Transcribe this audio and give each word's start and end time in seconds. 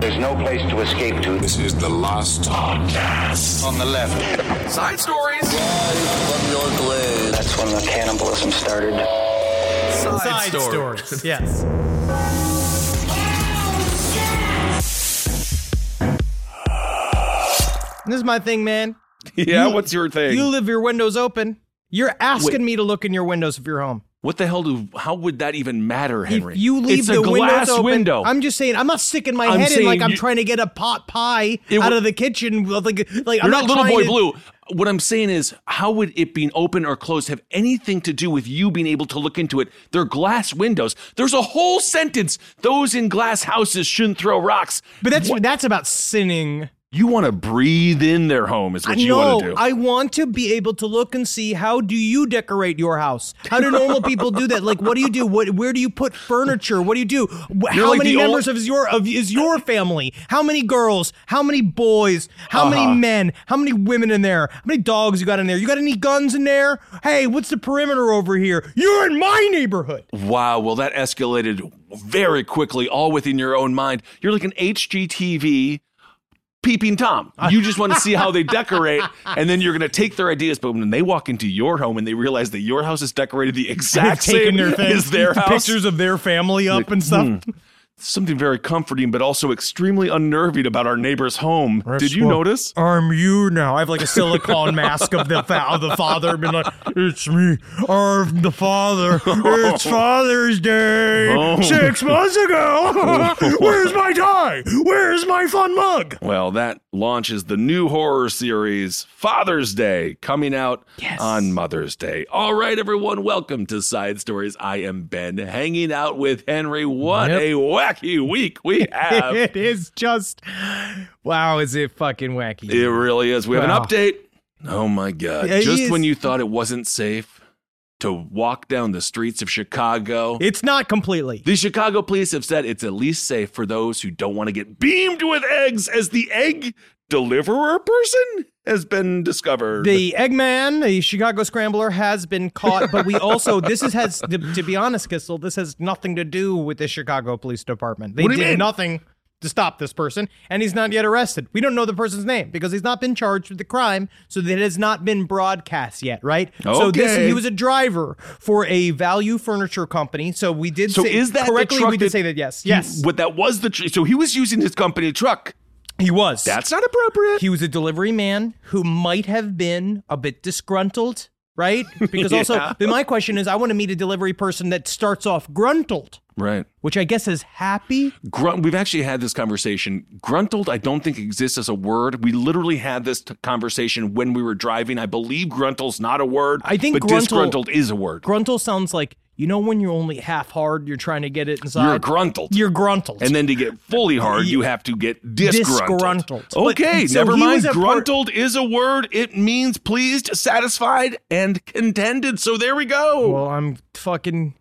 There's 0.00 0.18
no 0.18 0.34
place 0.36 0.60
to 0.70 0.80
escape 0.80 1.22
to. 1.22 1.38
This 1.38 1.58
is 1.58 1.74
the 1.74 1.88
last 1.88 2.42
podcast. 2.42 3.64
On 3.64 3.78
the 3.78 3.84
left. 3.84 4.70
Side 4.70 4.98
stories. 5.00 5.42
That's 7.32 7.58
when 7.58 7.70
the 7.74 7.82
cannibalism 7.86 8.50
started. 8.50 8.94
Side, 9.92 10.20
Side 10.20 10.60
stories. 10.60 11.04
stories. 11.04 11.24
Yes. 11.24 11.64
This 18.06 18.16
is 18.16 18.24
my 18.24 18.38
thing, 18.38 18.64
man. 18.64 18.96
Yeah, 19.36 19.68
You- 19.68 19.74
what's 19.74 19.90
your 19.92 20.10
thing? 20.10 20.36
You 20.36 20.44
live 20.48 20.68
your 20.68 20.82
windows 20.82 21.16
open. 21.16 21.56
You're 21.88 22.14
asking 22.20 22.62
me 22.62 22.76
to 22.76 22.82
look 22.82 23.04
in 23.06 23.14
your 23.14 23.24
windows 23.24 23.58
if 23.58 23.66
you're 23.66 23.80
home. 23.80 24.02
What 24.24 24.38
the 24.38 24.46
hell 24.46 24.62
do? 24.62 24.88
How 24.96 25.14
would 25.14 25.40
that 25.40 25.54
even 25.54 25.86
matter, 25.86 26.24
Henry? 26.24 26.54
If 26.54 26.58
you 26.60 26.80
leave 26.80 27.00
it's 27.00 27.08
the 27.08 27.20
a 27.20 27.22
glass 27.22 27.68
open, 27.68 27.84
window. 27.84 28.22
I'm 28.24 28.40
just 28.40 28.56
saying. 28.56 28.74
I'm 28.74 28.86
not 28.86 29.02
sticking 29.02 29.36
my 29.36 29.46
I'm 29.48 29.60
head 29.60 29.72
in 29.72 29.84
like 29.84 30.00
saying 30.00 30.02
I'm 30.02 30.16
trying 30.16 30.36
to 30.36 30.44
get 30.44 30.58
a 30.58 30.66
pot 30.66 31.06
pie 31.06 31.58
out 31.70 31.92
of 31.92 32.04
the 32.04 32.12
kitchen. 32.12 32.64
Like, 32.64 32.84
like 32.84 33.42
You're 33.42 33.44
I'm 33.44 33.50
not, 33.50 33.66
not, 33.66 33.68
little 33.68 33.84
boy 33.84 34.00
to- 34.00 34.08
blue. 34.08 34.32
What 34.72 34.88
I'm 34.88 34.98
saying 34.98 35.28
is, 35.28 35.54
how 35.66 35.90
would 35.90 36.18
it 36.18 36.32
being 36.32 36.50
open 36.54 36.86
or 36.86 36.96
closed 36.96 37.28
have 37.28 37.42
anything 37.50 38.00
to 38.00 38.14
do 38.14 38.30
with 38.30 38.48
you 38.48 38.70
being 38.70 38.86
able 38.86 39.04
to 39.08 39.18
look 39.18 39.38
into 39.38 39.60
it? 39.60 39.68
They're 39.90 40.06
glass 40.06 40.54
windows. 40.54 40.96
There's 41.16 41.34
a 41.34 41.42
whole 41.42 41.80
sentence. 41.80 42.38
Those 42.62 42.94
in 42.94 43.10
glass 43.10 43.42
houses 43.42 43.86
shouldn't 43.86 44.16
throw 44.16 44.38
rocks. 44.38 44.80
But 45.02 45.10
that's 45.10 45.30
that's 45.42 45.64
about 45.64 45.86
sinning. 45.86 46.70
You 46.94 47.08
want 47.08 47.26
to 47.26 47.32
breathe 47.32 48.02
in 48.02 48.28
their 48.28 48.46
home, 48.46 48.76
is 48.76 48.86
what 48.86 48.98
you 48.98 49.08
no, 49.08 49.16
want 49.18 49.40
to 49.42 49.50
do. 49.50 49.54
I 49.56 49.72
want 49.72 50.12
to 50.12 50.26
be 50.26 50.52
able 50.52 50.74
to 50.74 50.86
look 50.86 51.14
and 51.16 51.26
see 51.26 51.52
how 51.52 51.80
do 51.80 51.96
you 51.96 52.24
decorate 52.26 52.78
your 52.78 52.98
house? 52.98 53.34
How 53.50 53.58
do 53.58 53.70
normal 53.72 54.00
people 54.10 54.30
do 54.30 54.46
that? 54.46 54.62
Like, 54.62 54.80
what 54.80 54.94
do 54.94 55.00
you 55.00 55.10
do? 55.10 55.26
What, 55.26 55.50
where 55.50 55.72
do 55.72 55.80
you 55.80 55.90
put 55.90 56.14
furniture? 56.14 56.80
What 56.80 56.94
do 56.94 57.00
you 57.00 57.04
do? 57.06 57.26
Wh- 57.26 57.72
How 57.74 57.90
like 57.90 57.98
many 57.98 58.16
members 58.16 58.46
old- 58.46 58.56
of 58.56 58.62
your 58.64 58.88
of 58.88 59.08
is 59.08 59.32
your 59.32 59.58
family? 59.58 60.14
How 60.28 60.40
many 60.42 60.62
girls? 60.62 61.12
How 61.26 61.42
many 61.42 61.62
boys? 61.62 62.28
How 62.50 62.60
Uh-huh. 62.66 62.70
many 62.70 62.94
men? 63.00 63.32
How 63.46 63.56
many 63.56 63.72
women 63.72 64.12
in 64.12 64.22
there? 64.22 64.48
How 64.52 64.60
many 64.64 64.80
dogs 64.80 65.18
you 65.20 65.26
got 65.26 65.40
in 65.40 65.48
there? 65.48 65.56
You 65.58 65.66
got 65.66 65.78
any 65.78 65.96
guns 65.96 66.32
in 66.34 66.44
there? 66.44 66.78
Hey, 67.02 67.26
what's 67.26 67.48
the 67.48 67.56
perimeter 67.58 68.12
over 68.12 68.36
here? 68.36 68.72
You're 68.76 69.06
in 69.06 69.18
my 69.18 69.48
neighborhood. 69.50 70.04
Wow, 70.12 70.60
well, 70.60 70.76
that 70.76 70.92
escalated 70.94 71.72
very 72.06 72.44
quickly, 72.44 72.88
all 72.88 73.10
within 73.10 73.36
your 73.38 73.56
own 73.56 73.74
mind. 73.74 74.02
You're 74.20 74.32
like 74.32 74.44
an 74.44 74.52
HGTV 74.58 75.80
peeping 76.64 76.96
Tom. 76.96 77.32
You 77.50 77.62
just 77.62 77.78
want 77.78 77.92
to 77.92 78.00
see 78.00 78.14
how 78.14 78.30
they 78.30 78.42
decorate, 78.42 79.02
and 79.26 79.48
then 79.48 79.60
you're 79.60 79.72
going 79.72 79.82
to 79.82 79.88
take 79.88 80.16
their 80.16 80.30
ideas. 80.30 80.58
But 80.58 80.72
when 80.72 80.90
they 80.90 81.02
walk 81.02 81.28
into 81.28 81.46
your 81.46 81.78
home 81.78 81.98
and 81.98 82.06
they 82.06 82.14
realize 82.14 82.50
that 82.52 82.60
your 82.60 82.82
house 82.82 83.02
is 83.02 83.12
decorated 83.12 83.54
the 83.54 83.70
exact 83.70 84.22
same 84.22 84.56
their 84.56 84.80
as 84.80 85.10
their 85.10 85.34
house, 85.34 85.48
pictures 85.48 85.84
of 85.84 85.98
their 85.98 86.16
family 86.18 86.68
up 86.68 86.90
and 86.90 87.02
stuff. 87.04 87.44
Hmm. 87.44 87.50
Something 88.04 88.36
very 88.38 88.58
comforting, 88.58 89.10
but 89.10 89.22
also 89.22 89.50
extremely 89.50 90.08
unnerving 90.08 90.66
about 90.66 90.86
our 90.86 90.96
neighbor's 90.96 91.38
home. 91.38 91.82
Did 91.98 92.12
you 92.12 92.26
notice? 92.26 92.72
I'm 92.76 93.12
you 93.12 93.50
now. 93.50 93.76
I 93.76 93.80
have 93.80 93.88
like 93.88 94.02
a 94.02 94.06
silicone 94.06 94.74
mask 94.84 95.14
of 95.14 95.28
the 95.28 95.42
fa- 95.42 95.66
of 95.70 95.80
the 95.80 95.96
father, 95.96 96.36
being 96.36 96.52
like, 96.52 96.66
"It's 96.96 97.26
me, 97.28 97.58
I'm 97.88 98.42
the 98.42 98.52
father. 98.52 99.16
It's 99.16 99.86
oh. 99.86 99.90
Father's 99.90 100.60
Day 100.60 101.34
Oh. 101.36 101.60
six 101.62 102.02
months 102.02 102.36
ago. 102.36 103.32
Where's 103.60 103.92
my 103.94 104.12
tie? 104.12 104.62
Where's 104.82 105.26
my 105.26 105.46
fun 105.46 105.74
mug?" 105.74 106.16
Well, 106.22 106.50
that 106.52 106.80
launches 106.98 107.44
the 107.44 107.56
new 107.56 107.88
horror 107.88 108.28
series, 108.28 109.02
Father's 109.10 109.74
Day, 109.74 110.16
coming 110.20 110.54
out 110.54 110.86
on 111.18 111.52
Mother's 111.52 111.96
Day. 111.96 112.24
All 112.30 112.54
right, 112.54 112.78
everyone, 112.78 113.24
welcome 113.24 113.66
to 113.66 113.82
Side 113.82 114.20
Stories. 114.20 114.56
I 114.60 114.76
am 114.78 115.02
Ben, 115.02 115.36
hanging 115.38 115.92
out 115.92 116.16
with 116.16 116.44
Henry. 116.46 116.86
What 116.86 117.30
Yep. 117.30 117.40
a 117.40 117.52
wacky 117.52 118.26
week 118.30 118.58
we 118.64 118.86
have. 118.92 119.34
it 119.34 119.56
is 119.56 119.90
just 119.96 120.40
wow. 121.24 121.58
Is 121.58 121.74
it 121.74 121.90
fucking 121.90 122.30
wacky? 122.30 122.70
it 122.70 122.88
really 122.90 123.30
is. 123.32 123.48
We 123.48 123.56
have 123.56 123.64
an 123.64 123.70
update. 123.70 124.14
Oh 124.66 124.88
my 124.88 125.10
God. 125.10 125.48
Yeah, 125.48 125.60
Just 125.60 125.82
is- 125.82 125.90
when 125.90 126.04
you 126.04 126.14
thought 126.14 126.40
it 126.40 126.48
wasn't 126.48 126.86
safe 126.86 127.33
to 128.04 128.12
walk 128.30 128.68
down 128.68 128.92
the 128.92 129.00
streets 129.00 129.42
of 129.42 129.50
Chicago. 129.50 130.38
it's 130.40 130.62
not 130.62 130.88
completely. 130.88 131.42
the 131.44 131.56
Chicago 131.56 132.02
police 132.02 132.32
have 132.32 132.44
said 132.44 132.64
it's 132.64 132.84
at 132.84 132.92
least 132.92 133.26
safe 133.26 133.50
for 133.50 133.66
those 133.66 134.00
who 134.02 134.10
don't 134.10 134.34
want 134.36 134.48
to 134.48 134.52
get 134.52 134.78
beamed 134.78 135.22
with 135.22 135.42
eggs 135.44 135.88
as 135.88 136.10
the 136.10 136.30
egg 136.32 136.74
deliverer 137.10 137.78
person 137.78 138.46
has 138.66 138.84
been 138.86 139.22
discovered. 139.22 139.84
The 139.84 140.14
Eggman, 140.16 140.82
the 140.82 141.00
Chicago 141.02 141.42
Scrambler, 141.42 141.90
has 141.90 142.24
been 142.24 142.48
caught, 142.50 142.90
but 142.90 143.04
we 143.04 143.14
also 143.16 143.60
this 143.60 143.82
is 143.82 143.92
has 143.92 144.20
to, 144.20 144.38
to 144.54 144.62
be 144.62 144.74
honest, 144.74 145.10
Kissel, 145.10 145.38
this 145.38 145.56
has 145.56 145.78
nothing 145.78 146.16
to 146.16 146.24
do 146.24 146.56
with 146.56 146.78
the 146.78 146.88
Chicago 146.88 147.36
Police 147.36 147.62
Department. 147.62 148.16
They 148.16 148.22
What 148.22 148.30
do 148.32 148.36
you 148.38 148.42
did 148.44 148.50
mean? 148.52 148.58
nothing 148.58 149.00
to 149.44 149.48
stop 149.48 149.78
this 149.78 149.92
person, 149.92 150.28
and 150.50 150.60
he's 150.60 150.74
not 150.74 150.90
yet 150.92 151.04
arrested. 151.04 151.46
We 151.52 151.60
don't 151.60 151.76
know 151.76 151.84
the 151.84 151.94
person's 151.94 152.24
name 152.24 152.50
because 152.50 152.72
he's 152.72 152.82
not 152.82 153.00
been 153.00 153.14
charged 153.14 153.48
with 153.50 153.58
the 153.58 153.64
crime, 153.64 154.08
so 154.28 154.40
that 154.40 154.50
it 154.52 154.58
has 154.62 154.76
not 154.76 155.04
been 155.04 155.24
broadcast 155.24 156.02
yet, 156.02 156.18
right? 156.24 156.50
Okay. 156.66 156.78
So 156.78 156.90
this 156.90 157.16
he 157.16 157.32
was 157.32 157.44
a 157.44 157.50
driver 157.52 158.16
for 158.40 158.66
a 158.66 158.90
value 158.90 159.38
furniture 159.38 159.86
company. 159.86 160.32
So 160.32 160.50
we 160.50 160.70
did 160.72 160.90
so 160.90 161.04
say 161.04 161.14
is 161.14 161.30
that 161.32 161.46
correctly. 161.48 161.84
we 161.84 161.96
did 161.96 162.06
that- 162.06 162.10
say 162.10 162.22
that 162.22 162.36
yes, 162.36 162.64
he- 162.64 162.70
yes, 162.70 163.04
What 163.04 163.16
that 163.18 163.36
was 163.36 163.60
the 163.60 163.70
tr- 163.70 163.86
so 163.88 164.02
he 164.04 164.14
was 164.14 164.34
using 164.34 164.60
his 164.60 164.74
company 164.74 165.12
truck. 165.12 165.54
he 165.98 166.10
was. 166.10 166.42
That's 166.42 166.72
not 166.72 166.82
appropriate. 166.82 167.40
He 167.40 167.48
was 167.48 167.62
a 167.62 167.68
delivery 167.68 168.10
man 168.10 168.54
who 168.72 168.82
might 168.82 169.26
have 169.26 169.56
been 169.56 170.02
a 170.08 170.16
bit 170.16 170.42
disgruntled, 170.42 171.28
right? 171.56 171.84
Because 172.10 172.32
also, 172.32 172.54
Yeah. 172.54 172.72
then 172.78 172.90
my 172.90 173.04
question 173.04 173.38
is, 173.38 173.46
I 173.46 173.56
want 173.56 173.70
to 173.70 173.74
meet 173.74 173.90
a 173.90 173.96
delivery 173.96 174.32
person 174.32 174.70
that 174.70 174.86
starts 174.88 175.26
off 175.26 175.50
gruntled, 175.52 176.20
right. 176.36 176.64
which 176.80 176.96
I 176.96 177.04
guess 177.04 177.26
is 177.28 177.42
happy. 177.42 178.12
Grunt, 178.30 178.62
we've 178.62 178.74
actually 178.74 179.02
had 179.02 179.20
this 179.20 179.32
conversation. 179.32 180.04
Gruntled, 180.20 180.68
I 180.68 180.78
don't 180.78 181.02
think 181.02 181.18
exists 181.18 181.58
as 181.58 181.68
a 181.68 181.74
word. 181.74 182.24
We 182.24 182.32
literally 182.32 182.76
had 182.78 183.04
this 183.04 183.20
t- 183.22 183.34
conversation 183.42 184.14
when 184.14 184.32
we 184.32 184.42
were 184.42 184.54
driving. 184.54 184.98
I 184.98 185.06
believe 185.06 185.48
gruntle's 185.48 186.00
not 186.00 186.20
a 186.20 186.26
word. 186.26 186.60
I 186.64 186.76
think 186.76 186.94
but 186.94 187.02
gruntle- 187.02 187.20
disgruntled 187.20 187.68
is 187.68 187.90
a 187.90 187.96
word. 187.96 188.22
Gruntle 188.22 188.58
sounds 188.58 188.92
like 188.94 189.16
you 189.36 189.46
know 189.46 189.58
when 189.58 189.80
you're 189.80 189.90
only 189.92 190.16
half 190.18 190.50
hard, 190.50 190.86
you're 190.86 190.96
trying 190.96 191.22
to 191.22 191.30
get 191.30 191.48
it 191.48 191.60
inside. 191.64 191.88
You're 191.90 191.98
gruntled. 191.98 192.54
You're 192.54 192.70
gruntled. 192.70 193.22
and 193.22 193.34
then 193.34 193.46
to 193.48 193.54
get 193.54 193.78
fully 193.80 194.16
hard, 194.18 194.46
you 194.46 194.62
have 194.62 194.82
to 194.84 194.96
get 194.96 195.34
disgruntled. 195.34 195.98
Disgruntled. 195.98 196.46
But- 196.52 196.58
Okay, 196.70 197.06
so 197.06 197.20
never 197.20 197.36
mind. 197.36 197.56
was 197.56 197.64
a 197.64 197.68
per- 197.68 197.74
Gruntled 197.80 198.30
is 198.30 198.54
a 198.56 198.62
word. 198.64 199.08
It 199.10 199.36
means 199.36 199.76
pleased, 199.78 200.30
satisfied, 200.36 201.18
and 201.30 201.64
contented. 201.66 202.38
So 202.40 202.56
there 202.56 202.76
we 202.76 202.84
go. 202.84 203.28
well, 203.30 203.48
I'm 203.48 203.78
fucking 203.94 204.54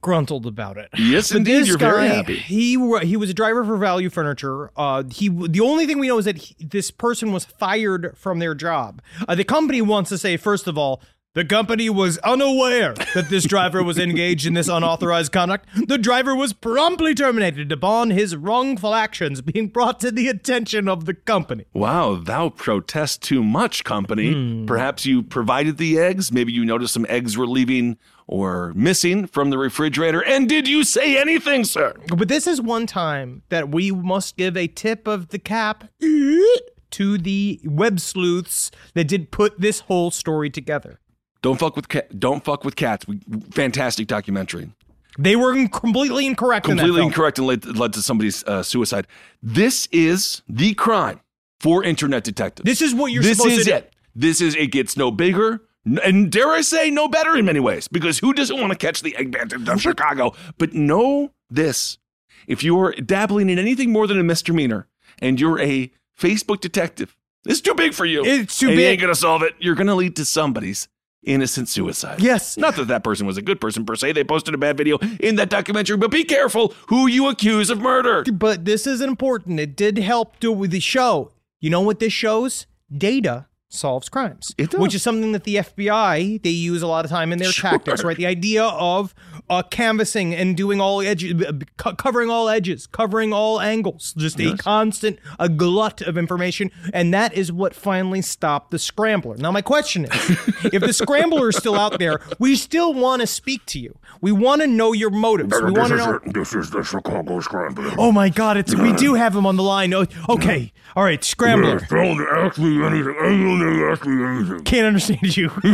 gruntled 0.00 0.46
about 0.46 0.76
it. 0.78 0.88
yes, 0.98 1.28
But 1.30 1.38
indeed. 1.38 1.66
You're 1.66 1.76
guy, 1.76 1.90
very 1.90 2.08
happy. 2.08 2.36
He 2.36 2.72
he 3.04 3.16
was 3.16 3.30
a 3.30 3.34
driver 3.34 3.64
for 3.64 3.76
Value 3.76 4.10
Furniture. 4.10 4.70
Uh, 4.76 5.04
he 5.10 5.28
the 5.28 5.60
only 5.60 5.86
thing 5.86 5.98
we 5.98 6.08
know 6.08 6.18
is 6.18 6.24
that 6.24 6.38
he, 6.38 6.56
this 6.58 6.90
person 6.90 7.32
was 7.32 7.44
fired 7.44 8.12
from 8.16 8.38
their 8.40 8.54
job. 8.54 9.00
Uh, 9.28 9.34
the 9.36 9.44
company 9.44 9.80
wants 9.80 10.08
to 10.10 10.18
say 10.18 10.36
first 10.36 10.66
of 10.66 10.76
all 10.76 11.00
The 11.34 11.46
company 11.46 11.88
was 11.88 12.18
unaware 12.18 12.92
that 13.14 13.30
this 13.30 13.44
driver 13.44 13.82
was 13.82 13.98
engaged 13.98 14.44
in 14.44 14.52
this 14.52 14.68
unauthorized 14.68 15.32
conduct. 15.32 15.66
The 15.86 15.96
driver 15.96 16.36
was 16.36 16.52
promptly 16.52 17.14
terminated 17.14 17.72
upon 17.72 18.10
his 18.10 18.36
wrongful 18.36 18.94
actions 18.94 19.40
being 19.40 19.68
brought 19.68 19.98
to 20.00 20.10
the 20.10 20.28
attention 20.28 20.88
of 20.88 21.06
the 21.06 21.14
company. 21.14 21.64
Wow, 21.72 22.16
thou 22.16 22.50
protest 22.50 23.22
too 23.22 23.42
much, 23.42 23.82
company. 23.82 24.34
Hmm. 24.34 24.66
Perhaps 24.66 25.06
you 25.06 25.22
provided 25.22 25.78
the 25.78 25.98
eggs. 25.98 26.30
Maybe 26.30 26.52
you 26.52 26.66
noticed 26.66 26.92
some 26.92 27.06
eggs 27.08 27.34
were 27.34 27.46
leaving 27.46 27.96
or 28.26 28.74
missing 28.74 29.26
from 29.26 29.48
the 29.48 29.56
refrigerator. 29.56 30.22
And 30.22 30.50
did 30.50 30.68
you 30.68 30.84
say 30.84 31.18
anything, 31.18 31.64
sir? 31.64 31.94
But 32.14 32.28
this 32.28 32.46
is 32.46 32.60
one 32.60 32.86
time 32.86 33.40
that 33.48 33.70
we 33.70 33.90
must 33.90 34.36
give 34.36 34.54
a 34.54 34.66
tip 34.66 35.08
of 35.08 35.28
the 35.28 35.38
cap 35.38 35.84
to 35.98 37.16
the 37.16 37.58
web 37.64 38.00
sleuths 38.00 38.70
that 38.92 39.08
did 39.08 39.30
put 39.30 39.58
this 39.58 39.80
whole 39.80 40.10
story 40.10 40.50
together. 40.50 40.98
Don't 41.42 41.58
fuck 41.58 41.76
with 41.76 41.88
ca- 41.88 42.02
don't 42.18 42.44
fuck 42.44 42.64
with 42.64 42.76
cats. 42.76 43.06
We, 43.06 43.18
fantastic 43.50 44.06
documentary. 44.06 44.70
They 45.18 45.36
were 45.36 45.52
in- 45.54 45.68
completely 45.68 46.24
incorrect 46.26 46.66
in 46.68 46.76
that 46.76 46.82
Completely 46.82 47.00
film. 47.00 47.08
incorrect 47.08 47.38
and 47.38 47.46
led, 47.46 47.66
led 47.76 47.92
to 47.94 48.02
somebody's 48.02 48.42
uh, 48.44 48.62
suicide. 48.62 49.06
This 49.42 49.86
is 49.92 50.42
the 50.48 50.72
crime 50.74 51.20
for 51.60 51.84
internet 51.84 52.24
detectives. 52.24 52.64
This 52.64 52.80
is 52.80 52.94
what 52.94 53.12
you're 53.12 53.22
this 53.22 53.36
supposed 53.38 53.58
is 53.58 53.64
to 53.66 53.70
do. 53.72 53.76
it. 53.76 53.92
This 54.14 54.40
is 54.40 54.54
it 54.54 54.68
gets 54.72 54.96
no 54.96 55.10
bigger 55.10 55.62
and 56.04 56.30
dare 56.30 56.48
I 56.48 56.60
say 56.60 56.90
no 56.90 57.08
better 57.08 57.36
in 57.36 57.44
many 57.44 57.58
ways 57.60 57.88
because 57.88 58.20
who 58.20 58.32
doesn't 58.32 58.58
want 58.60 58.70
to 58.72 58.78
catch 58.78 59.02
the 59.02 59.16
egg 59.16 59.32
bandit 59.32 59.68
of 59.68 59.80
Chicago? 59.82 60.32
But 60.58 60.72
know 60.74 61.32
this: 61.50 61.98
if 62.46 62.62
you're 62.62 62.92
dabbling 62.92 63.50
in 63.50 63.58
anything 63.58 63.90
more 63.90 64.06
than 64.06 64.18
a 64.20 64.22
misdemeanor 64.22 64.86
and 65.18 65.40
you're 65.40 65.58
a 65.60 65.90
Facebook 66.18 66.60
detective, 66.60 67.16
it's 67.44 67.60
too 67.60 67.74
big 67.74 67.94
for 67.94 68.04
you. 68.04 68.24
It's 68.24 68.58
too 68.60 68.68
and 68.68 68.76
You 68.76 68.80
big. 68.82 68.90
ain't 68.92 69.00
gonna 69.00 69.14
solve 69.16 69.42
it. 69.42 69.54
You're 69.58 69.74
gonna 69.74 69.94
lead 69.96 70.14
to 70.16 70.24
somebody's 70.24 70.88
innocent 71.24 71.68
suicide. 71.68 72.20
Yes. 72.20 72.56
Not 72.56 72.76
that 72.76 72.88
that 72.88 73.04
person 73.04 73.26
was 73.26 73.36
a 73.36 73.42
good 73.42 73.60
person 73.60 73.84
per 73.86 73.94
se. 73.96 74.12
They 74.12 74.24
posted 74.24 74.54
a 74.54 74.58
bad 74.58 74.76
video 74.76 74.98
in 75.20 75.36
that 75.36 75.50
documentary, 75.50 75.96
but 75.96 76.10
be 76.10 76.24
careful 76.24 76.74
who 76.88 77.06
you 77.06 77.28
accuse 77.28 77.70
of 77.70 77.80
murder. 77.80 78.24
But 78.32 78.64
this 78.64 78.86
is 78.86 79.00
important. 79.00 79.60
It 79.60 79.76
did 79.76 79.98
help 79.98 80.40
do 80.40 80.52
with 80.52 80.70
the 80.70 80.80
show. 80.80 81.32
You 81.60 81.70
know 81.70 81.80
what 81.80 82.00
this 82.00 82.12
shows? 82.12 82.66
Data 82.96 83.46
solves 83.68 84.08
crimes. 84.08 84.54
It 84.58 84.70
does. 84.70 84.80
Which 84.80 84.94
is 84.94 85.02
something 85.02 85.32
that 85.32 85.44
the 85.44 85.56
FBI 85.56 86.42
they 86.42 86.50
use 86.50 86.82
a 86.82 86.86
lot 86.86 87.04
of 87.06 87.10
time 87.10 87.32
in 87.32 87.38
their 87.38 87.52
Sure. 87.52 87.70
tactics, 87.70 88.04
right? 88.04 88.16
The 88.16 88.26
idea 88.26 88.64
of 88.64 89.14
uh, 89.52 89.62
canvassing 89.62 90.34
and 90.34 90.56
doing 90.56 90.80
all 90.80 91.02
edges, 91.02 91.34
co- 91.76 91.94
covering 91.94 92.30
all 92.30 92.48
edges, 92.48 92.86
covering 92.86 93.34
all 93.34 93.60
angles, 93.60 94.14
just 94.16 94.40
a 94.40 94.56
constant, 94.56 95.18
a 95.38 95.46
glut 95.46 96.00
of 96.00 96.16
information, 96.16 96.70
and 96.94 97.12
that 97.12 97.34
is 97.34 97.52
what 97.52 97.74
finally 97.74 98.22
stopped 98.22 98.70
the 98.70 98.78
scrambler. 98.78 99.36
Now, 99.36 99.50
my 99.50 99.60
question 99.60 100.06
is, 100.06 100.30
if 100.72 100.80
the 100.80 100.94
scrambler 100.94 101.50
is 101.50 101.56
still 101.56 101.74
out 101.74 101.98
there, 101.98 102.20
we 102.38 102.56
still 102.56 102.94
want 102.94 103.20
to 103.20 103.26
speak 103.26 103.66
to 103.66 103.78
you. 103.78 103.98
We 104.22 104.32
want 104.32 104.62
to 104.62 104.66
know 104.66 104.94
your 104.94 105.10
motives. 105.10 105.60
We 105.60 105.70
want 105.70 105.88
to 105.90 105.96
know. 105.96 106.20
This 106.24 106.54
is 106.54 106.70
the 106.70 106.82
Chicago 106.82 107.40
Scrambler. 107.40 107.92
Oh 107.98 108.10
my 108.10 108.30
God! 108.30 108.56
It's 108.56 108.74
we 108.74 108.94
do 108.94 109.14
have 109.14 109.36
him 109.36 109.44
on 109.44 109.56
the 109.56 109.62
line. 109.62 109.92
Oh, 109.92 110.06
okay, 110.30 110.72
all 110.94 111.04
right, 111.04 111.22
Scrambler. 111.24 111.80
Don't 111.80 112.20
ask 112.20 112.58
me 112.58 112.84
anything. 112.84 113.14
Don't 113.14 113.90
ask 113.90 114.06
me 114.06 114.24
anything. 114.24 114.64
Can't 114.64 114.86
understand 114.86 115.36
you. 115.36 115.50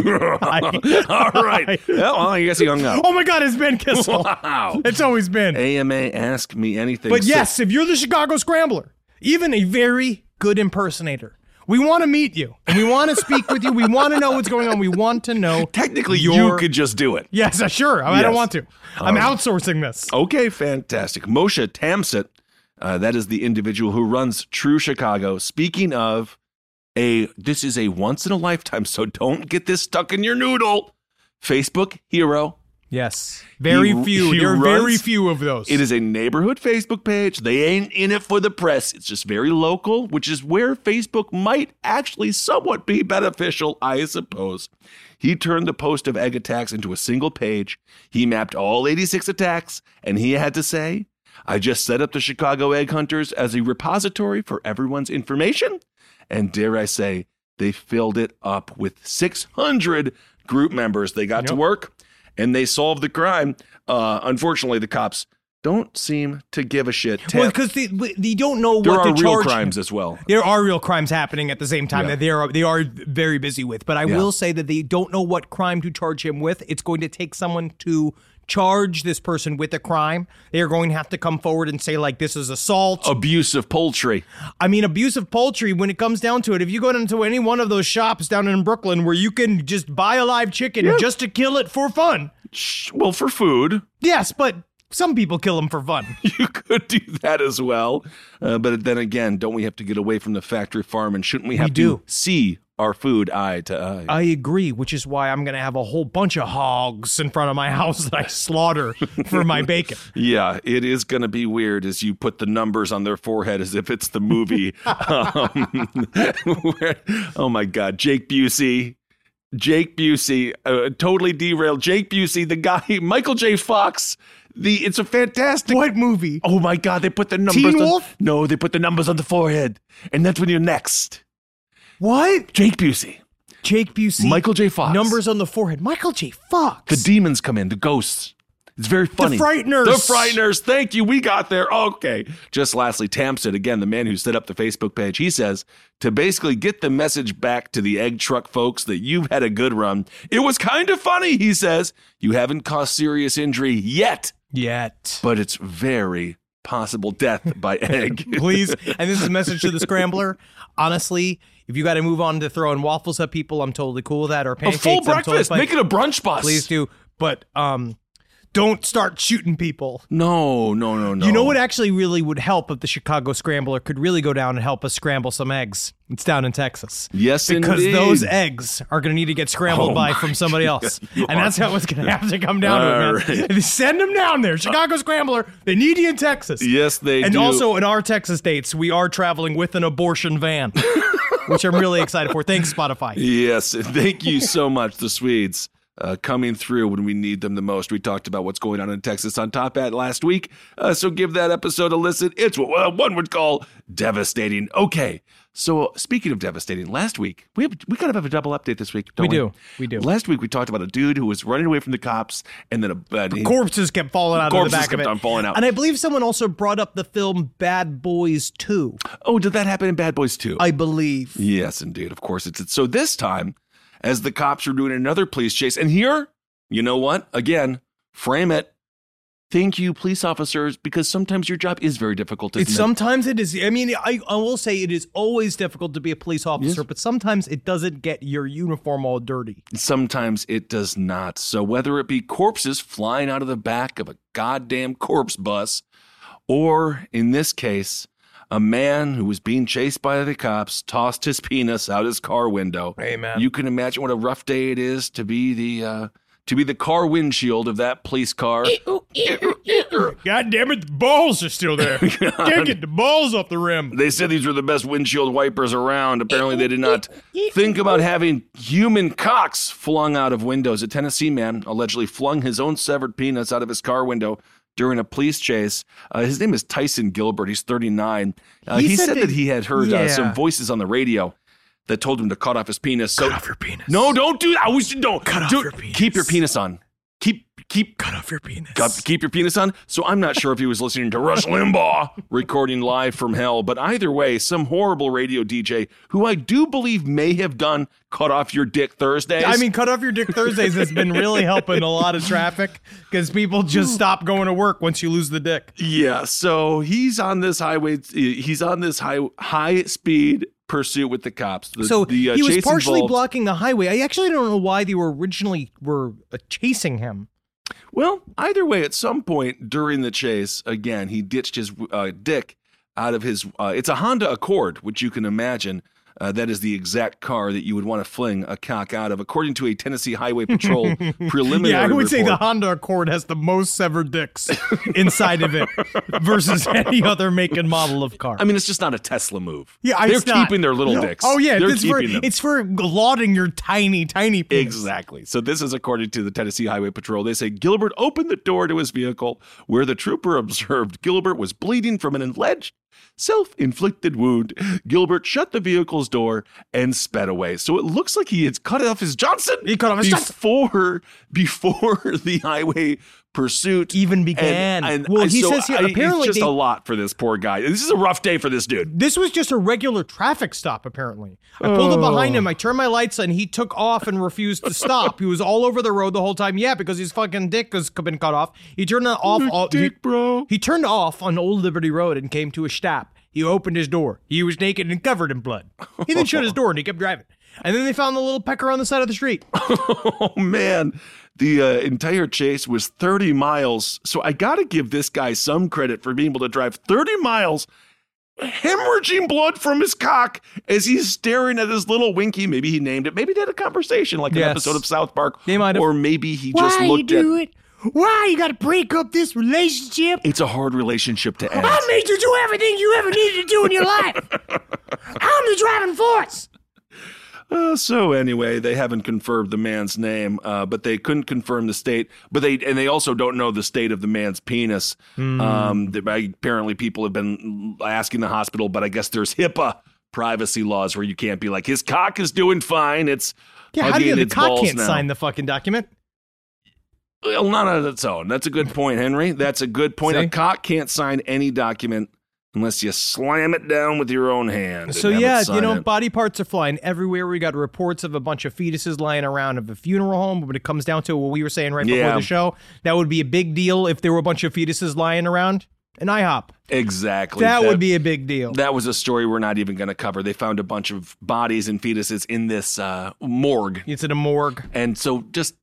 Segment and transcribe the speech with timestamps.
[1.08, 1.80] All right.
[1.88, 3.00] Well, I guess he hung up.
[3.04, 4.22] Oh my God, it's Ben Kissel.
[4.24, 4.80] Wow.
[4.84, 5.56] It's always been.
[5.56, 7.10] AMA, ask me anything.
[7.10, 11.36] But So- yes, if you're the Chicago Scrambler, even a very good impersonator,
[11.66, 13.72] we want to meet you and we want to speak with you.
[13.72, 14.78] We want to know what's going on.
[14.78, 15.66] We want to know.
[15.66, 17.26] technically you your- could just do it.
[17.30, 18.02] Yes, uh, sure.
[18.02, 18.66] I, I don't want to.
[18.96, 20.06] I'm Um, outsourcing this.
[20.12, 21.24] Okay, fantastic.
[21.24, 22.28] Moshe Tamsit,
[22.80, 25.36] uh, that is the individual who runs True Chicago.
[25.38, 26.38] Speaking of
[26.96, 30.34] a, this is a once in a lifetime, so don't get this stuck in your
[30.34, 30.94] noodle.
[31.42, 32.56] Facebook hero.
[32.90, 34.32] Yes, very He- few.
[34.32, 35.70] he There are very few of those.
[35.70, 37.38] It is a neighborhood Facebook page.
[37.40, 38.94] They ain't in it for the press.
[38.94, 44.70] It's just very local, which is where Facebook might actually somewhat be beneficial, I suppose.
[45.18, 47.78] He turned the post of egg attacks into a single page.
[48.08, 51.06] He mapped all 86 attacks, and he had to say,
[51.44, 55.80] I just set up the Chicago Egg Hunters as a repository for everyone's information.
[56.30, 57.26] And dare I say,
[57.58, 60.14] they filled it up with 600
[60.46, 61.12] group members.
[61.12, 61.92] They got to work
[62.38, 63.56] and they solved the crime.
[63.86, 65.26] Uh, unfortunately, the cops
[65.64, 67.34] don't seem to give a shit.
[67.34, 70.16] well, because they, they don't know there what are to real crimes as well.
[70.28, 72.10] There are real crimes happening at the same time Yeah.
[72.10, 73.84] that they are they are very busy with.
[73.84, 74.16] But I Yeah.
[74.16, 76.62] will say that they don't know what crime to charge him with.
[76.68, 78.14] It's going to take someone to
[78.48, 80.26] charge this person with a crime.
[80.50, 83.06] They are going to have to come forward and say like this is assault.
[83.06, 84.24] Abuse of poultry.
[84.60, 86.62] I mean abuse of poultry when it comes down to it.
[86.62, 89.64] If you go into any one of those shops down in Brooklyn where you can
[89.64, 92.30] just buy a live chicken just to kill it for fun.
[92.94, 94.56] Well, for food, Yes, but
[94.90, 96.06] some people kill them for fun.
[96.22, 98.04] you could do that as well.
[98.40, 101.14] Uh, but then again, don't we have to get away from the factory farm?
[101.14, 101.98] And shouldn't we have do.
[101.98, 104.06] to see our food eye to eye?
[104.08, 107.30] I agree, which is why I'm going to have a whole bunch of hogs in
[107.30, 108.94] front of my house that I slaughter
[109.26, 109.98] for my bacon.
[110.14, 113.60] Yeah, it is going to be weird as you put the numbers on their forehead
[113.60, 114.74] as if it's the movie.
[114.86, 115.68] um,
[116.62, 116.96] where-
[117.36, 118.96] oh my God, Jake Busey.
[119.54, 121.80] Jake Busey, uh, totally derailed.
[121.80, 123.56] Jake Busey, the guy, Michael J.
[123.56, 124.16] Fox.
[124.54, 125.74] The it's a fantastic.
[125.76, 126.40] What movie?
[126.44, 127.54] Oh my God, they put the numbers.
[127.54, 128.16] Teen on- Wolf?
[128.20, 129.78] No, they put the numbers on the forehead,
[130.12, 131.22] and that's when you're next.
[131.98, 132.52] What?
[132.52, 133.18] Jake Busey,
[133.62, 134.28] Jake Busey.
[134.28, 134.68] Michael J.
[134.68, 134.94] Fox.
[134.94, 135.80] Numbers on the forehead.
[135.80, 136.30] Michael J.
[136.30, 136.94] Fox.
[136.96, 138.34] The demons come in, the ghosts.
[138.76, 139.36] It's very funny.
[139.38, 139.84] The Frighteners.
[139.86, 140.60] The Frighteners.
[140.60, 141.02] Thank you.
[141.02, 141.66] We got there.
[141.72, 142.24] Okay.
[142.52, 145.64] Just lastly, Tamsit, again, the man who set up the Facebook page, he says
[145.98, 149.50] to basically get the message back to the egg truck folks that you've had a
[149.50, 150.06] good run.
[150.30, 151.92] It was kind of funny, he says.
[152.20, 155.18] You haven't caused serious injury yet, Yet.
[155.24, 158.28] but it's very possible death by egg.
[158.36, 158.72] Please.
[158.96, 160.38] And this is a message to the scrambler.
[160.76, 164.22] Honestly, if you got to move on to throwing waffles at people, I'm totally cool
[164.22, 164.46] with that.
[164.46, 164.82] Or a pancakes.
[164.82, 165.48] full I'm totally breakfast.
[165.50, 165.58] fine.
[165.58, 166.42] Make it a brunch bus.
[166.42, 166.88] Please do.
[167.18, 167.96] But um,
[168.52, 170.02] don't start shooting people.
[170.08, 171.26] No, no, no, no.
[171.26, 174.56] You know what actually really would help if the Chicago Scrambler could really go down
[174.56, 175.92] and help us scramble some eggs?
[176.08, 177.08] It's down in Texas.
[177.12, 177.94] Yes, because indeed.
[177.94, 181.38] those eggs are going to need to get scrambled Oh by from somebody else, and
[181.38, 183.60] that's how it's going to have to come down All to it, man.
[183.60, 185.46] Send them down there, Chicago Scrambler.
[185.64, 186.64] They need you in Texas.
[186.64, 187.24] Yes, they do.
[187.26, 187.40] and do.
[187.40, 190.72] also in our Texas states, we are traveling with an abortion van.
[191.48, 192.42] which I'm really excited for.
[192.42, 193.14] Thanks, Spotify.
[193.16, 195.68] Yes, thank you so much, the Swedes.
[196.00, 197.90] Uh, coming through when we need them the most.
[197.90, 201.10] We talked about what's going on in Texas on Top Hat last week, uh, so
[201.10, 202.32] give that episode a listen.
[202.36, 204.68] It's what one would call devastating.
[204.76, 205.22] Okay,
[205.58, 208.78] so speaking of devastating, last week we have, we kind of have a double update
[208.78, 209.12] this week.
[209.16, 209.52] Don't We we, do.
[209.80, 210.00] We do.
[210.00, 212.82] Last week we talked about a dude who was running away from the cops, and
[212.82, 215.06] then a uh, he- Corpses kept falling out Corpses of the back kept of it.
[215.08, 215.56] on falling out.
[215.56, 218.96] And I believe someone also brought up the film Bad Boys 2.
[219.24, 220.56] Oh, did that happen in Bad Boys too?
[220.60, 221.34] I believe.
[221.36, 222.12] Yes, indeed.
[222.12, 223.56] Of course it's, it's so this time,
[224.00, 226.28] as the cops are doing another police chase, and here,
[226.70, 227.28] you know what?
[227.32, 227.80] Again,
[228.12, 228.72] frame it.
[229.50, 232.54] Thank you, police officers, because sometimes your job is very difficult.
[232.54, 233.58] It's sometimes it is.
[233.62, 236.80] I mean, I, I will say it is always difficult to be a police officer,
[236.82, 236.86] Yes.
[236.86, 239.64] but sometimes it doesn't get your uniform all dirty.
[239.74, 241.38] Sometimes it does not.
[241.38, 245.82] So whether it be corpses flying out of the back of a goddamn corpse bus,
[246.46, 248.06] or in this case,
[248.50, 252.50] a man who was being chased by the cops tossed his penis out his car
[252.50, 252.94] window.
[252.98, 253.40] Hey, man.
[253.40, 256.08] You can imagine what a rough day it is to be the uh,
[256.48, 258.64] to be the car windshield of that police car.
[260.24, 261.98] God damn it, the balls are still there.
[261.98, 263.96] Can't get the balls off the rim.
[263.96, 266.22] They said these were the best windshield wipers around.
[266.22, 267.08] Apparently, they did not
[267.52, 270.82] think about having human cocks flung out of windows.
[270.82, 274.38] A Tennessee man allegedly flung his own severed penis out of his car window
[274.76, 275.84] during a police chase.
[276.12, 277.46] Uh, his name is Tyson Gilbert.
[277.48, 278.34] He's 39.
[278.66, 280.86] Uh, he, He said, said that, that- he had heard uh, some voices on the
[280.86, 281.34] radio
[281.88, 283.12] that told him to cut off his penis.
[283.12, 283.88] So, Cut off your penis.
[283.88, 284.62] No, don't do that.
[284.66, 285.24] I wish you don't.
[285.24, 285.96] Cut off do- your penis.
[285.96, 286.78] Keep your penis on.
[287.20, 288.70] Keep keep Cut off your penis.
[288.74, 289.74] Got- keep your penis on.
[289.88, 293.62] So I'm not sure if he was listening to Rush Limbaugh recording live from hell,
[293.64, 298.30] but either way, some horrible radio DJ who I do believe may have done cut
[298.30, 299.44] off your dick Thursdays.
[299.46, 302.80] I mean, cut off your dick Thursdays has been really helping a lot of traffic
[303.10, 305.72] because people just stop going to work once you lose the dick.
[305.76, 306.24] yeah.
[306.24, 307.98] So he's on this highway.
[308.00, 311.70] He's on this high high speed pursuit with the cops.
[311.70, 313.88] The, So the, uh, he was partially involved- blocking the highway.
[313.88, 317.28] I actually don't know why they were originally were uh, chasing him.
[317.92, 322.56] Well, either way, at some point during the chase, again, he ditched his uh, dick
[322.96, 323.46] out of his.
[323.58, 325.82] Uh, it's a Honda Accord, which you can imagine.
[326.20, 329.12] Uh, that is the exact car that you would want to fling a cock out
[329.12, 330.94] of, according to a Tennessee Highway Patrol
[331.28, 331.68] preliminary.
[331.72, 332.36] Yeah, I would say the.
[332.36, 334.48] Honda Accord has the most severed dicks
[334.94, 335.68] inside of it
[336.22, 338.36] versus any other make and model of car.
[338.40, 339.78] I mean, it's just not a Tesla move.
[339.82, 341.24] yeah, they're it's not- keeping their little dicks.
[341.26, 342.20] Oh yeah, they're it's for keeping them.
[342.24, 344.66] it's for lauding your tiny, tiny penis.
[344.66, 345.24] Exactly.
[345.24, 347.22] So this is according to the Tennessee Highway Patrol.
[347.24, 351.52] They say Gilbert opened the door to his vehicle where the trooper observed Gilbert was
[351.52, 352.74] bleeding from an alleged
[353.16, 354.52] self-inflicted wound.
[354.86, 357.56] Gilbert shut the vehicle's door and sped away.
[357.56, 359.56] So it looks like he had cut off his Johnson.
[359.64, 360.34] He cut off his Johnson.
[360.34, 361.02] before
[361.32, 362.98] before the highway
[363.42, 364.82] pursuit Even began.
[364.84, 366.86] And, and Well, I- he so says here, I- it's apparently just they- a lot
[366.86, 367.60] for this poor guy.
[367.60, 368.98] This is a rough day for this dude.
[368.98, 371.38] This was just a regular traffic stop, apparently.
[371.60, 372.50] I pulled up behind him, oh.
[372.50, 375.20] I turned my lights on, he took off and refused to stop.
[375.20, 376.58] He was all over the road the whole time.
[376.58, 378.50] Yeah, because his fucking dick has been cut off.
[378.76, 379.20] He turned off.
[379.22, 380.46] all, he, dick, bro.
[380.48, 383.14] he turned off on Old Liberty Road and came to a stop.
[383.30, 384.20] He opened his door.
[384.26, 385.70] He was naked and covered in blood.
[386.06, 387.24] He then shut his door and he kept driving.
[387.62, 389.44] And then they found the little pecker on the side of the street.
[390.20, 390.98] Oh man,
[391.38, 394.00] the uh, entire chase was 30 miles.
[394.04, 397.16] So I got to give this guy some credit for being able to drive 30
[397.18, 397.66] miles
[398.40, 402.46] hemorrhaging blood from his cock as he's staring at his little winky.
[402.46, 403.14] Maybe he named it.
[403.14, 405.40] Maybe they had a conversation like an episode of South Park.
[405.46, 405.82] They might have.
[405.82, 407.50] Or maybe he just looked at Why do it?
[407.92, 410.20] Why you got to break up this relationship?
[410.24, 411.64] It's a hard relationship to end.
[411.64, 414.28] I made you do everything you ever needed to do in your life.
[414.50, 416.48] I'm the driving force.
[417.50, 421.74] Uh, so anyway, they haven't confirmed the man's name, uh, but they couldn't confirm the
[421.74, 422.10] state.
[422.30, 424.96] But they and they also don't know the state of the man's penis.
[425.16, 425.40] Hmm.
[425.40, 429.78] Um, apparently, people have been asking the hospital, but I guess there's HIPAA
[430.12, 433.08] privacy laws where you can't be like his cock is doing fine.
[433.08, 433.34] It's
[433.72, 434.14] Yeah, how do you?
[434.14, 434.86] The cock can't now.
[434.86, 435.88] sign the fucking document.
[437.24, 438.28] Well, not on its own.
[438.28, 439.32] That's a good point, Henry.
[439.32, 440.16] That's a good point.
[440.16, 440.22] See?
[440.22, 442.10] A cock can't sign any document
[442.54, 444.94] unless you slam it down with your own hand.
[444.94, 445.84] So and have it yeah, you know, it.
[445.84, 447.26] body parts are flying everywhere.
[447.26, 450.40] We got reports of a bunch of fetuses lying around of a funeral home.
[450.40, 452.06] But when it comes down to what we were saying right Yeah.
[452.06, 454.52] before the show, that would be a big deal if there were a bunch of
[454.52, 455.66] fetuses lying around
[456.00, 456.50] an IHOP.
[456.68, 457.40] exactly.
[457.40, 458.52] That, would be a big deal.
[458.52, 460.22] That was a story we're not even going to cover.
[460.22, 463.82] They found a bunch of bodies and fetuses in this uh, morgue.
[463.84, 464.62] it's in a morgue.
[464.72, 465.54] And so just,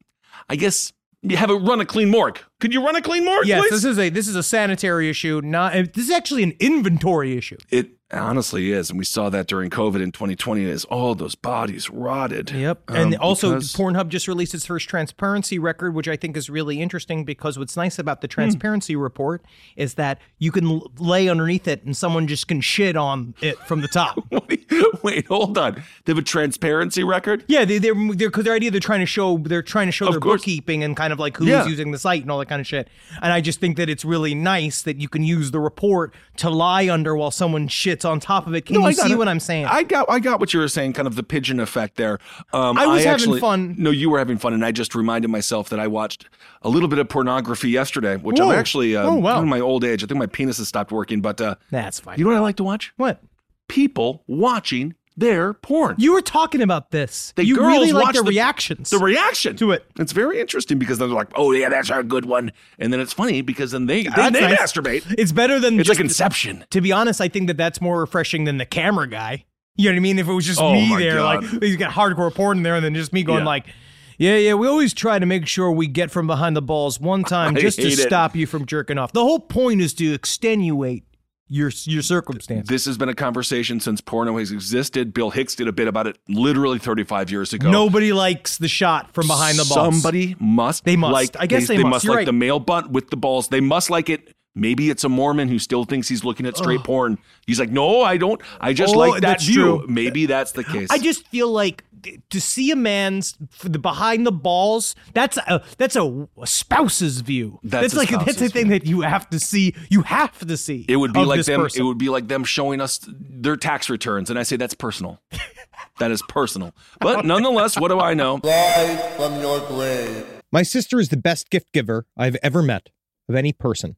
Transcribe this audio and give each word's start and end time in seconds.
I 0.49 0.57
guess, 0.57 0.91
have 1.31 1.49
a 1.49 1.55
run 1.55 1.81
a 1.81 1.85
clean 1.85 2.09
morgue. 2.09 2.39
Could 2.59 2.73
you 2.73 2.83
run 2.85 2.95
a 2.95 3.01
clean 3.01 3.25
morgue, 3.25 3.47
Yes, 3.47 3.61
please? 3.61 3.71
this 3.81 3.85
is 3.85 3.99
a 3.99 4.09
this 4.09 4.27
is 4.27 4.35
a 4.35 4.43
sanitary 4.43 5.09
issue. 5.09 5.41
Not 5.43 5.73
this 5.93 6.05
is 6.05 6.11
actually 6.11 6.43
an 6.43 6.53
inventory 6.59 7.37
issue. 7.37 7.57
it 7.71 7.89
honestly 8.15 8.71
is, 8.71 8.89
and 8.89 8.97
we 8.99 9.05
saw 9.05 9.29
that 9.29 9.47
during 9.47 9.69
COVID 9.69 10.01
in 10.01 10.11
2020. 10.11 10.63
Is 10.65 10.85
all 10.85 11.15
those 11.15 11.35
bodies 11.35 11.89
rotted? 11.89 12.51
Yep. 12.51 12.89
And 12.89 13.15
Um, 13.15 13.21
also, 13.21 13.49
because- 13.55 13.73
Pornhub 13.73 14.09
just 14.09 14.27
released 14.27 14.53
its 14.53 14.65
first 14.65 14.87
transparency 14.89 15.59
record, 15.59 15.93
which 15.93 16.07
I 16.07 16.15
think 16.15 16.35
is 16.37 16.49
really 16.49 16.81
interesting 16.81 17.23
because 17.25 17.59
what's 17.59 17.75
nice 17.77 17.99
about 17.99 18.17
Hmm. 18.17 18.21
the 18.21 18.27
transparency 18.29 18.95
report 18.95 19.43
is 19.75 19.95
that 19.95 20.19
you 20.39 20.51
can 20.51 20.81
lay 20.97 21.27
underneath 21.27 21.67
it 21.67 21.83
and 21.83 21.95
someone 21.95 22.27
just 22.27 22.47
can 22.47 22.61
shit 22.61 22.95
on 22.95 23.33
it 23.41 23.57
from 23.67 23.81
the 23.81 23.87
top. 23.87 24.17
Wait, 25.03 25.27
hold 25.27 25.57
on. 25.57 25.75
They 26.05 26.11
have 26.11 26.17
a 26.17 26.21
transparency 26.21 27.03
record. 27.03 27.43
yeah, 27.47 27.65
they, 27.65 27.77
they're 27.77 27.93
they're 28.13 28.29
because 28.29 28.43
their 28.45 28.53
idea 28.53 28.71
they're 28.71 28.79
trying 28.79 28.99
to 29.01 29.05
show 29.05 29.37
they're 29.37 29.61
trying 29.61 29.87
to 29.87 29.91
show 29.91 30.07
Of 30.07 30.13
their 30.13 30.19
course. 30.19 30.41
bookkeeping 30.41 30.83
and 30.83 30.95
kind 30.95 31.11
of 31.13 31.19
like 31.19 31.37
who's 31.37 31.47
Yeah. 31.47 31.65
using 31.67 31.91
the 31.91 31.97
site 31.97 32.21
and 32.21 32.31
all 32.31 32.39
that 32.39 32.47
kind 32.49 32.59
of 32.61 32.67
shit. 32.67 32.87
And 33.21 33.31
I 33.33 33.41
just 33.41 33.59
think 33.59 33.77
that 33.77 33.89
it's 33.89 34.05
really 34.05 34.33
nice 34.35 34.81
that 34.83 34.97
you 34.97 35.09
can 35.09 35.23
use 35.23 35.51
the 35.51 35.59
report 35.59 36.13
to 36.37 36.49
lie 36.49 36.89
under 36.89 37.15
while 37.15 37.31
someone 37.31 37.67
shits 37.67 38.04
on 38.05 38.19
top 38.19 38.47
of 38.47 38.53
it. 38.55 38.65
Can 38.65 38.75
No, 38.75 38.79
you 38.81 38.85
I 38.87 38.91
see 38.93 39.11
it. 39.11 39.17
what 39.17 39.27
I'm 39.27 39.39
saying? 39.39 39.65
I 39.65 39.83
got, 39.83 40.05
I 40.09 40.19
got 40.19 40.39
what 40.39 40.53
you 40.53 40.59
were 40.59 40.67
saying, 40.67 40.93
kind 40.93 41.07
of 41.07 41.15
the 41.15 41.23
pigeon 41.23 41.59
effect 41.59 41.95
there. 41.97 42.19
Um, 42.53 42.77
I 42.77 42.85
was 42.87 43.03
having 43.03 43.13
actually- 43.21 43.39
fun. 43.41 43.75
No, 43.77 43.89
you 43.89 44.09
were 44.09 44.19
having 44.19 44.37
fun, 44.37 44.53
and 44.53 44.63
I 44.63 44.71
just 44.71 44.95
reminded 44.95 45.29
myself 45.29 45.69
that 45.69 45.79
I 45.79 45.87
watched 45.87 46.25
a 46.61 46.69
little 46.69 46.87
bit 46.87 46.99
of 46.99 47.09
pornography 47.09 47.69
yesterday, 47.69 48.15
which 48.17 48.39
I'm 48.39 48.51
actually, 48.51 48.95
uh, 48.95 49.03
Oh, 49.03 49.15
wow. 49.15 49.41
in 49.41 49.49
my 49.49 49.59
old 49.59 49.83
age, 49.83 50.03
I 50.03 50.07
think 50.07 50.19
my 50.19 50.25
penis 50.27 50.57
has 50.59 50.67
stopped 50.67 50.91
working. 50.91 51.21
But 51.21 51.41
uh, 51.41 51.55
That's 51.71 51.99
fine. 51.99 52.17
you 52.17 52.23
know 52.23 52.29
what 52.31 52.37
I 52.37 52.41
like 52.41 52.55
to 52.57 52.63
watch? 52.63 52.93
what? 52.97 53.21
People 53.67 54.23
watching 54.27 54.93
their 55.17 55.53
porn. 55.53 55.95
You 55.97 56.13
were 56.13 56.21
talking 56.21 56.61
about 56.61 56.91
this. 56.91 57.31
The 57.35 57.45
you 57.45 57.55
girls 57.55 57.67
really 57.71 57.91
like 57.93 58.15
the, 58.15 58.23
reactions. 58.23 58.89
the 58.89 58.97
reaction 58.99 59.55
To 59.57 59.71
it. 59.71 59.85
It's 59.97 60.11
very 60.11 60.39
interesting 60.41 60.77
because 60.77 60.97
they're 60.97 61.07
like, 61.07 61.29
"Oh 61.35 61.51
yeah, 61.53 61.69
that's 61.69 61.89
our 61.89 62.03
good 62.03 62.25
one," 62.25 62.51
and 62.79 62.91
then 62.91 62.99
it's 62.99 63.13
funny 63.13 63.41
because 63.41 63.71
then 63.71 63.85
they 63.85 64.03
then 64.03 64.33
they 64.33 64.41
nice. 64.41 64.59
masturbate. 64.59 65.03
It's 65.17 65.31
better 65.31 65.59
than 65.59 65.79
It's 65.79 65.87
just, 65.87 65.99
like 65.99 66.03
Inception. 66.05 66.65
To 66.71 66.81
be 66.81 66.91
honest, 66.91 67.21
I 67.21 67.27
think 67.29 67.47
that 67.47 67.57
that's 67.57 67.79
more 67.79 67.99
refreshing 67.99 68.43
than 68.43 68.57
the 68.57 68.65
camera 68.65 69.07
guy. 69.07 69.45
You 69.77 69.89
know 69.89 69.95
what 69.95 69.97
I 69.97 70.01
mean? 70.01 70.19
If 70.19 70.27
it 70.27 70.33
was 70.33 70.45
just 70.45 70.59
Oh 70.61 70.73
me 70.73 70.95
there, 70.97 71.15
God. 71.15 71.43
like 71.51 71.63
he's 71.63 71.75
got 71.77 71.91
hardcore 71.91 72.33
porn 72.33 72.57
in 72.57 72.63
there, 72.63 72.75
and 72.75 72.83
then 72.83 72.93
just 72.93 73.11
me 73.13 73.23
going 73.23 73.39
Yeah. 73.39 73.45
like, 73.45 73.65
"Yeah, 74.17 74.35
yeah." 74.37 74.53
We 74.53 74.67
always 74.67 74.93
try 74.93 75.19
to 75.19 75.25
make 75.25 75.47
sure 75.47 75.71
we 75.71 75.87
get 75.87 76.11
from 76.11 76.27
behind 76.27 76.55
the 76.55 76.61
balls 76.61 76.99
one 76.99 77.23
time 77.23 77.55
I 77.57 77.61
just 77.61 77.77
to 77.79 77.87
it. 77.87 77.97
stop 77.99 78.35
you 78.35 78.47
from 78.47 78.65
jerking 78.65 78.97
off. 78.97 79.11
The 79.13 79.23
whole 79.23 79.39
point 79.39 79.81
is 79.81 79.93
to 79.95 80.13
extenuate 80.13 81.03
your 81.47 81.71
your 81.83 82.01
circumstance. 82.01 82.67
This 82.67 82.85
has 82.85 82.97
been 82.97 83.09
a 83.09 83.13
conversation 83.13 83.79
since 83.79 84.01
porno 84.01 84.37
has 84.37 84.51
existed. 84.51 85.13
Bill 85.13 85.29
Hicks 85.29 85.55
did 85.55 85.67
a 85.67 85.71
bit 85.71 85.87
about 85.87 86.07
it 86.07 86.17
literally 86.27 86.79
35 86.79 87.29
years 87.29 87.53
ago. 87.53 87.69
Nobody 87.69 88.13
likes 88.13 88.57
the 88.57 88.67
shot 88.67 89.13
from 89.13 89.27
behind 89.27 89.57
the 89.57 89.65
balls. 89.65 90.01
Somebody 90.01 90.35
must. 90.39 90.85
They 90.85 90.95
must. 90.95 91.13
Like, 91.13 91.35
I 91.39 91.45
guess 91.45 91.67
they 91.67 91.77
must. 91.77 92.03
You're 92.03 92.13
like 92.13 92.19
right. 92.19 92.25
the 92.25 92.33
male 92.33 92.59
butt 92.59 92.89
with 92.91 93.09
the 93.09 93.17
balls. 93.17 93.49
They 93.49 93.61
must 93.61 93.89
like 93.89 94.09
it. 94.09 94.34
Maybe 94.55 94.89
it's 94.89 95.03
a 95.03 95.09
Mormon 95.09 95.49
who 95.49 95.59
still 95.59 95.83
thinks 95.83 96.07
he's 96.07 96.23
looking 96.23 96.45
at 96.45 96.55
straight 96.55 96.81
porn. 96.83 97.17
He's 97.45 97.59
like, 97.59 97.69
no, 97.71 98.01
I 98.01 98.15
don't. 98.15 98.41
I 98.61 98.71
just 98.73 98.95
Oh, 98.95 98.99
like 98.99 99.13
that 99.15 99.21
that's 99.21 99.45
view. 99.45 99.55
true. 99.79 99.85
Maybe 99.87 100.25
that's 100.25 100.53
the 100.53 100.63
case. 100.63 100.87
I 100.89 100.97
just 100.97 101.27
feel 101.27 101.49
like 101.51 101.83
to 102.29 102.39
see 102.39 102.71
a 102.71 102.75
man's 102.75 103.35
the 103.63 103.79
behind 103.79 104.25
the 104.25 104.31
balls. 104.31 104.95
That's 105.13 105.37
a 105.37 105.61
that's 105.77 105.95
a, 105.97 106.27
a 106.41 106.47
spouse's 106.47 107.19
view. 107.21 107.59
That's 107.63 107.93
a 107.93 107.97
like 107.97 108.09
that's 108.11 108.27
a 108.27 108.33
spouse's 108.33 108.51
thing 108.53 108.69
that 108.69 108.85
you 108.85 109.01
have 109.01 109.29
to 109.31 109.39
see. 109.39 109.75
You 109.89 110.03
have 110.03 110.37
to 110.47 110.55
see. 110.55 110.85
It 110.87 110.95
would 110.97 111.11
be 111.11 111.25
like 111.25 111.43
them. 111.43 111.61
person. 111.61 111.81
It 111.81 111.83
would 111.83 111.97
be 111.97 112.07
like 112.09 112.27
them 112.29 112.43
showing 112.45 112.79
us 112.79 113.01
their 113.09 113.57
tax 113.57 113.89
returns, 113.89 114.29
and 114.29 114.39
I 114.39 114.43
say 114.43 114.55
that's 114.55 114.73
personal. 114.75 115.19
that 115.99 116.11
is 116.11 116.21
personal. 116.29 116.73
But 117.01 117.25
nonetheless, 117.25 117.77
what 117.77 117.89
do 117.89 117.99
I 117.99 118.13
know? 118.13 118.39
Live 118.43 119.15
from 119.15 119.41
your 119.41 119.59
grave. 119.67 120.25
My 120.51 120.63
sister 120.63 120.99
is 120.99 121.09
the 121.09 121.17
best 121.17 121.49
gift 121.49 121.73
giver 121.73 122.05
I've 122.15 122.37
ever 122.41 122.61
met 122.61 122.89
of 123.27 123.35
any 123.35 123.51
person. 123.51 123.97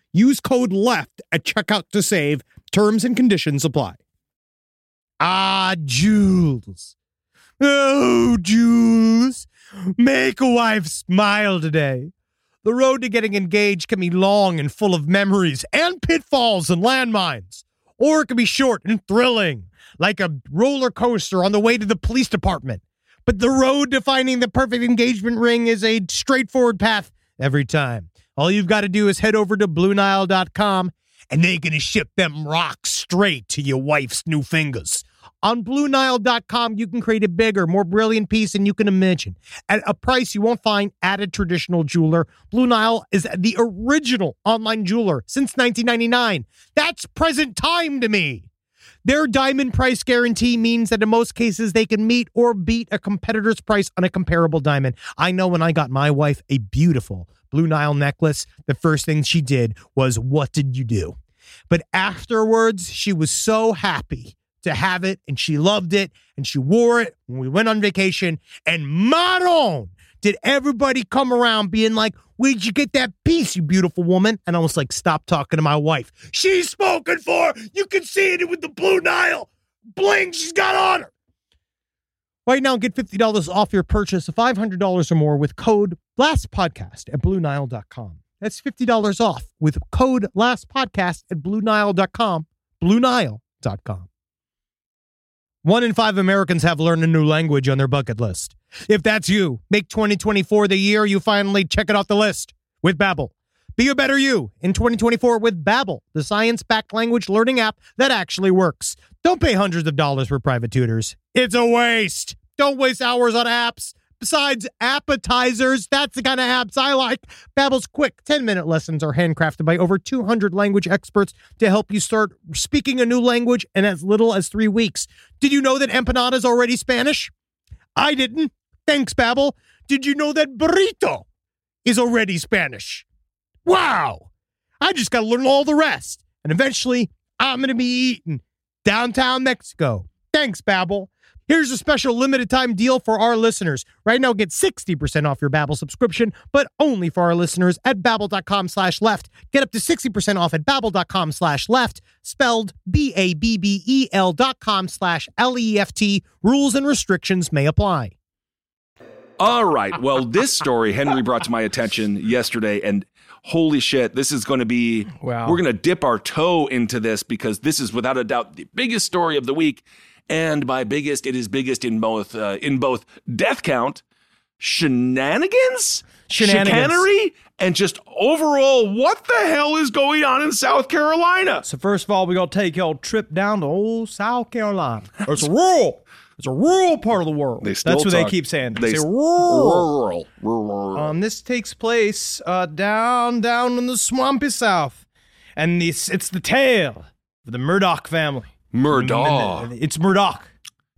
Use 0.13 0.39
code 0.39 0.73
LEFT 0.73 1.21
at 1.31 1.43
checkout 1.43 1.89
to 1.91 2.01
save. 2.01 2.41
Terms 2.71 3.03
and 3.03 3.15
conditions 3.15 3.65
apply. 3.65 3.95
Ah, 5.19 5.75
Jules. 5.85 6.95
Oh, 7.61 8.37
Jules. 8.41 9.47
Make 9.97 10.41
a 10.41 10.51
wife 10.51 10.87
smile 10.87 11.61
today. 11.61 12.11
The 12.63 12.73
road 12.73 13.01
to 13.01 13.09
getting 13.09 13.33
engaged 13.33 13.87
can 13.87 13.99
be 13.99 14.09
long 14.09 14.59
and 14.59 14.71
full 14.71 14.93
of 14.93 15.07
memories 15.07 15.65
and 15.73 16.01
pitfalls 16.01 16.69
and 16.69 16.83
landmines, 16.83 17.63
or 17.97 18.21
it 18.21 18.27
can 18.27 18.37
be 18.37 18.45
short 18.45 18.83
and 18.85 19.05
thrilling, 19.07 19.65
like 19.97 20.19
a 20.19 20.35
roller 20.51 20.91
coaster 20.91 21.43
on 21.43 21.53
the 21.53 21.59
way 21.59 21.77
to 21.77 21.85
the 21.85 21.95
police 21.95 22.29
department. 22.29 22.83
But 23.25 23.39
the 23.39 23.49
road 23.49 23.91
to 23.91 24.01
finding 24.01 24.39
the 24.39 24.47
perfect 24.47 24.83
engagement 24.83 25.37
ring 25.37 25.67
is 25.67 25.83
a 25.83 26.01
straightforward 26.09 26.79
path 26.79 27.11
every 27.39 27.65
time. 27.65 28.10
All 28.37 28.49
you've 28.49 28.67
got 28.67 28.81
to 28.81 28.89
do 28.89 29.09
is 29.09 29.19
head 29.19 29.35
over 29.35 29.57
to 29.57 29.67
BlueNile.com 29.67 30.91
and 31.29 31.43
they're 31.43 31.59
going 31.59 31.73
to 31.73 31.79
ship 31.79 32.09
them 32.15 32.47
rocks 32.47 32.89
straight 32.89 33.47
to 33.49 33.61
your 33.61 33.81
wife's 33.81 34.23
new 34.25 34.41
fingers. 34.41 35.03
On 35.43 35.63
BlueNile.com, 35.63 36.77
you 36.77 36.87
can 36.87 37.01
create 37.01 37.23
a 37.23 37.29
bigger, 37.29 37.67
more 37.67 37.83
brilliant 37.83 38.29
piece 38.29 38.53
than 38.53 38.65
you 38.65 38.73
can 38.73 38.87
imagine 38.87 39.37
at 39.67 39.83
a 39.85 39.93
price 39.93 40.33
you 40.33 40.41
won't 40.41 40.63
find 40.63 40.91
at 41.01 41.19
a 41.19 41.27
traditional 41.27 41.83
jeweler. 41.83 42.27
Blue 42.51 42.67
Nile 42.67 43.03
is 43.11 43.27
the 43.37 43.55
original 43.57 44.37
online 44.45 44.85
jeweler 44.85 45.23
since 45.27 45.57
1999. 45.57 46.45
That's 46.75 47.05
present 47.07 47.55
time 47.55 47.99
to 48.01 48.09
me. 48.09 48.45
Their 49.03 49.25
diamond 49.25 49.73
price 49.73 50.03
guarantee 50.03 50.57
means 50.57 50.89
that 50.89 51.01
in 51.01 51.09
most 51.09 51.33
cases 51.33 51.73
they 51.73 51.85
can 51.85 52.05
meet 52.05 52.29
or 52.33 52.53
beat 52.53 52.87
a 52.91 52.99
competitor's 52.99 53.59
price 53.59 53.89
on 53.97 54.03
a 54.03 54.09
comparable 54.09 54.59
diamond. 54.59 54.95
I 55.17 55.31
know 55.31 55.47
when 55.47 55.61
I 55.61 55.71
got 55.71 55.89
my 55.89 56.11
wife 56.11 56.43
a 56.49 56.59
beautiful 56.59 57.27
Blue 57.51 57.67
Nile 57.67 57.93
necklace, 57.93 58.45
the 58.65 58.73
first 58.73 59.05
thing 59.05 59.23
she 59.23 59.41
did 59.41 59.77
was, 59.95 60.17
What 60.17 60.51
did 60.51 60.75
you 60.75 60.83
do? 60.83 61.17
But 61.69 61.83
afterwards, 61.93 62.89
she 62.89 63.13
was 63.13 63.29
so 63.29 63.73
happy 63.73 64.37
to 64.63 64.73
have 64.73 65.03
it 65.03 65.19
and 65.27 65.39
she 65.39 65.57
loved 65.57 65.93
it 65.93 66.11
and 66.37 66.45
she 66.45 66.59
wore 66.59 67.01
it 67.01 67.15
when 67.27 67.39
we 67.39 67.49
went 67.49 67.67
on 67.67 67.81
vacation. 67.81 68.39
And 68.65 68.87
Maron, 68.87 69.89
did 70.21 70.37
everybody 70.43 71.03
come 71.03 71.33
around 71.33 71.71
being 71.71 71.93
like, 71.93 72.15
Where'd 72.37 72.65
you 72.65 72.71
get 72.71 72.93
that 72.93 73.11
piece, 73.23 73.55
you 73.55 73.61
beautiful 73.61 74.03
woman? 74.03 74.39
And 74.47 74.55
I 74.55 74.59
was 74.59 74.75
like, 74.75 74.91
Stop 74.91 75.25
talking 75.25 75.57
to 75.57 75.61
my 75.61 75.75
wife. 75.75 76.11
She's 76.31 76.69
spoken 76.69 77.19
for. 77.19 77.53
You 77.73 77.85
can 77.85 78.03
see 78.03 78.33
it 78.33 78.49
with 78.49 78.61
the 78.61 78.69
Blue 78.69 78.99
Nile 79.01 79.49
bling 79.95 80.31
she's 80.31 80.53
got 80.53 80.75
on 80.75 81.01
her. 81.01 81.11
Right 82.47 82.63
now, 82.63 82.75
get 82.77 82.95
$50 82.95 83.47
off 83.47 83.71
your 83.71 83.83
purchase 83.83 84.27
of 84.27 84.35
$500 84.35 85.11
or 85.11 85.15
more 85.15 85.37
with 85.37 85.55
code 85.55 85.97
LASTPODCAST 86.19 87.13
at 87.13 87.21
BlueNile.com. 87.21 88.19
That's 88.39 88.59
$50 88.59 89.21
off 89.21 89.43
with 89.59 89.77
code 89.91 90.27
LASTPODCAST 90.35 91.23
at 91.29 91.37
BlueNile.com. 91.37 92.47
BlueNile.com. 92.83 94.09
One 95.63 95.83
in 95.83 95.93
five 95.93 96.17
Americans 96.17 96.63
have 96.63 96.79
learned 96.79 97.03
a 97.03 97.07
new 97.07 97.23
language 97.23 97.69
on 97.69 97.77
their 97.77 97.87
bucket 97.87 98.19
list. 98.19 98.55
If 98.89 99.03
that's 99.03 99.29
you, 99.29 99.59
make 99.69 99.87
2024 99.89 100.67
the 100.67 100.75
year 100.77 101.05
you 101.05 101.19
finally 101.19 101.63
check 101.63 101.91
it 101.91 101.95
off 101.95 102.07
the 102.07 102.15
list 102.15 102.55
with 102.81 102.97
Babbel. 102.97 103.29
Be 103.75 103.87
a 103.87 103.95
better 103.95 104.17
you 104.17 104.51
in 104.61 104.73
2024 104.73 105.37
with 105.39 105.63
Babbel, 105.63 105.99
the 106.13 106.23
science-backed 106.23 106.93
language 106.93 107.29
learning 107.29 107.59
app 107.59 107.79
that 107.97 108.11
actually 108.11 108.51
works. 108.51 108.95
Don't 109.23 109.41
pay 109.41 109.53
hundreds 109.53 109.87
of 109.87 109.95
dollars 109.95 110.29
for 110.29 110.39
private 110.39 110.71
tutors. 110.71 111.15
It's 111.33 111.55
a 111.55 111.65
waste. 111.65 112.35
Don't 112.57 112.77
waste 112.77 113.01
hours 113.01 113.35
on 113.35 113.45
apps. 113.45 113.93
besides 114.21 114.69
appetizers. 114.79 115.87
That's 115.91 116.15
the 116.15 116.21
kind 116.21 116.39
of 116.39 116.45
apps 116.45 116.77
I 116.77 116.93
like. 116.93 117.19
Babbel's 117.57 117.87
quick 117.87 118.23
10-minute 118.23 118.65
lessons 118.65 119.03
are 119.03 119.13
handcrafted 119.13 119.65
by 119.65 119.77
over 119.77 119.97
200 119.97 120.53
language 120.53 120.87
experts 120.87 121.33
to 121.59 121.67
help 121.67 121.91
you 121.91 121.99
start 121.99 122.31
speaking 122.53 123.01
a 123.01 123.05
new 123.05 123.19
language 123.19 123.65
in 123.75 123.83
as 123.83 124.03
little 124.03 124.33
as 124.33 124.47
3 124.47 124.69
weeks. 124.69 125.07
Did 125.41 125.51
you 125.51 125.61
know 125.61 125.77
that 125.77 125.89
empanada 125.89 126.33
is 126.33 126.45
already 126.45 126.77
Spanish? 126.77 127.29
I 127.97 128.13
didn't. 128.13 128.53
Thanks, 128.87 129.13
Babbel. 129.13 129.53
Did 129.87 130.05
you 130.05 130.15
know 130.15 130.31
that 130.31 130.57
burrito 130.57 131.23
is 131.83 131.99
already 131.99 132.37
Spanish? 132.37 133.05
Wow. 133.65 134.29
I 134.79 134.93
just 134.93 135.11
got 135.11 135.21
to 135.21 135.25
learn 135.25 135.45
all 135.45 135.65
the 135.65 135.75
rest. 135.75 136.23
And 136.43 136.51
eventually, 136.51 137.09
I'm 137.39 137.59
going 137.59 137.67
to 137.69 137.75
be 137.75 138.11
eating 138.25 138.41
downtown 138.83 139.43
Mexico. 139.43 140.07
Thanks, 140.33 140.61
Babbel. 140.61 141.07
Here's 141.47 141.69
a 141.69 141.77
special 141.77 142.17
limited 142.17 142.49
time 142.49 142.75
deal 142.75 142.99
for 143.01 143.19
our 143.19 143.35
listeners. 143.35 143.83
Right 144.05 144.21
now, 144.21 144.31
get 144.31 144.51
60% 144.51 145.27
off 145.27 145.41
your 145.41 145.49
Babbel 145.49 145.77
subscription, 145.77 146.31
but 146.53 146.67
only 146.79 147.09
for 147.09 147.23
our 147.23 147.35
listeners 147.35 147.77
at 147.83 147.97
babbel.com 147.97 148.69
slash 148.69 149.01
left. 149.01 149.29
Get 149.51 149.61
up 149.61 149.71
to 149.71 149.77
60% 149.79 150.39
off 150.39 150.53
at 150.53 150.65
babbel.com 150.65 151.33
slash 151.33 151.67
left, 151.67 152.01
spelled 152.21 152.71
B-A-B-B-E-L 152.89 154.31
dot 154.31 154.59
com 154.61 154.87
slash 154.87 155.27
L-E-F-T. 155.37 156.23
Rules 156.41 156.73
and 156.73 156.87
restrictions 156.87 157.51
may 157.51 157.65
apply. 157.65 158.11
All 159.41 159.65
right. 159.65 159.99
Well, 159.99 160.23
this 160.23 160.53
story 160.53 160.93
Henry 160.93 161.23
brought 161.23 161.43
to 161.45 161.51
my 161.51 161.61
attention 161.61 162.15
yesterday, 162.15 162.79
and 162.79 163.05
holy 163.43 163.79
shit, 163.79 164.15
this 164.15 164.31
is 164.31 164.45
going 164.45 164.59
to 164.59 164.65
be. 164.65 165.07
Wow. 165.21 165.49
We're 165.49 165.57
going 165.57 165.65
to 165.65 165.73
dip 165.73 166.03
our 166.03 166.19
toe 166.19 166.67
into 166.67 166.99
this 166.99 167.23
because 167.23 167.59
this 167.59 167.79
is 167.79 167.91
without 167.93 168.17
a 168.17 168.23
doubt 168.23 168.55
the 168.55 168.67
biggest 168.73 169.05
story 169.05 169.37
of 169.37 169.45
the 169.45 169.53
week, 169.53 169.83
and 170.29 170.65
by 170.65 170.83
biggest, 170.83 171.25
it 171.25 171.35
is 171.35 171.47
biggest 171.47 171.83
in 171.83 171.99
both 171.99 172.35
uh, 172.35 172.57
in 172.61 172.77
both 172.77 173.05
death 173.35 173.63
count, 173.63 174.03
shenanigans, 174.57 176.03
Shenanigans. 176.29 176.69
chicanery, 176.69 177.33
and 177.59 177.75
just 177.75 177.99
overall, 178.07 178.93
what 178.93 179.23
the 179.25 179.47
hell 179.47 179.75
is 179.75 179.91
going 179.91 180.23
on 180.23 180.41
in 180.41 180.51
South 180.51 180.87
Carolina? 180.87 181.61
So 181.63 181.77
first 181.77 182.05
of 182.05 182.11
all, 182.11 182.27
we're 182.27 182.35
gonna 182.35 182.47
take 182.47 182.75
y'all 182.75 182.95
trip 182.95 183.33
down 183.33 183.61
to 183.61 183.65
old 183.65 184.09
South 184.09 184.51
Carolina. 184.51 185.03
It's 185.19 185.47
rural. 185.47 186.00
It's 186.41 186.47
a 186.47 186.51
rural 186.51 186.97
part 186.97 187.21
of 187.21 187.27
the 187.27 187.33
world. 187.33 187.63
They 187.63 187.75
still 187.75 187.93
That's 187.93 188.03
what 188.03 188.13
they 188.13 188.25
keep 188.27 188.47
saying. 188.47 188.73
They, 188.73 188.93
They 188.93 188.97
say 188.97 189.05
rural. 189.05 190.07
rural, 190.07 190.27
rural. 190.41 190.97
Um, 190.97 191.19
this 191.19 191.39
takes 191.39 191.75
place 191.75 192.41
uh, 192.47 192.65
down, 192.65 193.41
down 193.41 193.77
in 193.77 193.85
the 193.85 193.95
swampy 193.95 194.49
south, 194.49 195.05
and 195.55 195.79
this 195.79 196.09
it's 196.09 196.29
the 196.29 196.39
tale 196.39 197.05
of 197.45 197.51
the 197.51 197.59
Murdaugh 197.59 198.07
family. 198.07 198.47
Murdaugh. 198.73 199.77
It's 199.79 199.97
Murdaugh. 199.99 200.39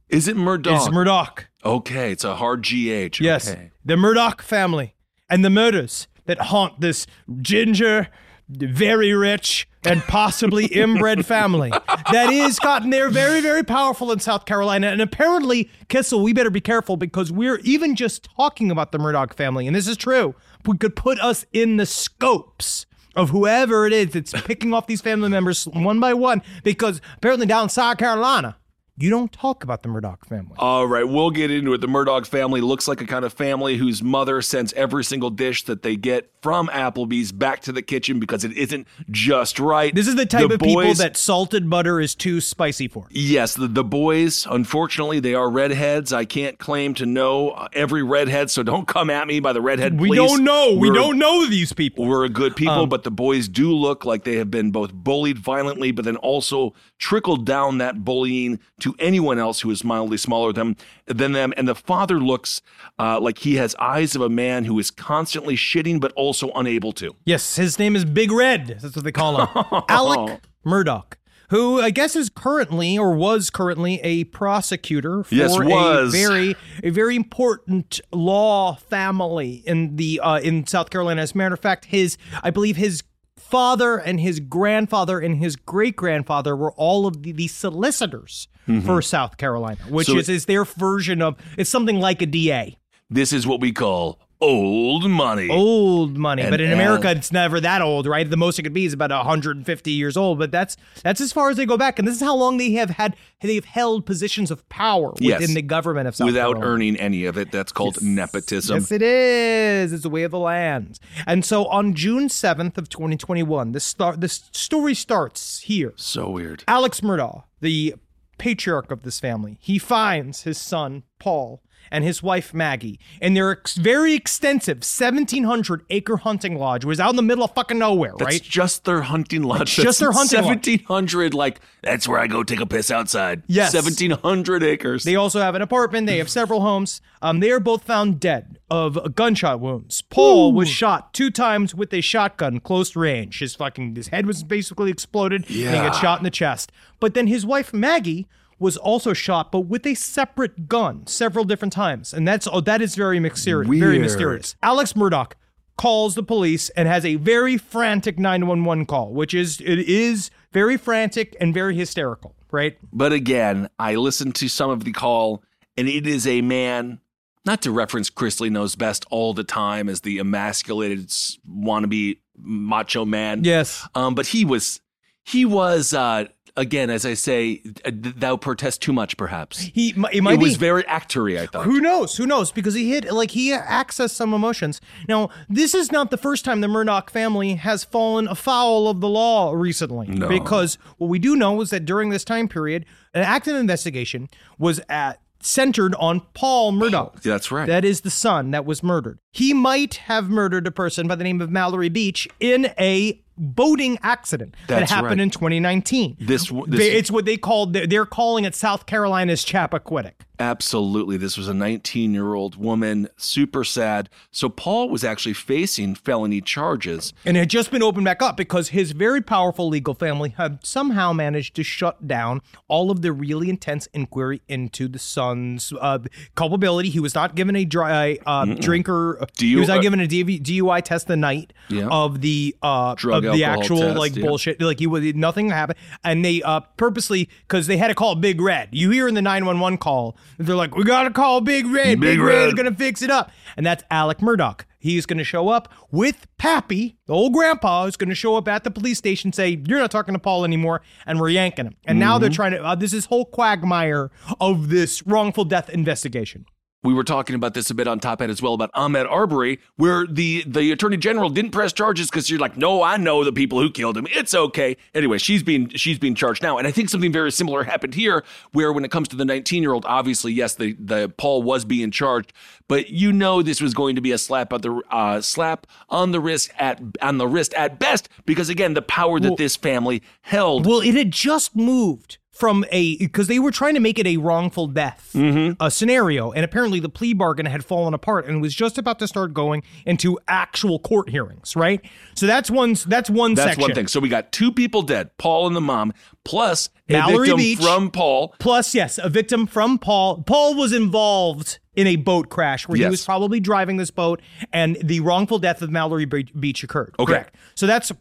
Is 0.08 0.29
it 0.29 0.38
Murdaugh? 0.38 0.77
It's 0.77 0.88
Murdaugh. 0.88 1.43
Okay, 1.65 2.13
it's 2.13 2.23
a 2.23 2.38
hard 2.38 2.62
GH. 2.63 3.19
Yes, 3.19 3.49
Okay. 3.51 3.71
the 3.84 3.95
Murdaugh 3.95 4.39
family 4.39 4.95
and 5.29 5.43
the 5.43 5.49
murders 5.49 6.08
that 6.23 6.39
haunt 6.39 6.79
this 6.79 7.06
ginger, 7.41 8.08
very 8.49 9.13
rich, 9.13 9.67
and 9.86 10.01
possibly 10.03 10.65
inbred 10.71 11.25
family 11.25 11.71
that 12.12 12.29
is 12.32 12.60
gotten 12.60 12.89
there 12.89 13.10
very, 13.10 13.41
very 13.41 13.63
powerful 13.63 14.12
in 14.12 14.19
South 14.19 14.45
Carolina. 14.45 14.88
And 14.88 15.01
apparently, 15.01 15.69
Kissel, 15.89 16.21
we 16.23 16.34
better 16.34 16.49
be 16.49 16.62
careful 16.62 16.97
because 16.97 17.32
we're 17.32 17.60
even 17.60 17.95
just 17.95 18.29
talking 18.36 18.71
about 18.71 18.91
the 18.91 18.97
Murdaugh 18.97 19.34
family, 19.34 19.67
and 19.67 19.75
this 19.75 19.88
is 19.88 19.97
true. 19.97 20.36
We 20.65 20.77
could 20.77 20.95
put 20.95 21.19
us 21.19 21.45
in 21.51 21.77
the 21.77 21.86
scopes 21.86 22.86
of 23.15 23.29
whoever 23.29 23.86
it 23.86 23.93
is 23.93 24.12
that's 24.12 24.34
picking 24.43 24.73
off 24.73 24.88
these 24.88 25.01
family 25.01 25.29
members 25.29 25.65
one 25.65 25.99
by 25.99 26.13
one 26.13 26.41
because 26.63 26.99
apparently 27.17 27.45
down 27.45 27.63
in 27.63 27.69
South 27.69 27.97
Carolina, 27.97 28.58
you 28.95 29.10
don't 29.10 29.32
talk 29.32 29.63
about 29.63 29.82
the 29.82 29.89
Murdaugh 29.89 30.23
family. 30.25 30.56
All 30.60 30.86
right, 30.86 31.08
we'll 31.08 31.32
get 31.32 31.49
into 31.49 31.73
it. 31.73 31.82
The 31.82 31.88
Murdaugh 31.88 32.27
family 32.27 32.62
looks 32.62 32.88
like 32.88 33.01
a 33.01 33.08
kind 33.08 33.25
of 33.25 33.34
family 33.34 33.77
whose 33.77 34.03
mother 34.03 34.41
sends 34.41 34.71
every 34.73 35.03
single 35.03 35.32
dish 35.32 35.63
that 35.63 35.82
they 35.82 35.95
get 35.95 36.29
from 36.43 36.67
Applebee's 36.67 37.32
back 37.32 37.62
to 37.62 37.71
the 37.71 37.82
kitchen 37.82 38.19
because 38.19 38.43
it 38.43 38.51
isn't 38.56 38.88
just 39.10 39.60
right. 39.60 39.95
This 39.95 40.08
is 40.08 40.15
the 40.15 40.25
type 40.27 40.47
The 40.49 40.56
of 40.56 40.60
people 40.62 40.93
that 40.95 41.17
salted 41.17 41.67
butter 41.69 41.99
is 41.99 42.13
too 42.13 42.39
spicy 42.39 42.88
for. 42.88 43.08
Yes, 43.10 43.56
the, 43.56 43.67
the 43.67 43.84
boys, 43.84 44.45
unfortunately, 44.49 45.19
they 45.19 45.34
are 45.34 45.49
redheads. 45.49 46.13
I 46.13 46.25
can't 46.25 46.60
claim 46.60 46.93
to 46.95 47.06
know 47.08 47.67
every 47.73 48.03
redhead, 48.03 48.51
so 48.51 48.62
don't 48.62 48.88
come 48.88 49.10
at 49.10 49.25
me 49.27 49.39
by 49.39 49.53
the 49.53 49.62
redhead, 49.62 49.99
We 49.99 50.10
please. 50.10 50.17
don't 50.17 50.43
know. 50.43 50.73
We 50.73 50.89
We're- 50.91 50.95
don't 51.01 51.17
know 51.17 51.47
these 51.47 51.73
people. 51.73 52.06
We're 52.06 52.25
a 52.25 52.29
good 52.29 52.56
people, 52.56 52.84
Um, 52.84 52.89
but 52.89 53.03
the 53.03 53.12
boys 53.12 53.47
do 53.47 53.73
look 53.73 54.06
like 54.06 54.23
they 54.23 54.36
have 54.36 54.51
been 54.51 54.69
both 54.71 54.93
bullied 54.93 55.39
violently, 55.39 55.91
but 55.91 56.06
then 56.06 56.17
also 56.17 56.73
trickled 56.99 57.45
down 57.45 57.79
that 57.79 58.03
bullying 58.03 58.60
to 58.84 58.93
anyone 59.00 59.39
else 59.39 59.62
who 59.62 59.72
is 59.72 59.82
mildly 59.86 60.17
smaller 60.17 60.52
than, 60.52 60.76
than 61.06 61.32
them. 61.32 61.54
And 61.56 61.69
the 61.69 61.76
father 61.76 62.19
looks 62.19 62.62
uh, 63.00 63.17
like 63.17 63.39
he 63.39 63.56
has 63.56 63.76
eyes 63.80 64.13
of 64.13 64.22
a 64.22 64.28
man 64.28 64.65
who 64.65 64.78
is 64.78 64.91
constantly 64.91 65.56
shitting, 65.56 66.02
but 66.02 66.12
also 66.17 66.52
unable 66.52 66.91
to. 66.93 67.15
Yes, 67.24 67.56
his 67.56 67.80
name 67.80 67.96
is 67.96 68.04
Big 68.04 68.30
Red. 68.30 68.80
That's 68.82 68.93
what 68.93 69.06
they 69.06 69.13
call 69.13 69.46
him. 69.46 69.84
Alec 69.89 70.41
Murdaugh, 70.65 71.13
who 71.50 71.80
I 71.80 71.91
guess 71.91 72.17
is 72.17 72.30
currently 72.30 72.98
or 72.98 73.15
was 73.15 73.50
currently 73.50 74.02
a 74.02 74.26
prosecutor 74.26 75.24
for 75.24 75.34
Yes, 75.34 75.58
a 75.58 76.10
very 76.12 76.58
a 76.84 76.89
very 76.89 77.15
important 77.15 78.02
law 78.12 78.76
family 78.76 79.63
in 79.65 79.96
the 79.96 80.19
uh, 80.19 80.39
in 80.39 80.67
South 80.67 80.89
Carolina. 80.89 81.22
As 81.22 81.32
a 81.32 81.38
matter 81.38 81.54
of 81.54 81.62
fact, 81.62 81.86
his 81.86 82.17
I 82.43 82.50
believe 82.50 82.76
his 82.76 83.02
father 83.38 83.98
and 83.98 84.19
his 84.19 84.41
grandfather 84.41 85.19
and 85.19 85.38
his 85.38 85.56
great 85.56 85.96
grandfather 85.96 86.54
were 86.54 86.74
all 86.74 87.08
of 87.08 87.24
the, 87.24 87.32
the 87.32 87.48
solicitors 87.48 88.50
for 88.86 89.02
South 89.02 89.38
Carolina, 89.38 89.78
which 89.89 90.08
Mm-hmm. 90.08 90.13
So 90.13 90.19
is, 90.19 90.30
is 90.30 90.45
their 90.45 90.65
version 90.65 91.21
of 91.21 91.36
it's 91.58 91.69
something 91.69 91.99
like 91.99 92.21
a 92.21 92.26
DA. 92.26 92.78
This 93.10 93.32
is 93.34 93.45
what 93.45 93.60
we 93.62 93.71
call 93.71 94.19
old 94.41 95.10
money. 95.10 95.49
old 95.49 96.17
money. 96.17 96.41
And 96.41 96.52
but 96.52 96.60
in 96.60 96.73
America, 96.73 97.10
it's 97.12 97.32
never 97.32 97.62
that 97.62 97.82
old, 97.82 98.06
right? 98.08 98.30
The 98.30 98.36
most 98.36 98.60
it 98.60 98.63
could 98.63 98.73
be 98.73 98.84
is 98.84 98.91
about 98.91 99.10
150 99.10 99.91
years 99.91 100.17
old. 100.17 100.38
But 100.39 100.52
that's 100.52 100.76
that's 101.04 101.21
as 101.21 101.32
far 101.32 101.49
as 101.49 101.56
they 101.58 101.65
go 101.65 101.78
back, 101.78 101.97
and 101.97 102.06
this 102.08 102.15
is 102.15 102.21
how 102.21 102.36
long 102.36 102.58
they 102.58 102.71
have 102.73 102.89
had 102.89 103.15
they've 103.41 103.63
held 103.63 104.06
positions 104.06 104.52
of 104.52 104.67
power 104.67 105.13
Yes. 105.19 105.39
within 105.41 105.56
the 105.56 105.62
government 105.62 106.08
of 106.10 106.15
South 106.15 106.28
Carolina. 106.28 106.49
Without 106.49 106.60
Carolina. 106.62 106.73
earning 106.73 106.95
any 106.97 107.23
of 107.26 107.38
it. 107.38 107.52
That's 107.52 107.71
called 107.71 108.02
nepotism. 108.02 108.78
Yes, 108.80 108.91
it 108.91 109.02
is. 109.02 109.93
It's 109.93 110.04
the 110.04 110.10
way 110.10 110.23
of 110.23 110.32
the 110.32 110.39
land. 110.39 110.99
And 111.26 111.45
so 111.45 111.65
on 111.67 111.93
June 111.93 112.28
7th 112.28 112.78
of 112.78 112.89
2021, 112.89 113.71
this 113.71 113.84
start 113.86 114.19
this 114.19 114.49
story 114.52 114.93
starts 114.95 115.60
here. 115.62 115.93
so 115.95 116.30
weird. 116.30 116.63
Alex 116.67 116.99
Murdaugh, 117.02 117.43
the 117.62 117.95
patriarch 118.43 118.91
of 118.91 119.03
this 119.03 119.21
family, 119.21 119.58
he 119.62 119.79
finds 119.79 120.41
his 120.41 120.58
son, 120.58 121.03
Paul, 121.17 121.63
and 121.93 122.03
his 122.03 122.21
wife, 122.21 122.53
Maggie, 122.53 122.99
in 123.21 123.36
their 123.36 123.51
ex- 123.51 123.75
very 123.75 124.13
extensive 124.15 124.79
1,700 124.79 125.86
acre 125.89 126.17
hunting 126.17 126.58
lodge, 126.58 126.84
was 126.84 126.99
out 126.99 127.12
in 127.12 127.15
the 127.15 127.21
middle 127.21 127.43
of 127.45 127.51
fucking 127.53 127.77
nowhere, 127.77 128.13
That's 128.17 128.34
right? 128.36 128.41
just 128.41 128.84
their 128.84 129.03
hunting 129.03 129.43
lodge. 129.43 129.75
just 129.75 129.99
their 129.99 130.12
hunting 130.12 130.38
lodge. 130.39 130.45
Seventeen 130.47 130.84
hundred. 130.86 131.34
Like 131.34 131.62
that's 131.82 132.08
where 132.08 132.19
I 132.19 132.27
go 132.27 132.43
take 132.43 132.60
a 132.60 132.65
piss 132.65 132.91
outside. 132.91 133.43
Yes. 133.47 133.71
seventeen 133.71 134.12
hundred 134.12 134.63
acres. 134.63 135.03
They 135.06 135.15
also 135.15 135.39
have 135.39 135.56
an 135.56 135.62
apartment. 135.62 136.08
They 136.08 136.17
have 136.17 136.29
several 136.29 136.62
homes. 136.62 136.99
Um, 137.21 137.39
they 137.39 137.51
are 137.51 137.60
both 137.60 137.84
found 137.84 138.19
dead 138.19 138.60
of 138.69 139.15
gunshot 139.15 139.60
wounds. 139.60 140.01
Paul 140.01 140.51
was 140.51 140.67
shot 140.67 141.13
two 141.13 141.29
times 141.29 141.75
with 141.75 141.93
a 141.93 142.01
shotgun, 142.01 142.60
close 142.60 142.95
range. 142.95 143.39
His 143.39 143.56
fucking 143.56 143.95
his 143.95 144.08
head 144.08 144.25
was 144.25 144.43
basically 144.43 144.89
exploded. 144.91 145.43
And 145.43 145.49
he 145.49 145.63
got 145.63 145.95
shot 145.95 146.19
in 146.19 146.23
the 146.23 146.32
chest. 146.32 146.71
But 146.99 147.13
then 147.13 147.27
his 147.27 147.45
wife 147.45 147.71
Maggie 147.73 148.27
was 148.63 148.78
also 148.78 149.13
shot, 149.13 149.52
but 149.52 149.62
with 149.62 149.86
a 149.86 149.93
separate 149.93 150.67
gun, 150.67 151.06
several 151.06 151.43
different 151.43 151.73
times. 151.73 152.13
And 152.13 152.28
that's 152.28 152.47
oh, 152.52 152.62
that 152.62 152.82
is 152.82 152.95
very 152.95 153.19
mysterious. 153.19 153.69
Very 153.69 153.99
mysterious. 153.99 154.56
Alex 154.63 154.93
Murdaugh 154.93 155.34
calls 155.78 156.15
the 156.15 156.23
police 156.23 156.69
and 156.71 156.88
has 156.88 157.06
a 157.06 157.15
very 157.15 157.58
frantic 157.58 158.17
911 158.17 158.86
call, 158.86 159.12
which 159.12 159.34
is 159.34 159.60
it 159.60 159.80
is 159.80 160.32
very 160.54 160.78
frantic 160.78 161.36
and 161.39 161.54
very 161.54 161.76
hysterical, 161.76 162.36
right? 162.52 162.78
But 162.91 163.12
again, 163.12 163.69
I 163.78 163.95
listened 163.95 164.36
to 164.36 164.47
some 164.47 164.69
of 164.69 164.86
the 164.86 164.93
call, 164.93 165.43
and 165.78 165.88
it 165.88 166.08
is 166.08 166.26
a 166.26 166.41
man. 166.41 166.99
Not 167.45 167.62
to 167.63 167.71
reference 167.71 168.10
Chrisley 168.10 168.49
Knows 168.49 168.78
Best 168.78 169.06
all 169.12 169.34
the 169.34 169.43
time 169.43 169.89
as 169.89 169.99
the 169.99 170.17
emasculated 170.17 171.10
wannabe 171.45 172.19
macho 172.38 173.04
man. 173.04 173.43
Yes. 173.43 173.86
Um, 173.95 174.15
but 174.15 174.28
he 174.28 174.45
was, 174.45 174.80
he 175.26 175.43
was 175.43 175.93
uh, 175.93 176.28
again, 176.56 176.89
as 176.89 177.06
I 177.06 177.13
say, 177.13 177.62
uh, 177.86 177.92
thou 177.94 178.38
protest 178.38 178.82
too 178.82 178.94
much, 178.94 179.18
perhaps. 179.18 179.60
He 179.60 179.89
it 179.89 179.98
might 179.98 180.13
it 180.13 180.39
be 180.39 180.44
was 180.46 180.56
very 180.58 180.84
actory. 180.84 181.39
I 181.39 181.48
thought. 181.48 181.66
Who 181.66 181.82
knows? 181.82 182.18
Who 182.18 182.26
knows? 182.26 182.52
Because 182.52 182.74
he 182.74 182.92
hit 182.92 183.12
like 183.12 183.32
he 183.32 183.52
accessed 183.52 184.16
some 184.16 184.34
emotions. 184.34 184.82
Now, 185.08 185.30
this 185.50 185.74
is 185.74 185.92
not 185.92 186.12
the 186.12 186.18
first 186.18 186.46
time 186.46 186.62
the 186.62 186.68
Murdaugh 186.68 187.10
family 187.10 187.56
has 187.56 187.84
fallen 187.84 188.28
afoul 188.28 188.88
of 188.88 189.02
the 189.02 189.10
law 189.10 189.52
recently. 189.54 190.08
No. 190.08 190.28
Because 190.28 190.78
what 190.98 191.08
we 191.08 191.20
do 191.20 191.36
know 191.36 191.62
is 191.62 191.70
that 191.72 191.86
during 191.86 192.10
this 192.10 192.24
time 192.24 192.48
period, 192.48 192.86
an 193.13 193.24
active 193.24 193.56
investigation 193.56 194.30
was 194.58 194.80
at 194.89 195.20
centered 195.46 195.94
on 195.96 196.22
Paul 196.34 196.72
Murdaugh. 196.74 197.22
That's 197.22 197.52
right. 197.52 197.68
That 197.68 197.84
is 197.84 198.02
the 198.02 198.10
son 198.10 198.52
that 198.52 198.66
was 198.66 198.82
murdered. 198.82 199.20
He 199.32 199.54
might 199.54 199.96
have 199.96 200.30
murdered 200.30 200.66
a 200.68 200.72
person 200.72 201.08
by 201.08 201.16
the 201.16 201.24
name 201.24 201.42
of 201.42 201.52
Mallory 201.52 201.89
Beach 201.89 202.28
in 202.39 202.72
a 202.80 203.23
boating 203.38 203.98
accident 204.04 204.56
That's 204.67 204.89
that 204.91 204.96
happened 204.96 205.19
right. 205.19 205.19
in 205.22 205.30
2019. 205.30 206.17
This- 206.19 206.52
this- 206.67 206.80
it's 206.82 207.12
what 207.12 207.26
they 207.26 207.38
called 207.38 207.74
they're- 207.74 207.88
they're 207.88 208.06
calling 208.06 208.46
it 208.46 208.56
South 208.56 208.86
Carolina's 208.86 209.43
Chappaquiddick. 209.46 210.13
Absolutely. 210.43 211.15
This 211.15 211.38
was 211.38 211.47
a 211.47 211.53
19 211.53 212.13
year 212.13 212.34
old 212.34 212.58
woman, 212.58 213.08
super 213.15 213.63
sad. 213.63 214.10
So 214.29 214.49
Paul 214.49 214.89
was 214.89 215.03
actually 215.06 215.34
facing 215.34 215.95
felony 215.95 216.41
charges. 216.41 217.13
And 217.25 217.38
it 217.38 217.41
had 217.41 217.49
just 217.49 217.71
been 217.71 217.82
opened 217.82 218.03
back 218.03 218.21
up 218.21 218.36
because 218.36 218.69
his 218.69 218.91
very 218.91 219.21
powerful 219.21 219.69
legal 219.69 219.93
family 219.93 220.34
had 220.38 220.60
somehow 220.65 221.13
managed 221.13 221.56
to 221.56 221.63
shut 221.63 222.08
down 222.08 222.41
all 222.67 222.91
of 222.91 223.01
the 223.01 223.13
really 223.13 223.49
intense 223.49 223.88
inquiry 223.93 224.41
into 224.49 224.89
the 224.89 224.99
son's 224.99 225.71
uh, 225.79 225.99
culpability. 226.36 226.89
He 226.89 226.99
was 226.99 227.15
not 227.15 227.36
given 227.36 227.56
a 227.56 227.63
dry 227.63 228.17
uh, 228.25 228.45
drinker. 228.45 229.25
he 229.39 229.56
was 229.56 229.69
not 229.69 229.82
given 229.82 230.01
a 230.01 230.08
DUI 230.08 230.82
test 230.84 231.08
the 231.08 231.15
night 231.15 231.53
Yeah. 231.69 231.88
of 231.88 232.19
the 232.19 232.53
uh, 232.62 232.95
Drug, 232.95 233.23
of 233.23 233.34
the 233.34 233.45
actual 233.45 233.77
test, 233.79 233.97
like 233.97 234.15
yeah. 234.15 234.25
bullshit. 234.25 234.62
Like 234.62 234.79
he 234.79 234.88
was 234.88 235.03
nothing 235.15 235.49
happened, 235.51 235.79
and 236.03 236.23
they 236.25 236.41
uh, 236.43 236.60
purposely 236.75 237.29
because 237.47 237.67
they 237.67 237.77
had 237.77 237.88
to 237.88 237.95
call 237.95 238.15
Big 238.15 238.41
Red. 238.41 238.69
You 238.73 238.89
hear 238.89 239.08
in 239.08 239.13
the 239.13 239.21
nine 239.21 239.45
one 239.45 239.60
one 239.62 239.77
call, 239.77 240.17
they're 240.38 240.56
like, 240.56 240.76
"We 240.76 240.84
gotta 240.84 241.12
call 241.12 241.41
Big 241.41 241.65
Red. 241.67 242.00
Big, 242.00 242.02
Big 242.02 242.19
Red 242.19 242.48
is 242.48 242.54
Red." 242.54 242.58
gonna 242.58 242.76
fix 242.76 243.02
it 243.02 243.10
up," 243.12 243.32
and 243.58 243.65
that's 243.65 243.84
Alec 243.91 244.19
Murdaugh. 244.19 244.62
He's 244.80 245.06
going 245.06 245.17
to 245.17 245.24
show 245.24 245.48
up 245.48 245.72
with 245.91 246.28
Pappy, 246.38 246.98
the 247.08 247.13
old 247.13 247.32
grandpa, 247.32 247.86
is 247.86 247.96
going 247.96 248.10
to 248.10 248.15
show 248.15 248.36
up 248.36 248.50
at 248.50 248.65
the 248.65 248.69
police 248.69 248.98
station, 248.98 249.32
say, 249.32 249.62
You're 249.65 249.80
not 249.80 249.91
talking 249.91 250.13
to 250.13 250.19
Paul 250.19 250.43
anymore, 250.43 250.82
and 251.06 251.22
we're 251.22 251.30
yanking 251.30 251.67
him. 251.67 251.78
And 251.86 252.00
now 252.00 252.17
they're 252.17 252.30
Mm-hmm. 252.30 252.36
trying 252.36 252.52
to, 252.52 252.62
uh, 252.65 252.76
this 252.76 252.91
is 252.91 253.06
whole 253.06 253.24
quagmire 253.24 254.12
of 254.41 254.67
this 254.67 255.02
wrongful 255.08 255.46
death 255.46 255.69
investigation. 255.69 256.43
We 256.84 256.93
were 256.93 257.06
talking 257.06 257.36
about 257.36 257.54
this 257.54 257.69
a 257.69 257.74
bit 257.74 257.88
on 257.88 258.00
Top 258.00 258.19
Hat 258.19 258.30
as 258.30 258.41
well 258.41 258.54
about 258.54 258.72
Ahmaud 258.74 259.10
Arbery, 259.10 259.60
where 259.78 260.06
the, 260.06 260.43
the 260.46 260.72
attorney 260.72 260.98
general 260.98 261.30
didn't 261.30 261.52
press 261.52 261.72
charges 261.72 262.10
because 262.10 262.30
you're 262.30 262.39
like, 262.39 262.58
no, 262.58 262.84
I 262.84 262.98
know 262.98 263.24
the 263.24 263.32
people 263.32 263.62
who 263.62 263.72
killed 263.72 263.98
him. 263.98 264.06
It's 264.12 264.34
okay. 264.34 264.76
Anyway, 264.93 265.17
she's 265.17 265.43
being 265.43 265.69
she's 265.69 265.98
being 265.98 266.13
charged 266.13 266.43
now, 266.43 266.58
and 266.58 266.67
I 266.67 266.72
think 266.72 266.89
something 266.89 267.12
very 267.12 267.32
similar 267.32 267.63
happened 267.63 267.96
here, 267.96 268.24
where 268.52 268.74
when 268.74 268.84
it 268.84 268.91
comes 268.91 269.08
to 269.10 269.15
the 269.15 269.26
19 269.26 269.63
year 269.63 269.74
old, 269.74 269.86
obviously, 269.86 270.34
yes, 270.34 270.56
the 270.56 270.74
the 270.74 271.10
Paul 271.17 271.41
was 271.41 271.63
being 271.63 271.89
charged, 271.89 272.34
but 272.67 272.89
you 272.89 273.13
know 273.13 273.41
this 273.41 273.62
was 273.62 273.74
going 273.74 273.96
to 273.96 274.02
be 274.02 274.12
a 274.12 274.17
slap 274.17 274.52
on 274.52 274.62
the 274.62 274.82
uh, 274.91 275.22
slap 275.22 275.67
on 275.89 276.12
the 276.12 276.19
wrist 276.19 276.52
at 276.60 276.82
on 277.02 277.17
the 277.17 277.28
wrist 277.28 277.54
at 277.54 277.80
best, 277.80 278.10
because 278.26 278.50
again, 278.50 278.74
the 278.74 278.82
power 278.82 279.19
that 279.19 279.38
this 279.38 279.56
family 279.56 280.04
held. 280.22 280.65
Well, 280.65 280.82
it 280.82 280.96
had 280.96 281.12
just 281.12 281.56
moved 281.56 282.17
from 282.43 282.65
a 282.71 282.97
because 282.97 283.27
they 283.29 283.39
were 283.39 283.51
trying 283.51 283.73
to 283.73 283.79
make 283.79 283.97
it 283.97 284.06
a 284.06 284.17
wrongful 284.17 284.67
death 284.67 285.12
Mm-hmm. 285.13 285.53
a 285.63 285.71
scenario, 285.71 286.34
and 286.34 286.43
apparently 286.43 286.82
the 286.82 286.89
plea 286.89 287.13
bargain 287.13 287.45
had 287.45 287.63
fallen 287.63 287.93
apart 287.93 288.25
and 288.25 288.41
was 288.41 288.53
just 288.53 288.77
about 288.77 288.99
to 288.99 289.08
start 289.08 289.34
going 289.34 289.63
into 289.86 290.19
actual 290.27 290.77
court 290.79 291.10
hearings. 291.10 291.56
Right, 291.56 291.79
so 292.15 292.27
that's 292.27 292.51
one 292.51 292.75
that's 292.86 293.10
one 293.10 293.34
That's 293.36 293.51
section. 293.51 293.62
one 293.62 293.73
thing. 293.73 293.88
So 293.88 294.01
we 294.01 294.10
got 294.10 294.34
two 294.34 294.51
people 294.51 294.82
dead, 294.82 295.17
Paul 295.17 295.47
and 295.47 295.56
the 295.56 295.62
mom, 295.62 295.93
plus 296.25 296.69
a 296.89 296.93
Mallory 296.93 297.27
victim 297.27 297.38
Beach. 297.38 297.60
from 297.60 297.91
Paul. 297.91 298.36
Plus, 298.39 298.75
yes, 298.75 298.97
a 298.97 299.08
victim 299.08 299.47
from 299.47 299.77
Paul. 299.77 300.21
Paul 300.23 300.56
was 300.56 300.73
involved 300.73 301.60
in 301.75 301.88
a 301.88 301.95
boat 301.95 302.29
crash 302.29 302.67
where 302.67 302.77
he 302.77 302.86
was 302.86 303.06
probably 303.06 303.39
driving 303.39 303.77
this 303.77 303.89
boat, 303.91 304.21
and 304.51 304.77
the 304.84 304.99
wrongful 304.99 305.39
death 305.39 305.62
of 305.62 305.71
Mallory 305.71 306.06
Beach 306.06 306.62
occurred. 306.63 306.93
Okay. 306.99 307.13
Correct. 307.13 307.36
So 307.56 307.67
that's 307.67 307.91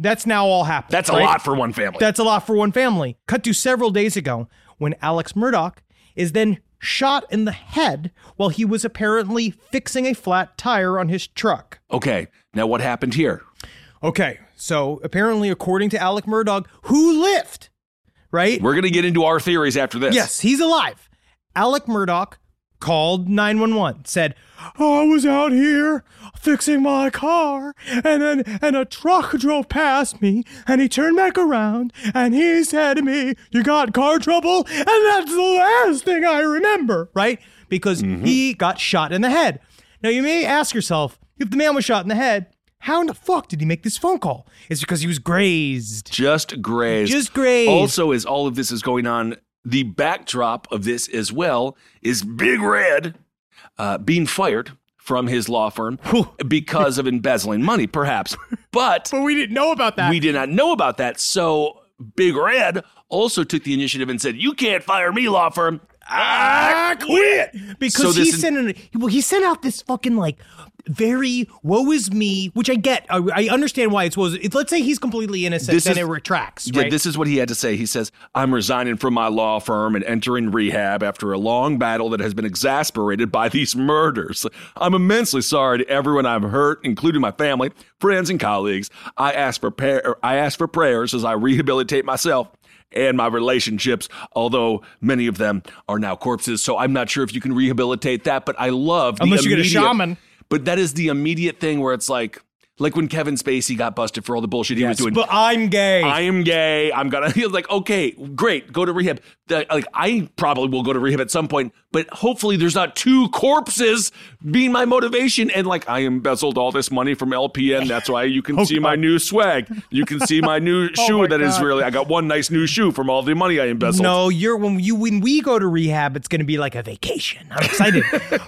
that's 0.00 0.26
now 0.26 0.46
all 0.46 0.64
happened. 0.64 0.92
That's 0.92 1.08
a 1.08 1.12
right? 1.12 1.24
lot 1.24 1.42
for 1.42 1.54
one 1.54 1.72
family. 1.72 1.98
That's 2.00 2.18
a 2.18 2.24
lot 2.24 2.46
for 2.46 2.54
one 2.56 2.72
family. 2.72 3.16
Cut 3.26 3.44
to 3.44 3.52
several 3.52 3.90
days 3.90 4.16
ago 4.16 4.48
when 4.78 4.94
Alex 5.02 5.32
Murdaugh 5.32 5.74
is 6.16 6.32
then 6.32 6.58
shot 6.78 7.24
in 7.32 7.44
the 7.44 7.52
head 7.52 8.12
while 8.36 8.48
he 8.50 8.64
was 8.64 8.84
apparently 8.84 9.50
fixing 9.50 10.06
a 10.06 10.14
flat 10.14 10.56
tire 10.56 10.98
on 10.98 11.08
his 11.08 11.26
truck. 11.26 11.80
okay. 11.90 12.28
Now 12.54 12.66
what 12.66 12.80
happened 12.80 13.14
here? 13.14 13.42
Okay, 14.02 14.38
so 14.56 15.00
apparently, 15.02 15.50
according 15.50 15.90
to 15.90 15.98
Alec 15.98 16.24
Murdaugh, 16.24 16.64
who 16.82 17.20
lived, 17.22 17.68
right? 18.30 18.60
We're 18.62 18.74
gonna 18.74 18.90
get 18.90 19.04
into 19.04 19.24
our 19.24 19.38
theories 19.40 19.76
after 19.76 19.98
this. 19.98 20.14
Yes, 20.14 20.40
he's 20.40 20.60
alive. 20.60 21.08
Alec 21.56 21.84
Murdaugh 21.84 22.32
called 22.80 23.28
911, 23.28 24.04
said, 24.04 24.34
I 24.78 25.04
was 25.04 25.24
out 25.24 25.52
here 25.52 26.04
fixing 26.36 26.82
my 26.82 27.10
car, 27.10 27.74
and 27.90 28.22
then 28.22 28.58
and 28.62 28.76
a 28.76 28.84
truck 28.84 29.32
drove 29.32 29.68
past 29.68 30.20
me, 30.22 30.44
and 30.66 30.80
he 30.80 30.88
turned 30.88 31.16
back 31.16 31.38
around, 31.38 31.92
and 32.14 32.34
he 32.34 32.64
said 32.64 32.96
to 32.96 33.02
me, 33.02 33.34
You 33.50 33.62
got 33.62 33.94
car 33.94 34.18
trouble? 34.18 34.66
And 34.68 34.86
that's 34.86 35.30
the 35.30 35.40
last 35.40 36.04
thing 36.04 36.24
I 36.24 36.40
remember, 36.40 37.10
right? 37.14 37.40
Because 37.68 38.02
mm-hmm. 38.02 38.24
he 38.24 38.54
got 38.54 38.78
shot 38.78 39.12
in 39.12 39.20
the 39.20 39.30
head. 39.30 39.60
Now 40.02 40.10
you 40.10 40.22
may 40.22 40.44
ask 40.44 40.74
yourself, 40.74 41.18
if 41.38 41.50
the 41.50 41.56
man 41.56 41.74
was 41.74 41.84
shot 41.84 42.04
in 42.04 42.08
the 42.08 42.14
head, 42.14 42.46
how 42.80 43.00
in 43.00 43.08
the 43.08 43.14
fuck 43.14 43.48
did 43.48 43.60
he 43.60 43.66
make 43.66 43.82
this 43.82 43.98
phone 43.98 44.18
call? 44.18 44.46
It's 44.68 44.80
because 44.80 45.00
he 45.00 45.06
was 45.06 45.18
grazed. 45.18 46.12
Just 46.12 46.62
grazed. 46.62 47.10
Just 47.10 47.32
grazed. 47.32 47.70
Also, 47.70 48.12
as 48.12 48.24
all 48.24 48.46
of 48.46 48.54
this 48.54 48.70
is 48.70 48.82
going 48.82 49.06
on, 49.06 49.36
the 49.64 49.82
backdrop 49.82 50.70
of 50.72 50.84
this 50.84 51.08
as 51.08 51.32
well 51.32 51.76
is 52.00 52.22
Big 52.22 52.60
Red 52.60 53.18
uh, 53.78 53.98
being 53.98 54.26
fired 54.26 54.72
from 54.96 55.26
his 55.26 55.48
law 55.48 55.70
firm 55.70 55.98
because 56.48 56.98
of 56.98 57.06
embezzling 57.06 57.62
money, 57.62 57.86
perhaps. 57.86 58.36
But 58.70 59.08
But 59.10 59.22
we 59.22 59.34
didn't 59.34 59.54
know 59.54 59.72
about 59.72 59.96
that. 59.96 60.10
we 60.10 60.20
did 60.20 60.34
not 60.34 60.50
know 60.50 60.72
about 60.72 60.98
that. 60.98 61.18
So 61.18 61.80
Big 62.16 62.36
Red 62.36 62.84
also 63.08 63.42
took 63.42 63.64
the 63.64 63.72
initiative 63.72 64.08
and 64.10 64.20
said, 64.20 64.36
"You 64.36 64.52
can't 64.52 64.84
fire 64.84 65.10
me, 65.10 65.28
law 65.28 65.48
firm. 65.50 65.80
I 66.08 66.96
ah, 66.98 67.04
quit." 67.04 67.78
because 67.78 68.14
So 68.14 68.22
he 68.22 68.30
this- 68.30 68.40
sent 68.40 68.56
an, 68.56 68.74
well, 68.94 69.08
he 69.08 69.20
sent 69.20 69.44
out 69.44 69.62
this 69.62 69.82
fucking 69.82 70.16
like 70.16 70.38
very 70.86 71.46
woe 71.62 71.90
is 71.92 72.10
me, 72.10 72.46
which 72.54 72.70
I 72.70 72.74
get. 72.74 73.04
I, 73.10 73.18
I 73.34 73.48
understand 73.52 73.92
why 73.92 74.04
it's 74.04 74.16
woe. 74.16 74.24
is- 74.26 74.34
It's, 74.36 74.54
let's 74.54 74.70
say 74.70 74.80
he's 74.80 74.98
completely 74.98 75.44
innocent, 75.44 75.74
This 75.74 75.84
then 75.84 75.92
is- 75.92 75.98
it 75.98 76.04
retracts. 76.06 76.70
Yeah, 76.72 76.82
right? 76.82 76.90
this 76.90 77.04
is 77.04 77.18
what 77.18 77.26
he 77.26 77.36
had 77.36 77.48
to 77.48 77.54
say. 77.54 77.76
He 77.76 77.84
says, 77.84 78.10
I'm 78.34 78.54
resigning 78.54 78.96
from 78.96 79.12
my 79.12 79.28
law 79.28 79.58
firm 79.60 79.94
and 79.94 80.04
entering 80.04 80.50
rehab 80.50 81.02
after 81.02 81.30
a 81.32 81.38
long 81.38 81.78
battle 81.78 82.08
that 82.10 82.20
has 82.20 82.32
been 82.32 82.46
exasperated 82.46 83.30
by 83.30 83.50
these 83.50 83.76
murders. 83.76 84.46
I'm 84.76 84.94
immensely 84.94 85.42
sorry 85.42 85.78
to 85.78 85.88
everyone 85.88 86.24
I've 86.24 86.42
hurt, 86.44 86.80
including 86.84 87.20
my 87.20 87.32
family, 87.32 87.70
friends, 88.00 88.30
and 88.30 88.40
colleagues. 88.40 88.88
I 89.18 89.32
ask 89.32 89.60
for, 89.60 89.70
prayer, 89.70 90.16
I 90.22 90.36
ask 90.36 90.56
for 90.56 90.68
prayers 90.68 91.12
as 91.12 91.22
I 91.22 91.32
rehabilitate 91.32 92.06
myself 92.06 92.48
and 92.92 93.16
my 93.16 93.26
relationships, 93.26 94.08
although 94.32 94.82
many 95.00 95.26
of 95.26 95.38
them 95.38 95.62
are 95.88 95.98
now 95.98 96.16
corpses. 96.16 96.62
So 96.62 96.78
I'm 96.78 96.92
not 96.92 97.10
sure 97.10 97.24
if 97.24 97.34
you 97.34 97.40
can 97.40 97.54
rehabilitate 97.54 98.24
that, 98.24 98.46
but 98.46 98.56
I 98.58 98.70
love 98.70 99.18
the 99.18 99.24
Unless 99.24 99.44
you 99.44 99.50
get 99.50 99.58
a 99.58 99.64
shaman. 99.64 100.16
But 100.48 100.64
that 100.64 100.78
is 100.78 100.94
the 100.94 101.08
immediate 101.08 101.60
thing 101.60 101.80
where 101.80 101.92
it's 101.92 102.08
like, 102.08 102.42
like 102.78 102.94
when 102.96 103.08
Kevin 103.08 103.34
Spacey 103.34 103.76
got 103.76 103.94
busted 103.96 104.24
for 104.24 104.34
all 104.36 104.42
the 104.42 104.48
bullshit 104.48 104.78
he 104.78 104.84
was 104.84 104.98
doing. 104.98 105.14
but 105.14 105.28
I'm 105.30 105.68
gay. 105.68 106.02
I 106.02 106.20
am 106.22 106.42
gay. 106.44 106.92
I'm 106.92 107.08
gonna. 107.08 107.30
He 107.38 107.44
was 107.44 107.52
like, 107.52 107.68
okay, 107.70 108.10
great, 108.34 108.72
go 108.72 108.84
to 108.84 108.92
rehab. 108.92 109.20
The- 109.46 109.66
like, 109.70 109.86
I 109.94 110.28
probably 110.36 110.68
will 110.68 110.82
go 110.82 110.92
to 110.92 110.98
rehab 110.98 111.20
at 111.20 111.30
some 111.30 111.48
point, 111.48 111.72
but 111.92 112.08
hopefully, 112.10 112.56
there's 112.56 112.74
not 112.74 112.96
two 112.96 113.28
corpses 113.30 114.12
being 114.50 114.72
my 114.72 114.84
motivation. 114.84 115.50
And 115.50 115.66
like, 115.66 115.88
I 115.88 116.00
embezzled 116.00 116.58
all 116.58 116.70
this 116.72 116.90
money 116.90 117.14
from 117.14 117.30
LPN. 117.30 117.88
That's 117.88 118.08
why 118.08 118.24
you 118.24 118.42
can 118.42 118.64
see 118.66 118.78
my 118.78 118.94
new 118.96 119.18
swag. 119.18 119.68
You 119.90 120.04
can 120.04 120.20
see 120.20 120.40
my 120.40 120.58
new 120.58 120.88
shoe. 120.94 121.16
Oh 121.16 121.18
my 121.22 121.26
That 121.28 121.40
is 121.40 121.56
God. 121.56 121.64
really. 121.64 121.82
I 121.84 121.90
got 121.90 122.08
one 122.08 122.28
nice 122.28 122.50
new 122.50 122.66
shoe 122.66 122.92
from 122.92 123.08
all 123.10 123.22
the 123.22 123.34
money 123.34 123.58
I 123.58 123.66
embezzled. 123.66 124.02
no, 124.02 124.28
you're 124.28 124.56
when 124.56 124.78
you 124.80 124.94
when 124.96 125.20
we 125.20 125.40
go 125.40 125.58
to 125.58 125.66
rehab, 125.66 126.16
it's 126.16 126.28
going 126.28 126.40
to 126.40 126.44
be 126.46 126.58
like 126.58 126.74
a 126.74 126.82
vacation. 126.82 127.46
I'm 127.50 127.64
excited. 127.64 128.04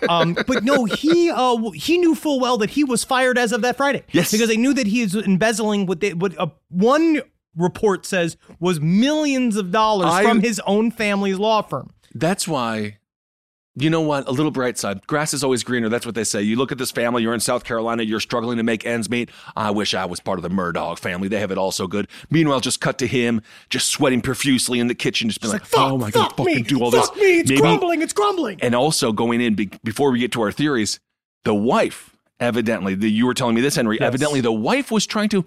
um, 0.08 0.34
but 0.46 0.64
no, 0.64 0.84
he 0.84 1.30
uh 1.30 1.70
he 1.70 1.98
knew 1.98 2.14
full 2.14 2.40
well 2.40 2.58
that 2.58 2.70
he 2.70 2.84
was 2.84 3.04
fired 3.04 3.38
as 3.38 3.52
of 3.52 3.62
that 3.62 3.76
Friday. 3.76 4.02
Yes. 4.20 4.32
because 4.32 4.48
they 4.48 4.56
knew 4.56 4.74
that 4.74 4.86
he 4.86 5.00
is 5.02 5.14
embezzling 5.14 5.86
what 5.86 6.00
they 6.00 6.14
what 6.14 6.38
uh, 6.38 6.46
one 6.68 7.22
report 7.56 8.06
says 8.06 8.36
was 8.60 8.80
millions 8.80 9.56
of 9.56 9.70
dollars 9.72 10.10
I- 10.12 10.22
from 10.22 10.40
his 10.40 10.60
own 10.66 10.90
family's 10.90 11.38
law 11.38 11.62
firm. 11.62 11.90
That's 12.14 12.46
why. 12.48 12.96
You 13.76 13.88
know 13.88 14.00
what? 14.00 14.26
A 14.26 14.32
little 14.32 14.50
bright 14.50 14.76
side. 14.78 15.06
Grass 15.06 15.32
is 15.32 15.44
always 15.44 15.62
greener. 15.62 15.88
That's 15.88 16.04
what 16.04 16.16
they 16.16 16.24
say. 16.24 16.42
You 16.42 16.56
look 16.56 16.72
at 16.72 16.76
this 16.76 16.90
family. 16.90 17.22
You're 17.22 17.32
in 17.32 17.40
South 17.40 17.62
Carolina. 17.62 18.02
You're 18.02 18.18
struggling 18.20 18.56
to 18.56 18.64
make 18.64 18.84
ends 18.84 19.08
meet. 19.08 19.30
I 19.56 19.70
wish 19.70 19.94
I 19.94 20.04
was 20.06 20.18
part 20.18 20.40
of 20.40 20.42
the 20.42 20.50
Murdaugh 20.50 20.98
family. 20.98 21.28
They 21.28 21.38
have 21.38 21.52
it 21.52 21.56
all 21.56 21.70
so 21.70 21.86
good. 21.86 22.08
Meanwhile, 22.30 22.60
just 22.60 22.80
cut 22.80 22.98
to 22.98 23.06
him, 23.06 23.40
just 23.70 23.88
sweating 23.88 24.22
profusely 24.22 24.80
in 24.80 24.88
the 24.88 24.94
kitchen, 24.94 25.28
just 25.28 25.40
being 25.40 25.52
like, 25.52 25.64
Fuck, 25.64 25.92
"Oh 25.92 25.96
my 25.96 26.10
god, 26.10 26.30
fuck 26.30 26.38
fucking 26.38 26.54
me, 26.56 26.62
do 26.62 26.80
all 26.82 26.90
fuck 26.90 27.14
this." 27.14 27.22
me, 27.22 27.38
it's 27.40 27.48
Maybe- 27.50 27.60
crumbling, 27.62 28.02
it's 28.02 28.12
crumbling. 28.12 28.58
And 28.60 28.74
also 28.74 29.12
going 29.12 29.40
in 29.40 29.54
be- 29.54 29.70
before 29.84 30.10
we 30.10 30.18
get 30.18 30.32
to 30.32 30.42
our 30.42 30.52
theories, 30.52 30.98
the 31.44 31.54
wife 31.54 32.09
evidently. 32.40 32.94
The, 32.94 33.10
you 33.10 33.26
were 33.26 33.34
telling 33.34 33.54
me 33.54 33.60
this, 33.60 33.76
Henry. 33.76 34.00
Evidently, 34.00 34.40
the 34.40 34.52
wife 34.52 34.90
was 34.90 35.06
trying 35.06 35.28
to 35.30 35.44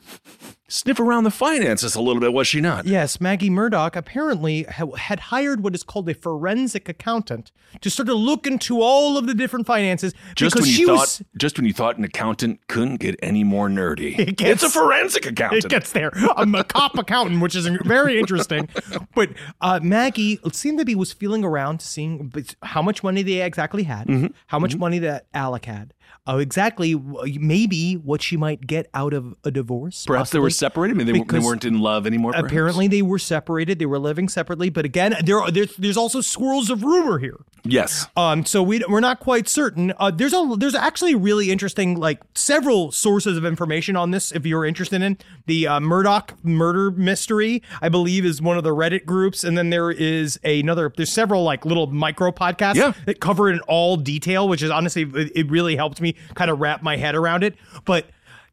sniff 0.70 1.00
around 1.00 1.24
the 1.24 1.30
finances 1.32 1.94
a 1.94 2.02
little 2.02 2.20
bit, 2.22 2.34
was 2.34 2.48
she 2.48 2.60
not? 2.62 2.86
Yes, 2.88 3.22
Maggie 3.22 3.50
Murdaugh 3.50 3.96
apparently 3.96 4.64
ha- 4.64 4.92
had 4.96 5.20
hired 5.20 5.62
what 5.64 5.76
is 5.76 5.84
called 5.84 6.10
a 6.10 6.16
forensic 6.16 6.90
accountant 6.90 7.52
to 7.82 7.90
sort 7.92 8.10
of 8.10 8.16
look 8.18 8.48
into 8.48 8.82
all 8.82 9.18
of 9.18 9.28
the 9.28 9.34
different 9.36 9.68
finances 9.68 10.14
Just 10.36 10.56
when 10.56 10.64
she 10.66 10.82
you 10.82 10.88
thought, 10.88 10.98
was. 11.00 11.22
just 11.38 11.58
when 11.58 11.66
you 11.68 11.74
thought 11.74 11.98
an 11.98 12.04
accountant 12.04 12.60
couldn't 12.68 12.96
get 12.98 13.16
any 13.22 13.44
more 13.44 13.68
nerdy, 13.70 14.18
It 14.24 14.38
gets- 14.38 14.64
it's 14.64 14.76
a 14.76 14.80
forensic 14.80 15.26
accountant. 15.28 15.66
It 15.66 15.70
gets 15.70 15.92
there. 15.92 16.12
I'm 16.38 16.56
a 16.56 16.64
cop 16.64 16.98
accountant, 16.98 17.42
which 17.42 17.56
is 17.56 17.68
very 17.86 18.18
interesting. 18.20 18.68
But 19.14 19.30
uh, 19.62 19.80
Maggie 19.84 20.40
seemed 20.54 20.80
that 20.80 20.88
he 20.88 20.96
was 20.96 21.14
feeling 21.14 21.44
around, 21.44 21.82
seeing 21.82 22.32
how 22.64 22.82
much 22.82 23.04
money 23.04 23.22
they 23.22 23.42
exactly 23.44 23.84
had, 23.84 24.08
Mm-hmm. 24.08 24.28
how 24.48 24.60
much 24.60 24.76
money 24.76 24.98
that 25.00 25.28
Alec 25.34 25.66
had, 25.66 25.93
uh, 26.28 26.38
exactly 26.38 26.96
maybe 26.96 27.96
what 27.96 28.22
she 28.22 28.38
might 28.38 28.66
get 28.66 28.90
out 28.94 29.14
of 29.14 29.36
a 29.44 29.52
divorce. 29.52 30.06
Perhaps 30.06 30.32
they 30.32 30.40
were 30.40 30.48
possibly. 30.48 30.68
separated. 30.68 30.98
Maybe 30.98 31.12
they, 31.12 31.24
they 31.24 31.40
weren't 31.40 31.66
in 31.66 31.80
love 31.80 32.08
anymore. 32.08 32.32
perhaps? 32.32 32.48
Apparently, 32.48 32.88
they 32.88 33.02
were 33.02 33.20
separated. 33.20 33.80
They 33.80 33.86
were 33.86 34.00
living 34.00 34.30
separately. 34.30 34.70
But 34.70 34.86
again, 34.86 35.16
there 35.24 35.42
are, 35.42 35.52
there's, 35.52 35.76
there's 35.78 35.98
also 35.98 36.22
swirls 36.22 36.70
of 36.70 36.84
rumor 36.84 37.20
here. 37.20 37.40
Yes. 37.66 38.08
Um, 38.18 38.46
so 38.46 38.62
we 38.62 38.84
we're 38.90 39.00
not 39.00 39.20
quite 39.22 39.48
certain. 39.48 39.94
Uh, 39.98 40.12
there's 40.12 40.34
a 40.34 40.56
there's 40.58 40.76
actually 40.76 41.16
really 41.16 41.50
interesting 41.50 41.98
like 41.98 42.20
several 42.36 42.92
sources 42.92 43.38
of 43.38 43.46
information 43.46 43.96
on 43.96 44.12
this. 44.12 44.32
If 44.34 44.46
you're 44.46 44.66
interested 44.66 45.02
in 45.02 45.18
the 45.46 45.68
uh, 45.68 45.80
Murdaugh 45.80 46.30
murder 46.44 46.92
mystery, 46.92 47.62
I 47.82 47.88
believe 47.90 48.26
is 48.26 48.42
one 48.42 48.58
of 48.58 48.64
the 48.66 48.76
Reddit 48.76 49.06
groups, 49.06 49.44
and 49.46 49.58
then 49.58 49.70
there 49.70 49.92
is 49.92 50.38
another. 50.44 50.92
There's 50.96 51.12
several 51.12 51.44
like 51.44 51.66
little 51.66 51.88
micro 51.88 52.32
podcasts 52.32 52.76
Yeah. 52.76 52.94
that 53.06 53.22
cover 53.22 53.50
it 53.50 53.54
in 53.54 53.62
all 53.62 53.96
detail, 53.96 54.50
which 54.50 54.62
is 54.62 54.70
honestly 54.70 55.04
it, 55.04 55.32
it 55.34 55.50
really 55.50 55.78
helped 55.78 56.02
me 56.02 56.16
kind 56.36 56.52
of 56.52 56.60
wrap 56.60 56.84
my 56.84 56.98
head 56.98 57.16
around 57.16 57.44
it. 57.46 57.56
But 57.86 58.08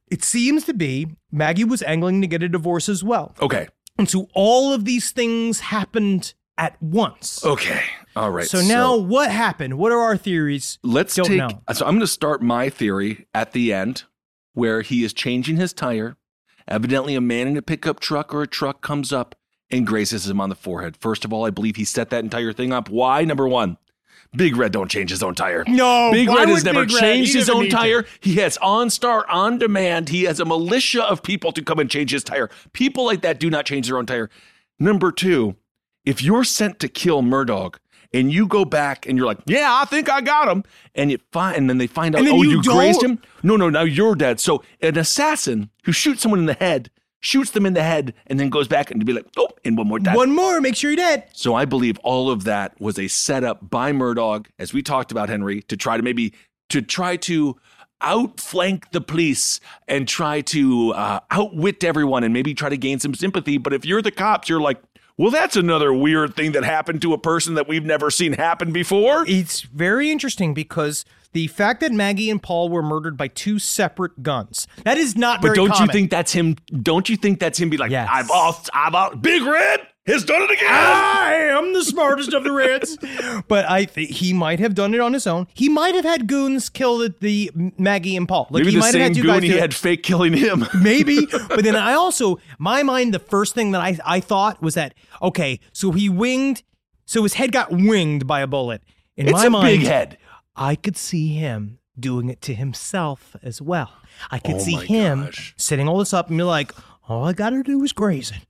it 0.09 0.23
seems 0.23 0.65
to 0.67 0.75
be 0.75 1.09
Maggie 1.33 1.65
was 1.65 1.83
angling 1.83 2.21
to 2.21 2.27
get 2.29 2.43
a 2.45 2.49
divorce 2.49 2.89
as 2.89 3.03
well, 3.03 3.35
Okay. 3.41 3.67
and 3.99 4.09
so 4.09 4.29
all 4.35 4.73
of 4.73 4.85
these 4.85 5.11
things 5.11 5.61
happened 5.61 6.35
at 6.61 6.81
once. 6.83 7.45
Okay. 7.45 7.83
All 8.15 8.31
right. 8.31 8.47
So 8.47 8.61
now 8.61 8.97
what 8.97 9.31
happened? 9.31 9.79
What 9.79 9.91
are 9.93 9.99
our 10.01 10.17
theories? 10.17 10.79
let's 10.85 11.15
Don't 11.17 11.27
take. 11.27 11.39
know. 11.39 11.63
Uh, 11.67 11.73
so 11.75 11.87
I'm 11.87 11.93
going 11.95 12.01
to 12.01 12.07
start 12.07 12.43
my 12.43 12.69
theory 12.69 13.27
at 13.35 13.53
the 13.53 13.73
end, 13.73 14.05
where 14.53 14.83
he 14.83 15.03
is 15.03 15.13
changing 15.13 15.57
his 15.57 15.73
tire. 15.73 16.17
Evidently, 16.69 17.15
a 17.17 17.21
man 17.21 17.49
in 17.49 17.57
a 17.57 17.63
pickup 17.63 17.99
truck 17.99 18.33
or 18.35 18.43
a 18.43 18.47
truck 18.47 18.83
comes 18.83 19.13
up 19.13 19.35
and 19.71 19.87
grazes 19.87 20.29
him 20.29 20.41
on 20.41 20.51
the 20.51 20.55
forehead. 20.55 20.97
First 21.01 21.25
of 21.25 21.33
all, 21.33 21.45
I 21.47 21.51
believe 21.51 21.77
he 21.77 21.85
set 21.85 22.11
that 22.11 22.23
entire 22.25 22.53
thing 22.53 22.73
up. 22.73 22.89
Why? 22.91 23.25
Number 23.25 23.49
one, 23.49 23.79
Big 24.37 24.55
Red 24.57 24.73
don't 24.73 24.91
change 24.91 25.11
his 25.11 25.23
own 25.23 25.35
tire. 25.35 25.65
No, 25.67 26.11
Big 26.13 26.29
Red 26.29 26.49
has 26.49 26.63
never 26.65 26.85
Big 26.85 26.93
Red? 26.95 27.01
changed 27.01 27.33
He 27.33 27.39
his 27.39 27.49
own 27.49 27.63
need 27.65 27.71
to. 27.71 27.77
tire. 27.77 28.05
He 28.21 28.35
has 28.37 28.59
OnStar 28.59 29.25
on 29.29 29.59
demand. 29.59 30.09
He 30.11 30.25
has 30.25 30.39
a 30.41 30.45
militia 30.45 31.03
of 31.05 31.23
people 31.23 31.53
to 31.53 31.63
come 31.63 31.79
and 31.79 31.91
change 31.91 32.11
his 32.11 32.23
tire. 32.23 32.51
People 32.73 33.05
like 33.07 33.23
that 33.23 33.41
do 33.41 33.49
not 33.51 33.65
change 33.65 33.89
their 33.89 33.97
own 33.97 34.07
tire. 34.07 34.29
Number 34.79 35.11
two, 35.11 35.57
if 36.05 36.23
you're 36.23 36.45
sent 36.45 36.79
to 36.81 36.89
kill 36.89 37.23
Murdaugh 37.23 37.77
and 38.13 38.33
you 38.33 38.47
go 38.47 38.65
back 38.65 39.07
and 39.07 39.17
you're 39.17 39.27
like, 39.27 39.39
yeah, 39.47 39.79
I 39.81 39.85
think 39.85 40.11
I 40.11 40.21
got 40.21 40.49
him, 40.49 40.65
and 40.95 41.11
you 41.11 41.19
find, 41.33 41.57
and 41.57 41.71
then 41.71 41.79
they 41.79 41.87
find 41.87 42.17
out, 42.17 42.23
oh, 42.23 42.43
you 42.43 42.51
you, 42.51 42.63
grazed 42.63 43.03
him. 43.03 43.21
No, 43.43 43.57
no, 43.57 43.71
now 43.71 43.83
you're 43.83 44.15
dead. 44.15 44.41
So 44.41 44.65
an 44.81 44.99
assassin 44.99 45.71
who 45.85 45.93
shoots 45.93 46.23
someone 46.23 46.41
in 46.41 46.47
the 46.47 46.55
head 46.55 46.91
shoots 47.21 47.51
them 47.51 47.67
in 47.67 47.75
the 47.75 47.83
head 47.83 48.15
and 48.27 48.41
then 48.41 48.49
goes 48.49 48.67
back 48.67 48.91
and 48.91 49.01
to 49.01 49.05
be 49.05 49.13
like, 49.13 49.27
oh, 49.37 49.49
and 49.65 49.77
one 49.77 49.87
more 49.87 49.99
time. 49.99 50.17
One 50.17 50.35
more, 50.35 50.61
make 50.61 50.75
sure 50.75 50.91
you're 50.91 50.97
dead. 50.97 51.29
So 51.33 51.55
I 51.55 51.67
believe 51.67 51.99
all 51.99 52.31
of 52.31 52.45
that 52.45 52.81
was 52.81 52.99
a 52.99 53.09
setup 53.09 53.69
by 53.69 53.93
Murdaugh, 53.93 54.47
as 54.59 54.73
we 54.73 54.83
talked 54.83 55.13
about, 55.13 55.29
Henry, 55.29 55.63
to 55.63 55.77
try 55.77 55.97
to 55.97 56.03
maybe 56.03 56.33
to 56.71 56.81
try 56.81 57.17
to 57.17 57.57
outflank 58.03 58.91
the 58.93 59.01
police 59.01 59.61
and 59.87 60.09
try 60.09 60.41
to 60.41 60.93
uh, 60.95 61.21
outwit 61.31 61.85
everyone 61.85 62.25
and 62.25 62.33
maybe 62.33 62.55
try 62.55 62.71
to 62.71 62.77
gain 62.77 62.99
some 62.99 63.15
sympathy. 63.15 63.59
But 63.59 63.75
if 63.75 63.85
you're 63.85 64.01
the 64.01 64.11
cops, 64.11 64.49
you're 64.49 64.61
like, 64.61 64.81
well, 65.17 65.31
that's 65.31 65.57
another 65.57 65.93
weird 65.93 66.35
thing 66.37 66.53
that 66.53 66.65
happened 66.65 67.03
to 67.03 67.13
a 67.13 67.19
person 67.19 67.55
that 67.55 67.69
we've 67.69 67.85
never 67.85 68.11
seen 68.11 68.33
happen 68.35 68.73
before. 68.73 69.25
It's 69.27 69.63
very 69.63 70.11
interesting 70.11 70.55
because 70.55 71.05
the 71.33 71.47
fact 71.49 71.81
that 71.81 71.93
Maggie 71.93 72.31
and 72.31 72.43
Paul 72.43 72.69
were 72.71 72.83
murdered 72.83 73.17
by 73.17 73.29
two 73.29 73.59
separate 73.59 74.23
guns, 74.23 74.67
that 74.85 74.97
is 74.99 75.17
not 75.17 75.41
But 75.41 75.49
very 75.49 75.57
don't 75.57 75.71
common. 75.71 75.89
you 75.89 75.93
think 75.93 76.11
that's 76.11 76.33
him? 76.33 76.57
Don't 76.83 77.09
you 77.09 77.17
think 77.17 77.39
that's 77.41 77.59
him? 77.59 77.71
Be 77.71 77.77
like, 77.77 77.91
Yes. 77.91 78.09
I've 78.11 78.31
off, 78.31 78.69
I've 78.75 78.95
off, 78.95 79.21
Big 79.21 79.43
Red 79.43 79.87
has 80.11 80.25
done 80.25 80.43
it 80.43 80.51
again. 80.51 80.69
I 80.71 81.35
am 81.53 81.73
the 81.73 81.85
smartest 81.85 82.33
of 82.33 82.45
the 82.45 82.53
Reds. 82.53 82.97
But 83.49 83.69
I 83.69 83.85
think 83.85 84.11
he 84.11 84.33
might 84.33 84.59
have 84.61 84.75
done 84.75 84.95
it 84.95 85.01
on 85.01 85.13
his 85.13 85.27
own. 85.27 85.47
He 85.55 85.69
might 85.69 85.95
have 85.95 86.05
had 86.05 86.27
goons 86.27 86.69
kill 86.69 86.99
the, 86.99 87.15
the 87.21 87.51
Maggie 87.79 88.17
and 88.17 88.29
Paul. 88.29 88.47
Like 88.51 88.63
Maybe 88.65 88.71
he 88.73 88.77
the 88.77 88.81
might 88.81 88.87
have 88.87 88.93
same 88.93 89.03
had 89.03 89.15
two 89.15 89.23
goon 89.23 89.31
guys 89.35 89.43
he 89.43 89.49
do 89.51 89.57
it. 89.57 89.61
had 89.61 89.75
fake 89.75 90.03
killing 90.03 90.33
him. 90.35 90.67
maybe 90.83 91.27
but 91.49 91.63
then 91.65 91.77
i 91.77 91.93
also 91.95 92.39
my 92.59 92.83
mind 92.83 93.13
the 93.15 93.19
first 93.19 93.55
thing 93.55 93.71
that 93.73 93.81
i 93.81 93.97
i 94.05 94.21
thought 94.21 94.61
was 94.63 94.75
that 94.75 94.95
okay 95.23 95.59
so 95.73 95.93
he 95.93 96.09
winged 96.09 96.63
so 97.07 97.23
his 97.23 97.35
head 97.35 97.53
got 97.53 97.71
winged 97.71 98.27
by 98.27 98.41
a 98.41 98.47
bullet 98.47 98.83
in 99.17 99.27
It's 99.29 99.33
my 99.33 99.47
a 99.47 99.51
mind 99.51 99.67
big 99.81 99.87
head. 99.87 100.19
i 100.57 100.75
could 100.75 100.97
see 100.97 101.35
him 101.35 101.79
doing 101.99 102.29
it 102.29 102.41
to 102.43 102.55
himself 102.55 103.37
as 103.43 103.61
well 103.63 103.91
i 104.31 104.39
could 104.39 104.57
Oh 104.57 104.59
see 104.59 104.77
my 104.77 104.85
him 104.85 105.25
gosh. 105.27 105.55
setting 105.57 105.89
all 105.89 105.99
this 105.99 106.13
up 106.15 106.29
and 106.29 106.39
be 106.39 106.45
like 106.45 106.73
all 107.09 107.25
i 107.27 107.33
gotta 107.33 107.63
do 107.63 107.83
is 107.85 107.93
graze 107.93 108.31
it 108.31 108.47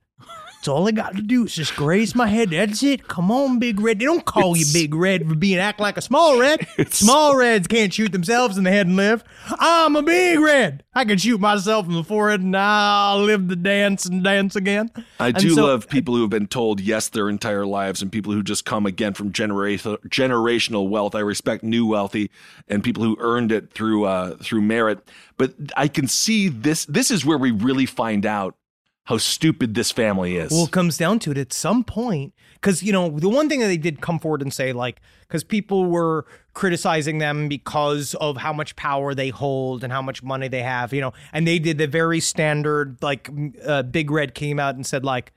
that's 0.61 0.67
all 0.67 0.87
I 0.87 0.91
got 0.91 1.15
to 1.15 1.23
do 1.23 1.45
is 1.45 1.55
just 1.55 1.75
graze 1.75 2.13
my 2.13 2.27
head. 2.27 2.51
That's 2.51 2.83
it. 2.83 3.07
Come 3.07 3.31
on, 3.31 3.57
Big 3.57 3.79
Red. 3.79 3.97
They 3.97 4.05
don't 4.05 4.23
call 4.23 4.55
you 4.55 4.63
Big 4.71 4.93
Red 4.93 5.27
for 5.27 5.33
being 5.33 5.57
act 5.57 5.79
like 5.79 5.97
a 5.97 6.01
small 6.01 6.39
red. 6.39 6.67
Small 6.91 7.35
reds 7.35 7.67
can't 7.67 7.91
shoot 7.91 8.11
themselves 8.11 8.59
in 8.59 8.63
the 8.63 8.69
head 8.69 8.85
and 8.85 8.95
live. 8.95 9.23
I'm 9.57 9.95
a 9.95 10.03
Big 10.03 10.39
Red. 10.39 10.83
I 10.93 11.03
can 11.05 11.17
shoot 11.17 11.39
myself 11.39 11.87
in 11.87 11.93
the 11.93 12.03
forehead 12.03 12.41
and 12.41 12.55
I'll 12.55 13.23
live 13.23 13.47
the 13.47 13.55
dance 13.55 14.05
and 14.05 14.23
dance 14.23 14.55
again. 14.55 14.91
I 15.19 15.31
do 15.31 15.49
so- 15.49 15.65
love 15.65 15.89
people 15.89 16.13
who 16.13 16.21
have 16.21 16.29
been 16.29 16.47
told 16.47 16.79
yes 16.79 17.09
their 17.09 17.27
entire 17.27 17.65
lives 17.65 18.03
and 18.03 18.11
people 18.11 18.31
who 18.31 18.43
just 18.43 18.63
come 18.63 18.85
again 18.85 19.15
from 19.15 19.31
generational 19.31 19.97
generational 20.09 20.89
wealth. 20.89 21.15
I 21.15 21.21
respect 21.21 21.63
new 21.63 21.87
wealthy 21.87 22.29
and 22.67 22.83
people 22.83 23.03
who 23.03 23.17
earned 23.19 23.51
it 23.51 23.71
through 23.73 24.03
uh, 24.05 24.35
through 24.37 24.61
merit. 24.61 24.99
But 25.37 25.55
I 25.75 25.87
can 25.87 26.07
see 26.07 26.49
this 26.49 26.85
this 26.85 27.09
is 27.09 27.25
where 27.25 27.39
we 27.39 27.49
really 27.49 27.87
find 27.87 28.27
out 28.27 28.55
how 29.05 29.17
stupid 29.17 29.73
this 29.73 29.91
family 29.91 30.35
is. 30.37 30.51
Well, 30.51 30.65
it 30.65 30.71
comes 30.71 30.97
down 30.97 31.19
to 31.19 31.31
it 31.31 31.37
at 31.37 31.51
some 31.53 31.83
point, 31.83 32.33
because 32.53 32.83
you 32.83 32.91
know 32.93 33.09
the 33.09 33.29
one 33.29 33.49
thing 33.49 33.59
that 33.59 33.67
they 33.67 33.77
did 33.77 33.99
come 34.01 34.19
forward 34.19 34.41
and 34.41 34.53
say, 34.53 34.73
like, 34.73 35.01
because 35.21 35.43
people 35.43 35.85
were 35.85 36.25
criticizing 36.53 37.17
them 37.17 37.47
because 37.47 38.13
of 38.15 38.37
how 38.37 38.53
much 38.53 38.75
power 38.75 39.15
they 39.15 39.29
hold 39.29 39.83
and 39.83 39.91
how 39.91 40.01
much 40.01 40.21
money 40.21 40.47
they 40.47 40.61
have, 40.61 40.93
you 40.93 41.01
know, 41.01 41.13
and 41.33 41.47
they 41.47 41.57
did 41.59 41.77
the 41.77 41.87
very 41.87 42.19
standard, 42.19 42.97
like, 43.01 43.29
uh, 43.65 43.83
Big 43.83 44.11
Red 44.11 44.35
came 44.35 44.59
out 44.59 44.75
and 44.75 44.85
said, 44.85 45.03
like, 45.03 45.31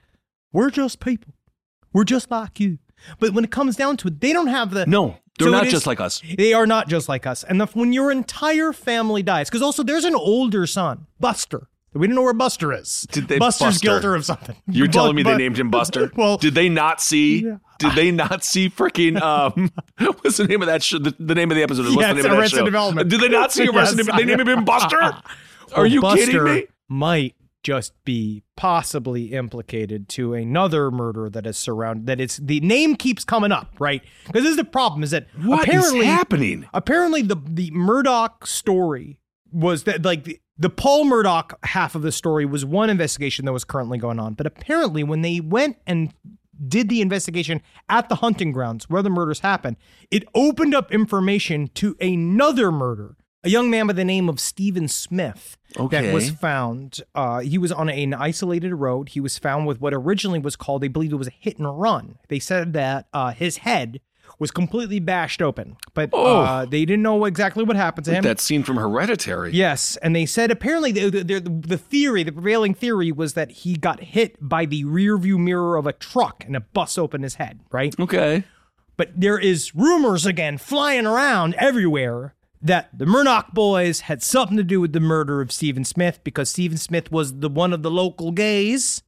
we're 0.53 0.71
just 0.71 1.01
people, 1.01 1.33
we're 1.93 2.05
just 2.05 2.31
like 2.31 2.61
you. 2.61 2.79
But 3.19 3.33
when 3.33 3.45
it 3.45 3.51
comes 3.51 3.77
down 3.77 3.97
to 3.99 4.09
it, 4.09 4.21
they 4.21 4.33
don't 4.33 4.47
have 4.49 4.71
the 4.71 4.87
no, 4.87 5.17
they're 5.39 5.49
So 5.49 5.53
not 5.53 5.67
is- 5.67 5.73
just 5.73 5.87
like 5.87 6.01
us. 6.01 6.23
They 6.37 6.53
are 6.53 6.67
not 6.67 6.89
just 6.89 7.09
like 7.09 7.27
us. 7.27 7.45
And 7.45 7.61
the, 7.61 7.67
when 7.67 7.93
your 7.93 8.11
entire 8.11 8.73
family 8.73 9.23
dies, 9.23 9.49
because 9.49 9.63
also 9.63 9.83
there's 9.83 10.05
an 10.05 10.15
older 10.15 10.67
son, 10.67 11.07
Buster. 11.19 11.69
We 11.95 12.07
didn't 12.07 12.17
know 12.17 12.23
where 12.23 12.33
Buster 12.33 12.73
is. 12.73 13.07
Did 13.13 13.29
they- 13.29 13.39
Buster's 13.39 13.75
Buster. 13.81 14.01
guilty 14.01 14.09
of 14.19 14.25
something. 14.25 14.57
You're 14.67 14.89
telling 14.89 15.11
But- 15.11 15.17
me 15.17 15.23
they 15.23 15.37
named 15.39 15.59
him 15.59 15.71
Buster? 15.71 16.11
Well, 16.17 16.37
did 16.37 16.55
they 16.55 16.69
not 16.69 17.01
see? 17.01 17.43
Did 17.79 17.93
they 17.95 18.11
not 18.11 18.45
see 18.45 18.69
freaking 18.69 19.21
um? 19.21 19.71
What's 20.21 20.37
the 20.39 20.47
name 20.47 20.61
of 20.63 20.67
that 20.67 20.83
show? 20.83 20.99
The, 20.99 21.15
the 21.19 21.35
name 21.35 21.51
of 21.51 21.57
the 21.57 21.63
episode. 21.63 21.85
What's 21.87 21.97
Yes, 21.97 22.09
the 22.09 22.15
name 22.15 22.25
of 22.27 22.31
that 22.31 22.39
Arrested 22.39 22.59
show? 22.59 22.65
Development. 22.65 23.09
Did 23.09 23.21
they 23.21 23.29
not 23.29 23.53
see 23.53 23.63
Arrested 23.69 23.99
Yes, 23.99 24.07
Development? 24.07 24.29
They 24.29 24.45
named 24.45 24.49
him 24.59 24.65
Buster. 24.65 25.01
Are 25.01 25.23
well, 25.77 25.87
you 25.87 26.01
Buster 26.01 26.27
kidding 26.27 26.45
me? 26.45 26.67
Might 26.89 27.35
just 27.63 27.93
be 28.05 28.43
possibly 28.57 29.33
implicated 29.33 30.09
to 30.11 30.35
another 30.35 30.91
murder 30.91 31.31
that 31.31 31.47
is 31.47 31.57
surrounded. 31.57 32.07
That 32.07 32.21
it's 32.21 32.37
the 32.37 32.61
name 32.61 32.95
keeps 32.97 33.25
coming 33.25 33.53
up, 33.53 33.75
right? 33.79 34.03
Because 34.27 34.43
this 34.43 34.51
is 34.51 34.57
the 34.57 34.65
problem: 34.65 35.03
is 35.03 35.11
that 35.13 35.27
What 35.43 35.61
is 35.69 35.75
apparently 35.75 36.07
happening? 36.07 36.67
Apparently, 36.75 37.23
the 37.23 37.37
the 37.49 37.71
Murdaugh 37.71 38.47
story 38.47 39.19
was 39.51 39.85
that 39.85 40.05
like 40.05 40.43
the, 40.59 40.71
Paul 40.71 41.05
Murdaugh 41.05 41.53
half 41.65 41.95
of 41.95 42.03
the 42.03 42.13
story 42.13 42.45
was 42.47 42.65
one 42.65 42.91
investigation 42.91 43.45
that 43.45 43.53
was 43.53 43.65
currently 43.65 43.99
going 43.99 44.21
on, 44.21 44.35
but 44.35 44.47
apparently 44.47 45.03
when 45.03 45.23
they 45.23 45.41
went 45.41 45.77
and 45.87 46.13
did 46.69 46.89
the 46.89 47.01
investigation 47.01 47.61
at 47.89 48.09
the 48.09 48.17
hunting 48.17 48.53
grounds 48.53 48.89
where 48.89 49.03
the 49.03 49.11
murders 49.11 49.41
happened, 49.41 49.77
it 50.11 50.25
opened 50.35 50.75
up 50.75 50.93
information 50.93 51.69
to 51.75 51.97
another 52.01 52.71
murder. 52.71 53.17
A 53.43 53.51
young 53.51 53.69
man 53.69 53.87
by 53.87 53.93
the 53.93 54.05
name 54.05 54.31
of 54.31 54.41
Stephen 54.41 54.89
Smith 54.89 55.59
that 55.91 56.15
was 56.15 56.31
found. 56.31 57.01
Uh, 57.15 57.41
he 57.41 57.59
was 57.59 57.71
on 57.73 57.91
an 57.91 58.15
isolated 58.15 58.75
road. 58.75 59.11
He 59.11 59.21
was 59.21 59.39
found 59.39 59.67
with 59.67 59.83
what 59.83 59.93
originally 59.93 60.39
was 60.39 60.57
called, 60.57 60.83
they 60.83 60.89
believe 60.89 61.13
it 61.13 61.17
was 61.17 61.27
a 61.29 61.33
hit 61.39 61.59
and 61.59 61.79
run. 61.79 62.17
They 62.29 62.39
said 62.39 62.73
that 62.73 63.07
uh, 63.13 63.33
his 63.33 63.59
head 63.59 64.01
was 64.39 64.51
completely 64.51 64.99
bashed 65.01 65.41
open, 65.41 65.77
but 65.95 66.11
Oh. 66.13 66.41
uh, 66.41 66.65
they 66.65 66.85
didn't 66.85 67.03
know 67.03 67.25
exactly 67.25 67.63
what 67.65 67.77
happened 67.77 68.05
to 68.07 68.13
him. 68.15 68.23
That 68.25 68.41
scene 68.41 68.63
from 68.63 68.77
Hereditary. 68.77 69.53
Yes, 69.53 69.97
and 70.03 70.15
they 70.15 70.27
said 70.27 70.51
apparently 70.51 70.93
the, 70.93 71.09
the, 71.11 71.23
the, 71.23 71.41
the 71.41 71.79
theory, 71.79 72.23
the 72.23 72.33
prevailing 72.33 72.75
theory, 72.75 73.13
was 73.13 73.35
that 73.35 73.51
he 73.51 73.77
got 73.77 74.01
hit 74.01 74.37
by 74.41 74.65
the 74.65 74.85
rear 74.85 75.17
view 75.17 75.39
mirror 75.39 75.77
of 75.77 75.87
a 75.87 75.93
truck 75.93 76.45
and 76.47 76.57
it 76.57 76.73
bust 76.73 76.99
open 76.99 77.23
his 77.23 77.37
head. 77.37 77.61
Right, 77.71 77.95
Okay. 77.99 78.45
but 78.97 79.11
there 79.19 79.39
is 79.39 79.75
rumors 79.75 80.27
again 80.27 80.59
flying 80.59 81.07
around 81.07 81.55
everywhere 81.55 82.35
that 82.61 82.89
the 82.97 83.05
Murdaugh 83.05 83.53
boys 83.53 84.01
had 84.01 84.23
something 84.23 84.57
to 84.57 84.63
do 84.65 84.81
with 84.81 84.93
the 84.95 85.01
murder 85.01 85.41
of 85.43 85.53
Stephen 85.53 85.85
Smith 85.85 86.19
because 86.25 86.49
Stephen 86.49 86.79
Smith 86.79 87.13
was 87.13 87.41
the 87.41 87.49
one 87.51 87.73
of 87.73 87.83
the 87.83 87.91
local 87.91 88.33
gays. 88.33 89.03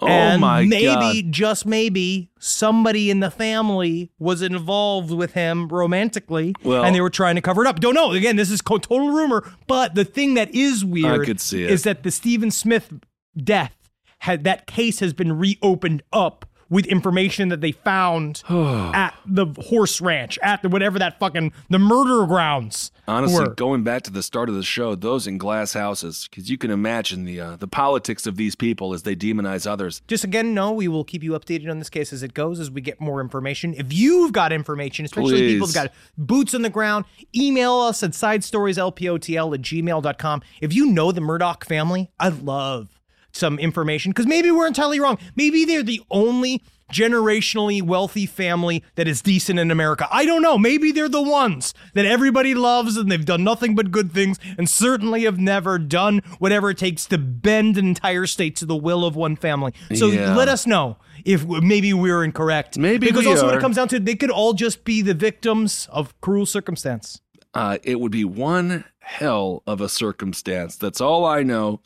Oh 0.00 0.06
and 0.06 0.40
my 0.40 0.64
maybe, 0.64 1.22
God. 1.22 1.32
just 1.32 1.66
maybe, 1.66 2.30
somebody 2.38 3.10
in 3.10 3.20
the 3.20 3.30
family 3.30 4.10
was 4.18 4.40
involved 4.42 5.10
with 5.10 5.32
him 5.34 5.68
romantically, 5.68 6.54
Well- 6.64 6.84
and 6.84 6.94
they 6.94 7.00
were 7.00 7.10
trying 7.10 7.34
to 7.34 7.40
cover 7.42 7.62
it 7.62 7.68
up. 7.68 7.80
Don't 7.80 7.94
know. 7.94 8.12
Again, 8.12 8.36
this 8.36 8.50
is 8.50 8.62
co- 8.62 8.78
total 8.78 9.10
rumor. 9.10 9.50
But 9.66 9.94
the 9.94 10.04
thing 10.04 10.34
that 10.34 10.54
is 10.54 10.84
weird 10.84 11.20
I 11.20 11.24
could 11.24 11.40
see 11.40 11.64
it. 11.64 11.70
is 11.70 11.82
that 11.82 12.02
the 12.02 12.10
Stephen 12.10 12.50
Smith 12.50 12.92
death 13.36 13.76
had 14.20 14.44
that 14.44 14.66
case 14.66 15.00
has 15.00 15.12
been 15.12 15.38
reopened 15.38 16.02
up 16.12 16.46
with 16.72 16.86
information 16.86 17.50
that 17.50 17.60
they 17.60 17.70
found 17.70 18.42
at 18.48 19.14
the 19.26 19.46
horse 19.68 20.00
ranch, 20.00 20.38
at 20.42 20.62
the 20.62 20.70
whatever 20.70 20.98
that 20.98 21.18
fucking 21.18 21.52
the 21.68 21.78
murder 21.78 22.26
grounds. 22.26 22.90
Honestly, 23.06 23.44
were. 23.44 23.54
going 23.54 23.84
back 23.84 24.02
to 24.02 24.10
the 24.10 24.22
start 24.22 24.48
of 24.48 24.54
the 24.54 24.62
show, 24.62 24.94
those 24.94 25.26
in 25.26 25.36
glass 25.36 25.74
houses, 25.74 26.28
because 26.30 26.50
you 26.50 26.56
can 26.56 26.70
imagine 26.70 27.24
the 27.24 27.38
uh, 27.38 27.56
the 27.56 27.68
politics 27.68 28.26
of 28.26 28.36
these 28.36 28.54
people 28.54 28.94
as 28.94 29.02
they 29.02 29.14
demonize 29.14 29.66
others. 29.66 30.00
just 30.08 30.24
again, 30.24 30.54
no, 30.54 30.72
we 30.72 30.88
will 30.88 31.04
keep 31.04 31.22
you 31.22 31.32
updated 31.32 31.70
on 31.70 31.78
this 31.78 31.90
case 31.90 32.12
as 32.12 32.22
it 32.22 32.32
goes 32.32 32.58
as 32.58 32.70
we 32.70 32.80
get 32.80 33.00
more 33.00 33.20
information. 33.20 33.74
If 33.74 33.92
you've 33.92 34.32
got 34.32 34.52
information, 34.52 35.04
especially 35.04 35.52
people 35.52 35.66
who've 35.66 35.74
got 35.74 35.92
boots 36.16 36.54
on 36.54 36.62
the 36.62 36.70
ground, 36.70 37.04
email 37.36 37.74
us 37.74 38.02
at 38.02 38.12
sidestorieslpotl 38.12 39.54
at 39.54 39.60
gmail.com. 39.60 40.42
If 40.62 40.72
you 40.72 40.86
know 40.86 41.12
the 41.12 41.20
Murdaugh 41.20 41.62
family, 41.64 42.10
I'd 42.18 42.42
love 42.42 43.01
some 43.32 43.58
information 43.58 44.10
because 44.12 44.26
maybe 44.26 44.50
we're 44.50 44.66
entirely 44.66 45.00
wrong. 45.00 45.18
Maybe 45.36 45.64
they're 45.64 45.82
the 45.82 46.00
only 46.10 46.62
generationally 46.92 47.82
wealthy 47.82 48.26
family 48.26 48.84
that 48.96 49.08
is 49.08 49.22
decent 49.22 49.58
in 49.58 49.70
America. 49.70 50.06
I 50.10 50.26
don't 50.26 50.42
know. 50.42 50.58
Maybe 50.58 50.92
they're 50.92 51.08
the 51.08 51.22
ones 51.22 51.72
that 51.94 52.04
everybody 52.04 52.54
loves 52.54 52.98
and 52.98 53.10
they've 53.10 53.24
done 53.24 53.42
nothing 53.42 53.74
but 53.74 53.90
good 53.90 54.12
things 54.12 54.38
and 54.58 54.68
certainly 54.68 55.24
have 55.24 55.38
never 55.38 55.78
done 55.78 56.20
whatever 56.38 56.68
it 56.70 56.76
takes 56.76 57.06
to 57.06 57.16
bend 57.16 57.78
an 57.78 57.86
entire 57.86 58.26
state 58.26 58.56
to 58.56 58.66
the 58.66 58.76
will 58.76 59.06
of 59.06 59.16
one 59.16 59.36
family. 59.36 59.72
So 59.94 60.08
Yeah. 60.08 60.36
let 60.36 60.48
us 60.48 60.66
know 60.66 60.98
if 61.24 61.46
maybe 61.46 61.94
we're 61.94 62.22
incorrect. 62.22 62.76
Maybe 62.78 63.06
because 63.06 63.26
also 63.26 63.46
when 63.46 63.56
it 63.56 63.60
comes 63.62 63.76
down 63.76 63.88
to 63.88 63.96
it, 63.96 64.04
they 64.04 64.14
could 64.16 64.30
all 64.30 64.52
just 64.52 64.84
be 64.84 65.00
the 65.00 65.14
victims 65.14 65.88
of 65.90 66.18
cruel 66.20 66.44
circumstance. 66.44 67.20
Uh, 67.54 67.78
it 67.82 68.00
would 68.00 68.12
be 68.12 68.24
one 68.24 68.84
hell 69.00 69.62
of 69.66 69.80
a 69.80 69.88
circumstance. 69.88 70.76
That's 70.76 71.00
all 71.00 71.24
I 71.24 71.42
know. 71.42 71.80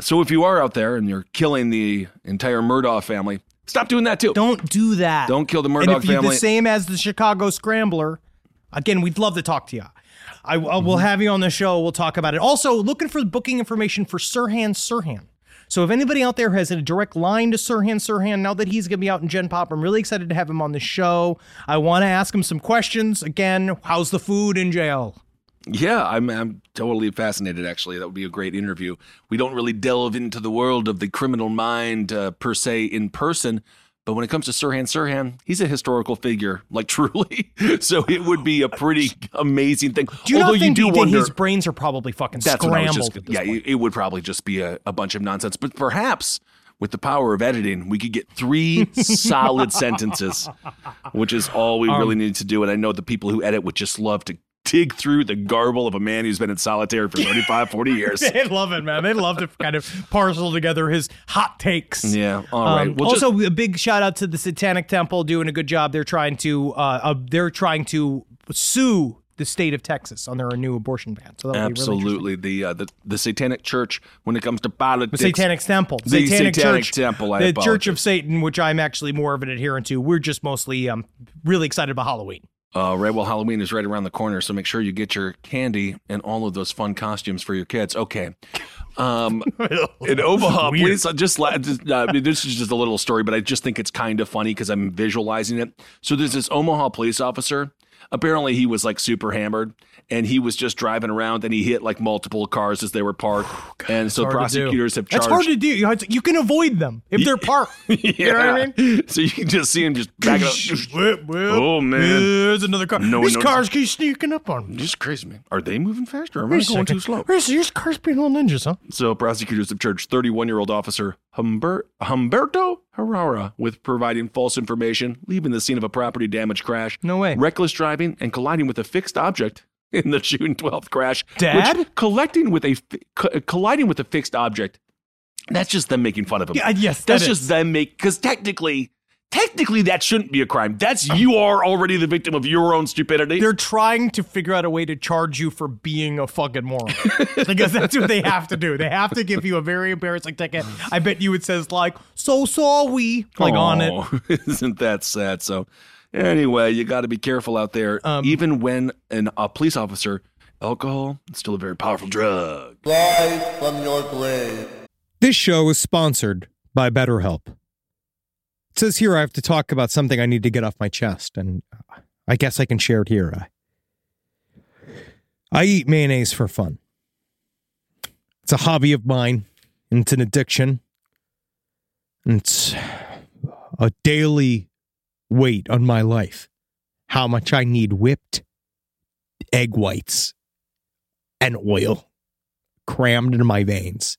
So 0.00 0.20
if 0.20 0.30
you 0.30 0.44
are 0.44 0.62
out 0.62 0.74
there 0.74 0.96
and 0.96 1.08
you're 1.08 1.24
killing 1.32 1.70
the 1.70 2.08
entire 2.24 2.60
Murdaugh 2.60 3.02
family, 3.02 3.40
stop 3.66 3.88
doing 3.88 4.04
that 4.04 4.20
too. 4.20 4.32
Don't 4.34 4.68
do 4.70 4.96
that. 4.96 5.28
Don't 5.28 5.46
kill 5.46 5.62
the 5.62 5.68
and 5.70 5.76
Murdaugh 5.78 5.98
if 5.98 6.04
you're 6.04 6.14
family. 6.16 6.30
the 6.30 6.36
same 6.40 6.66
as 6.66 6.86
the 6.86 6.96
Chicago 6.98 7.50
Scrambler, 7.50 8.20
again, 8.72 9.00
we'd 9.00 9.18
love 9.18 9.34
to 9.36 9.42
talk 9.42 9.66
to 9.68 9.76
you. 9.76 9.82
I, 10.44 10.54
I 10.54 10.58
Mm-hmm. 10.58 10.86
will 10.86 10.98
have 10.98 11.20
you 11.22 11.30
on 11.30 11.40
the 11.40 11.50
show. 11.50 11.80
We'll 11.80 11.92
talk 11.92 12.16
about 12.16 12.34
it. 12.34 12.40
Also, 12.40 12.72
looking 12.74 13.08
for 13.08 13.24
booking 13.24 13.58
information 13.58 14.04
for 14.04 14.18
Sirhan 14.18 14.70
Sirhan. 14.74 15.22
So 15.68 15.82
if 15.82 15.90
anybody 15.90 16.22
out 16.22 16.36
there 16.36 16.50
has 16.50 16.70
a 16.70 16.80
direct 16.80 17.16
line 17.16 17.50
to 17.50 17.56
Sirhan 17.56 17.96
Sirhan, 17.96 18.38
now 18.40 18.54
that 18.54 18.68
he's 18.68 18.86
going 18.86 18.98
to 18.98 19.00
be 19.00 19.10
out 19.10 19.22
in 19.22 19.26
Gen 19.28 19.48
Pop, 19.48 19.72
I'm 19.72 19.80
really 19.80 19.98
excited 19.98 20.28
to 20.28 20.34
have 20.36 20.48
him 20.48 20.62
on 20.62 20.70
the 20.70 20.78
show. 20.78 21.38
I 21.66 21.78
want 21.78 22.02
to 22.02 22.06
ask 22.06 22.32
him 22.32 22.44
some 22.44 22.60
questions. 22.60 23.22
Again, 23.24 23.76
how's 23.82 24.10
the 24.12 24.20
food 24.20 24.56
in 24.58 24.70
jail? 24.70 25.16
Yeah, 25.66 26.06
I'm 26.06 26.30
I'm 26.30 26.62
totally 26.74 27.10
fascinated. 27.10 27.66
Actually, 27.66 27.98
that 27.98 28.06
would 28.06 28.14
be 28.14 28.24
a 28.24 28.28
great 28.28 28.54
interview. 28.54 28.96
We 29.30 29.36
don't 29.36 29.52
really 29.54 29.72
delve 29.72 30.14
into 30.14 30.38
the 30.38 30.50
world 30.50 30.86
of 30.88 31.00
the 31.00 31.08
criminal 31.08 31.48
mind 31.48 32.12
uh, 32.12 32.30
per 32.32 32.54
se 32.54 32.84
in 32.84 33.10
person, 33.10 33.62
but 34.04 34.14
when 34.14 34.22
it 34.24 34.28
comes 34.28 34.44
to 34.44 34.52
Sirhan 34.52 34.84
Sirhan, 34.84 35.40
he's 35.44 35.60
a 35.60 35.66
historical 35.66 36.14
figure, 36.14 36.62
like 36.70 36.86
truly. 36.96 37.50
so 37.80 38.04
it 38.08 38.22
would 38.24 38.44
be 38.44 38.62
a 38.62 38.68
pretty 38.68 39.10
amazing 39.32 39.92
thing. 39.94 40.06
Do 40.24 40.34
you 40.36 40.40
Although 40.40 40.52
you 40.54 40.72
do 40.72 40.88
wonder, 40.88 41.18
his 41.18 41.30
brains 41.30 41.66
are 41.66 41.72
probably 41.72 42.12
fucking 42.12 42.40
that's 42.44 42.64
what 42.64 42.72
I 42.72 42.82
was 42.82 42.92
scrambled? 42.94 43.14
just. 43.14 43.28
Yeah, 43.28 43.40
point? 43.44 43.66
it, 43.66 43.72
it 43.72 43.74
would 43.74 43.92
probably 43.92 44.20
just 44.20 44.44
be 44.44 44.60
a, 44.60 44.78
a 44.86 44.92
bunch 44.92 45.16
of 45.16 45.22
nonsense. 45.22 45.56
But 45.56 45.74
perhaps 45.74 46.38
with 46.78 46.92
the 46.92 46.98
power 46.98 47.34
of 47.34 47.42
editing, 47.42 47.88
we 47.88 47.98
could 47.98 48.12
get 48.12 48.30
three 48.30 48.86
solid 48.92 49.72
sentences, 49.72 50.48
which 51.12 51.32
is 51.32 51.48
all 51.48 51.80
we 51.80 51.88
Um, 51.88 51.98
really 51.98 52.14
need 52.14 52.36
to 52.36 52.44
do. 52.44 52.62
And 52.62 52.70
I 52.70 52.76
know 52.76 52.92
the 52.92 53.02
people 53.02 53.30
who 53.30 53.42
edit 53.42 53.64
would 53.64 53.74
just 53.74 53.98
love 53.98 54.24
to 54.26 54.36
dig 54.66 54.94
through 54.94 55.24
the 55.24 55.34
garble 55.34 55.86
of 55.86 55.94
a 55.94 56.00
man 56.00 56.24
who's 56.24 56.38
been 56.38 56.50
in 56.50 56.56
solitary 56.58 57.08
for 57.08 57.16
35, 57.18 57.70
40 57.70 57.90
years. 57.92 58.20
They'd 58.20 58.50
love 58.50 58.72
it, 58.72 58.82
man. 58.84 59.02
They'd 59.02 59.14
love 59.14 59.38
to 59.38 59.46
kind 59.58 59.74
of 59.76 60.06
parcel 60.10 60.52
together 60.52 60.90
his 60.90 61.08
hot 61.28 61.58
takes. 61.58 62.04
Yeah. 62.14 62.42
All 62.52 62.76
right. 62.76 62.88
Um, 62.88 62.96
Well, 62.96 63.10
just- 63.10 63.22
also, 63.24 63.44
a 63.46 63.50
big 63.50 63.78
shout 63.78 64.02
out 64.02 64.16
to 64.16 64.26
the 64.26 64.38
Satanic 64.38 64.88
Temple 64.88 65.24
doing 65.24 65.48
a 65.48 65.52
good 65.52 65.66
job. 65.66 65.92
They're 65.92 66.04
trying 66.04 66.36
to 66.38 66.72
uh, 66.74 67.00
uh, 67.02 67.14
they're 67.30 67.50
trying 67.50 67.84
to 67.86 68.26
sue 68.52 69.16
the 69.38 69.44
state 69.44 69.74
of 69.74 69.82
Texas 69.82 70.28
on 70.28 70.38
their 70.38 70.48
new 70.56 70.74
abortion 70.76 71.12
ban. 71.12 71.34
So 71.38 71.52
that 71.52 71.62
would 71.62 71.74
be 71.74 71.80
really. 71.82 71.96
Absolutely, 71.98 72.36
the, 72.36 72.64
uh, 72.64 72.72
the 72.72 72.86
the 73.04 73.18
Satanic 73.18 73.62
Church 73.62 74.00
when 74.24 74.34
it 74.34 74.42
comes 74.42 74.60
to 74.62 74.70
politics. 74.70 75.20
The 75.20 75.28
Satanic 75.28 75.60
Temple, 75.60 76.00
The 76.04 76.26
Satanic, 76.26 76.54
Satanic 76.54 76.84
Church, 76.84 76.92
Temple, 76.92 77.32
I 77.34 77.52
the 77.52 77.60
Church 77.60 77.86
of 77.86 78.00
Satan, 78.00 78.40
which 78.40 78.58
I'm 78.58 78.80
actually 78.80 79.12
more 79.12 79.34
of 79.34 79.42
an 79.42 79.50
adherent 79.50 79.86
to. 79.88 80.00
We're 80.00 80.18
just 80.20 80.42
mostly 80.42 80.88
um, 80.88 81.04
really 81.44 81.66
excited 81.66 81.90
about 81.92 82.06
Halloween. 82.06 82.46
Uh, 82.76 82.94
right. 82.94 83.14
Well, 83.14 83.24
Halloween 83.24 83.62
is 83.62 83.72
right 83.72 83.86
around 83.86 84.04
the 84.04 84.10
corner, 84.10 84.42
so 84.42 84.52
make 84.52 84.66
sure 84.66 84.82
you 84.82 84.92
get 84.92 85.14
your 85.14 85.32
candy 85.42 85.96
and 86.10 86.20
all 86.20 86.46
of 86.46 86.52
those 86.52 86.70
fun 86.70 86.94
costumes 86.94 87.42
for 87.42 87.54
your 87.54 87.64
kids. 87.64 87.96
Okay. 87.96 88.34
Um, 88.98 89.42
in 90.02 90.20
Omaha, 90.20 90.70
please 90.72 91.06
uh, 91.06 91.14
just, 91.14 91.38
just 91.60 91.90
uh, 91.90 92.12
this 92.12 92.44
is 92.44 92.56
just 92.56 92.70
a 92.70 92.74
little 92.74 92.98
story, 92.98 93.22
but 93.22 93.32
I 93.32 93.40
just 93.40 93.62
think 93.62 93.78
it's 93.78 93.90
kind 93.90 94.20
of 94.20 94.28
funny 94.28 94.50
because 94.50 94.68
I'm 94.68 94.90
visualizing 94.90 95.58
it. 95.58 95.72
So 96.02 96.16
there's 96.16 96.34
this 96.34 96.50
Omaha 96.50 96.90
police 96.90 97.18
officer. 97.18 97.72
Apparently, 98.12 98.54
he 98.54 98.66
was 98.66 98.84
like 98.84 99.00
super 99.00 99.32
hammered, 99.32 99.74
and 100.10 100.26
he 100.26 100.38
was 100.38 100.54
just 100.56 100.76
driving 100.76 101.10
around, 101.10 101.44
and 101.44 101.52
he 101.52 101.62
hit 101.64 101.82
like 101.82 102.00
multiple 102.00 102.46
cars 102.46 102.82
as 102.82 102.92
they 102.92 103.02
were 103.02 103.12
parked. 103.12 103.48
and 103.88 104.12
so 104.12 104.22
Hard 104.22 104.32
to 104.32 104.34
do. 104.34 104.38
prosecutors 104.38 104.94
have 104.94 105.08
charged. 105.08 105.24
That's 105.24 105.32
hard 105.32 105.46
to 105.46 105.56
do. 105.56 105.66
You 105.68 105.94
to- 105.96 106.12
You 106.12 106.22
can 106.22 106.36
avoid 106.36 106.78
them 106.78 107.02
if 107.10 107.24
they're 107.24 107.36
parked. 107.36 107.72
You 107.88 108.32
know 108.32 108.38
what 108.38 108.60
I 108.60 108.74
mean? 108.76 109.08
So 109.08 109.20
you 109.20 109.30
can 109.30 109.48
just 109.48 109.70
see 109.72 109.84
him 109.84 109.94
just 109.94 110.10
back 110.20 110.40
up. 110.42 110.52
Oh, 110.94 111.80
man. 111.80 112.00
There's 112.00 112.62
another 112.62 112.86
car. 112.86 112.98
No 113.00 113.22
These 113.22 113.36
cars 113.36 113.68
keep 113.68 113.88
sneaking 113.88 114.32
up 114.32 114.48
on 114.48 114.70
me. 114.70 114.76
Just 114.76 114.98
crazy, 114.98 115.26
man. 115.26 115.44
Are 115.50 115.60
they 115.60 115.78
moving 115.78 116.06
faster 116.06 116.40
or 116.40 116.44
am 116.44 116.48
I 116.48 116.56
going 116.56 116.62
second. 116.62 116.86
too 116.86 117.00
slow? 117.00 117.22
Where's 117.24 117.48
your 117.48 117.64
car's 117.74 117.98
being 117.98 118.16
little 118.18 118.30
ninjas, 118.30 118.64
huh? 118.64 118.76
So 118.90 119.14
prosecutors 119.14 119.70
have 119.70 119.78
charged 119.78 120.10
31-year-old 120.10 120.70
officer 120.70 121.16
Humber- 121.36 121.86
Humberto 122.02 122.78
Herrera 122.92 123.54
with 123.58 123.82
providing 123.82 124.28
false 124.28 124.56
information, 124.58 125.18
leaving 125.26 125.52
the 125.52 125.60
scene 125.60 125.76
of 125.78 125.84
a 125.84 125.88
property 125.88 126.26
damage 126.26 126.64
crash. 126.64 126.98
No 127.02 127.18
way. 127.18 127.34
Reckless 127.36 127.72
driving 127.72 128.16
and 128.20 128.32
colliding 128.32 128.66
with 128.66 128.78
a 128.78 128.84
fixed 128.84 129.16
object 129.18 129.64
in 129.92 130.10
the 130.10 130.18
June 130.18 130.54
12th 130.54 130.90
crash. 130.90 131.24
Dad? 131.38 131.76
Which, 131.78 131.94
collecting 131.94 132.50
with 132.50 132.64
a 132.64 132.74
fi- 132.74 133.00
co- 133.14 133.40
colliding 133.40 133.86
with 133.86 134.00
a 134.00 134.04
fixed 134.04 134.34
object. 134.34 134.78
That's 135.48 135.70
just 135.70 135.88
them 135.90 136.02
making 136.02 136.24
fun 136.24 136.42
of 136.42 136.50
him. 136.50 136.56
Yeah, 136.56 136.70
yes, 136.70 136.98
that 137.00 137.06
that's 137.06 137.22
is. 137.22 137.28
just 137.28 137.48
them 137.48 137.70
make 137.70 137.96
because 137.96 138.18
technically, 138.18 138.90
technically 139.30 139.82
that 139.82 140.02
shouldn't 140.02 140.32
be 140.32 140.40
a 140.40 140.46
crime. 140.46 140.76
That's 140.78 141.08
you 141.08 141.36
are 141.36 141.64
already 141.64 141.96
the 141.96 142.06
victim 142.06 142.34
of 142.34 142.46
your 142.46 142.74
own 142.74 142.86
stupidity. 142.86 143.40
They're 143.40 143.52
trying 143.52 144.10
to 144.10 144.22
figure 144.22 144.54
out 144.54 144.64
a 144.64 144.70
way 144.70 144.84
to 144.84 144.96
charge 144.96 145.40
you 145.40 145.50
for 145.50 145.68
being 145.68 146.18
a 146.18 146.26
fucking 146.26 146.64
moron. 146.64 146.94
because 147.46 147.72
that's 147.72 147.96
what 147.96 148.08
they 148.08 148.22
have 148.22 148.48
to 148.48 148.56
do. 148.56 148.76
They 148.78 148.88
have 148.88 149.12
to 149.12 149.24
give 149.24 149.44
you 149.44 149.56
a 149.56 149.62
very 149.62 149.90
embarrassing 149.90 150.36
ticket. 150.36 150.64
I 150.90 150.98
bet 150.98 151.20
you 151.20 151.34
it 151.34 151.44
says 151.44 151.70
like, 151.70 151.96
so 152.14 152.44
saw 152.44 152.84
we 152.84 153.26
like 153.38 153.54
on 153.54 153.80
it. 153.80 153.90
Aw, 153.90 154.20
Isn't 154.28 154.78
that 154.78 155.04
sad? 155.04 155.42
So, 155.42 155.66
anyway, 156.12 156.70
you 156.70 156.84
got 156.84 157.02
to 157.02 157.08
be 157.08 157.18
careful 157.18 157.56
out 157.56 157.72
there. 157.72 158.00
Um, 158.04 158.24
Even 158.24 158.60
when 158.60 158.92
an, 159.10 159.30
a 159.36 159.48
police 159.48 159.76
officer, 159.76 160.22
alcohol 160.60 161.18
is 161.30 161.38
still 161.38 161.54
a 161.54 161.58
very 161.58 161.76
powerful 161.76 162.08
drug. 162.08 162.76
Live 162.84 163.58
from 163.58 163.82
your 163.82 164.02
grave. 164.10 164.68
This 165.20 165.36
show 165.36 165.68
is 165.70 165.78
sponsored 165.78 166.48
by 166.74 166.90
BetterHelp. 166.90 167.56
It 168.76 168.80
says 168.80 168.98
here 168.98 169.16
I 169.16 169.20
have 169.20 169.32
to 169.32 169.40
talk 169.40 169.72
about 169.72 169.90
something 169.90 170.20
I 170.20 170.26
need 170.26 170.42
to 170.42 170.50
get 170.50 170.62
off 170.62 170.74
my 170.78 170.90
chest, 170.90 171.38
and 171.38 171.62
I 172.28 172.36
guess 172.36 172.60
I 172.60 172.66
can 172.66 172.76
share 172.76 173.00
it 173.00 173.08
here. 173.08 173.48
I, 175.50 175.60
I 175.60 175.64
eat 175.64 175.88
mayonnaise 175.88 176.34
for 176.34 176.46
fun. 176.46 176.76
It's 178.42 178.52
a 178.52 178.58
hobby 178.58 178.92
of 178.92 179.06
mine, 179.06 179.46
and 179.90 180.00
it's 180.00 180.12
an 180.12 180.20
addiction. 180.20 180.80
And 182.26 182.42
it's 182.42 182.74
a 183.78 183.92
daily 184.04 184.68
weight 185.30 185.70
on 185.70 185.86
my 185.86 186.02
life. 186.02 186.50
How 187.06 187.26
much 187.26 187.54
I 187.54 187.64
need 187.64 187.94
whipped 187.94 188.42
egg 189.54 189.74
whites 189.74 190.34
and 191.40 191.56
oil 191.56 192.10
crammed 192.86 193.32
into 193.32 193.46
my 193.46 193.64
veins 193.64 194.18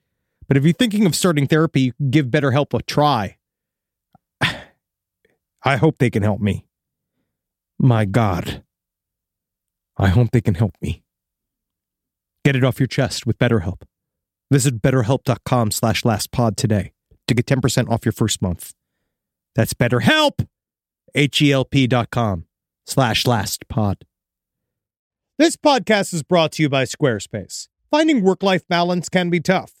But 0.51 0.57
if 0.57 0.65
you're 0.65 0.73
thinking 0.73 1.05
of 1.05 1.15
starting 1.15 1.47
therapy, 1.47 1.93
give 2.09 2.25
BetterHelp 2.25 2.77
a 2.77 2.83
try. 2.83 3.37
I 4.41 5.77
hope 5.77 5.97
they 5.97 6.09
can 6.09 6.23
help 6.23 6.41
me. 6.41 6.65
My 7.79 8.03
God. 8.03 8.61
I 9.95 10.09
hope 10.09 10.31
they 10.31 10.41
can 10.41 10.55
help 10.55 10.73
me. 10.81 11.03
Get 12.43 12.57
it 12.57 12.65
off 12.65 12.81
your 12.81 12.87
chest 12.87 13.25
with 13.25 13.37
BetterHelp. 13.37 13.83
Visit 14.51 14.81
betterhelp.com 14.81 15.71
slash 15.71 16.01
lastpod 16.01 16.57
today 16.57 16.91
to 17.29 17.33
get 17.33 17.45
10% 17.45 17.89
off 17.89 18.05
your 18.05 18.11
first 18.11 18.41
month. 18.41 18.73
That's 19.55 19.73
BetterHelp. 19.73 20.45
H-E-L-P 21.15 21.87
dot 21.87 22.11
com 22.11 22.43
slash 22.85 23.23
lastpod. 23.23 24.01
This 25.37 25.55
podcast 25.55 26.13
is 26.13 26.23
brought 26.23 26.51
to 26.51 26.63
you 26.63 26.67
by 26.67 26.83
Squarespace. 26.83 27.69
Finding 27.89 28.21
work-life 28.21 28.67
balance 28.67 29.07
can 29.07 29.29
be 29.29 29.39
tough, 29.39 29.80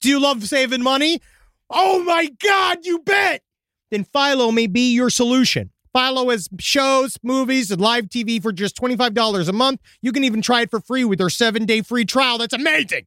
Do 0.00 0.08
you 0.08 0.20
love 0.20 0.46
saving 0.46 0.82
money? 0.82 1.20
Oh 1.70 2.02
my 2.02 2.28
God, 2.42 2.84
you 2.84 3.00
bet! 3.00 3.42
Then 3.90 4.04
Philo 4.04 4.50
may 4.52 4.66
be 4.66 4.92
your 4.92 5.10
solution. 5.10 5.70
Philo 5.94 6.30
has 6.30 6.48
shows, 6.60 7.16
movies, 7.22 7.70
and 7.70 7.80
live 7.80 8.04
TV 8.06 8.40
for 8.42 8.52
just 8.52 8.76
$25 8.76 9.48
a 9.48 9.52
month. 9.52 9.80
You 10.02 10.12
can 10.12 10.24
even 10.24 10.42
try 10.42 10.62
it 10.62 10.70
for 10.70 10.80
free 10.80 11.04
with 11.04 11.18
their 11.18 11.30
seven 11.30 11.64
day 11.64 11.82
free 11.82 12.04
trial. 12.04 12.38
That's 12.38 12.54
amazing. 12.54 13.06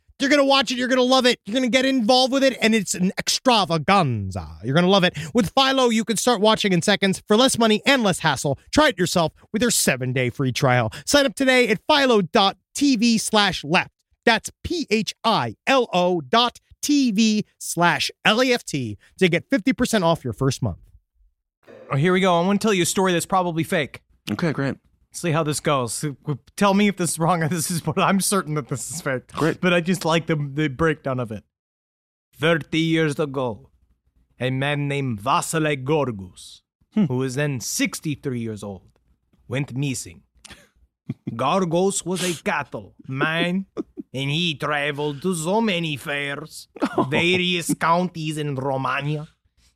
You're 0.21 0.29
going 0.29 0.39
to 0.39 0.45
watch 0.45 0.71
it. 0.71 0.77
You're 0.77 0.87
going 0.87 0.97
to 0.97 1.03
love 1.03 1.25
it. 1.25 1.39
You're 1.45 1.53
going 1.53 1.69
to 1.69 1.75
get 1.75 1.85
involved 1.85 2.31
with 2.31 2.43
it, 2.43 2.57
and 2.61 2.75
it's 2.75 2.93
an 2.93 3.11
extravaganza. 3.17 4.47
You're 4.63 4.73
going 4.73 4.85
to 4.85 4.91
love 4.91 5.03
it. 5.03 5.17
With 5.33 5.51
Philo, 5.53 5.89
you 5.89 6.05
can 6.05 6.17
start 6.17 6.41
watching 6.41 6.73
in 6.73 6.81
seconds 6.81 7.21
for 7.27 7.35
less 7.35 7.57
money 7.57 7.81
and 7.85 8.03
less 8.03 8.19
hassle. 8.19 8.59
Try 8.71 8.89
it 8.89 8.99
yourself 8.99 9.33
with 9.51 9.61
your 9.61 9.71
seven 9.71 10.13
day 10.13 10.29
free 10.29 10.51
trial. 10.51 10.91
Sign 11.05 11.25
up 11.25 11.35
today 11.35 11.67
at 11.69 11.79
philo.tv 11.87 13.19
slash 13.19 13.63
left. 13.63 13.91
That's 14.25 14.51
P 14.63 14.85
H 14.89 15.13
I 15.23 15.55
L 15.65 15.87
O 15.91 16.21
dot 16.21 16.59
TV 16.83 17.43
slash 17.57 18.11
L 18.23 18.41
A 18.41 18.51
F 18.51 18.63
T 18.63 18.97
to 19.17 19.27
get 19.27 19.49
50% 19.49 20.03
off 20.03 20.23
your 20.23 20.33
first 20.33 20.61
month. 20.61 20.77
Oh, 21.91 21.97
here 21.97 22.13
we 22.13 22.21
go. 22.21 22.39
I 22.39 22.45
want 22.45 22.61
to 22.61 22.65
tell 22.65 22.73
you 22.73 22.83
a 22.83 22.85
story 22.85 23.11
that's 23.11 23.25
probably 23.25 23.63
fake. 23.63 24.01
Okay, 24.31 24.51
great. 24.53 24.75
See 25.11 25.31
how 25.31 25.43
this 25.43 25.59
goes. 25.59 26.05
Tell 26.55 26.73
me 26.73 26.87
if 26.87 26.97
this 26.97 27.11
is 27.11 27.19
wrong. 27.19 27.41
This 27.49 27.69
is 27.69 27.85
what 27.85 27.99
I'm 27.99 28.21
certain 28.21 28.55
that 28.55 28.69
this 28.69 28.89
is 28.89 29.01
fake. 29.01 29.31
Great. 29.33 29.59
But 29.59 29.73
I 29.73 29.81
just 29.81 30.05
like 30.05 30.27
the, 30.27 30.35
the 30.35 30.69
breakdown 30.69 31.19
of 31.19 31.31
it. 31.31 31.43
30 32.39 32.79
years 32.79 33.19
ago, 33.19 33.69
a 34.39 34.49
man 34.49 34.87
named 34.87 35.19
Vasile 35.19 35.75
Gorgos, 35.75 36.63
hmm. 36.93 37.05
who 37.05 37.17
was 37.17 37.35
then 37.35 37.59
63 37.59 38.39
years 38.39 38.63
old, 38.63 38.89
went 39.47 39.75
missing. 39.75 40.23
Gorgos 41.35 42.05
was 42.05 42.23
a 42.23 42.41
cattle 42.41 42.95
man, 43.07 43.65
and 44.13 44.29
he 44.31 44.55
traveled 44.55 45.21
to 45.21 45.35
so 45.35 45.61
many 45.61 45.97
fairs, 45.97 46.69
various 47.09 47.73
counties 47.75 48.37
in 48.37 48.55
Romania. 48.55 49.27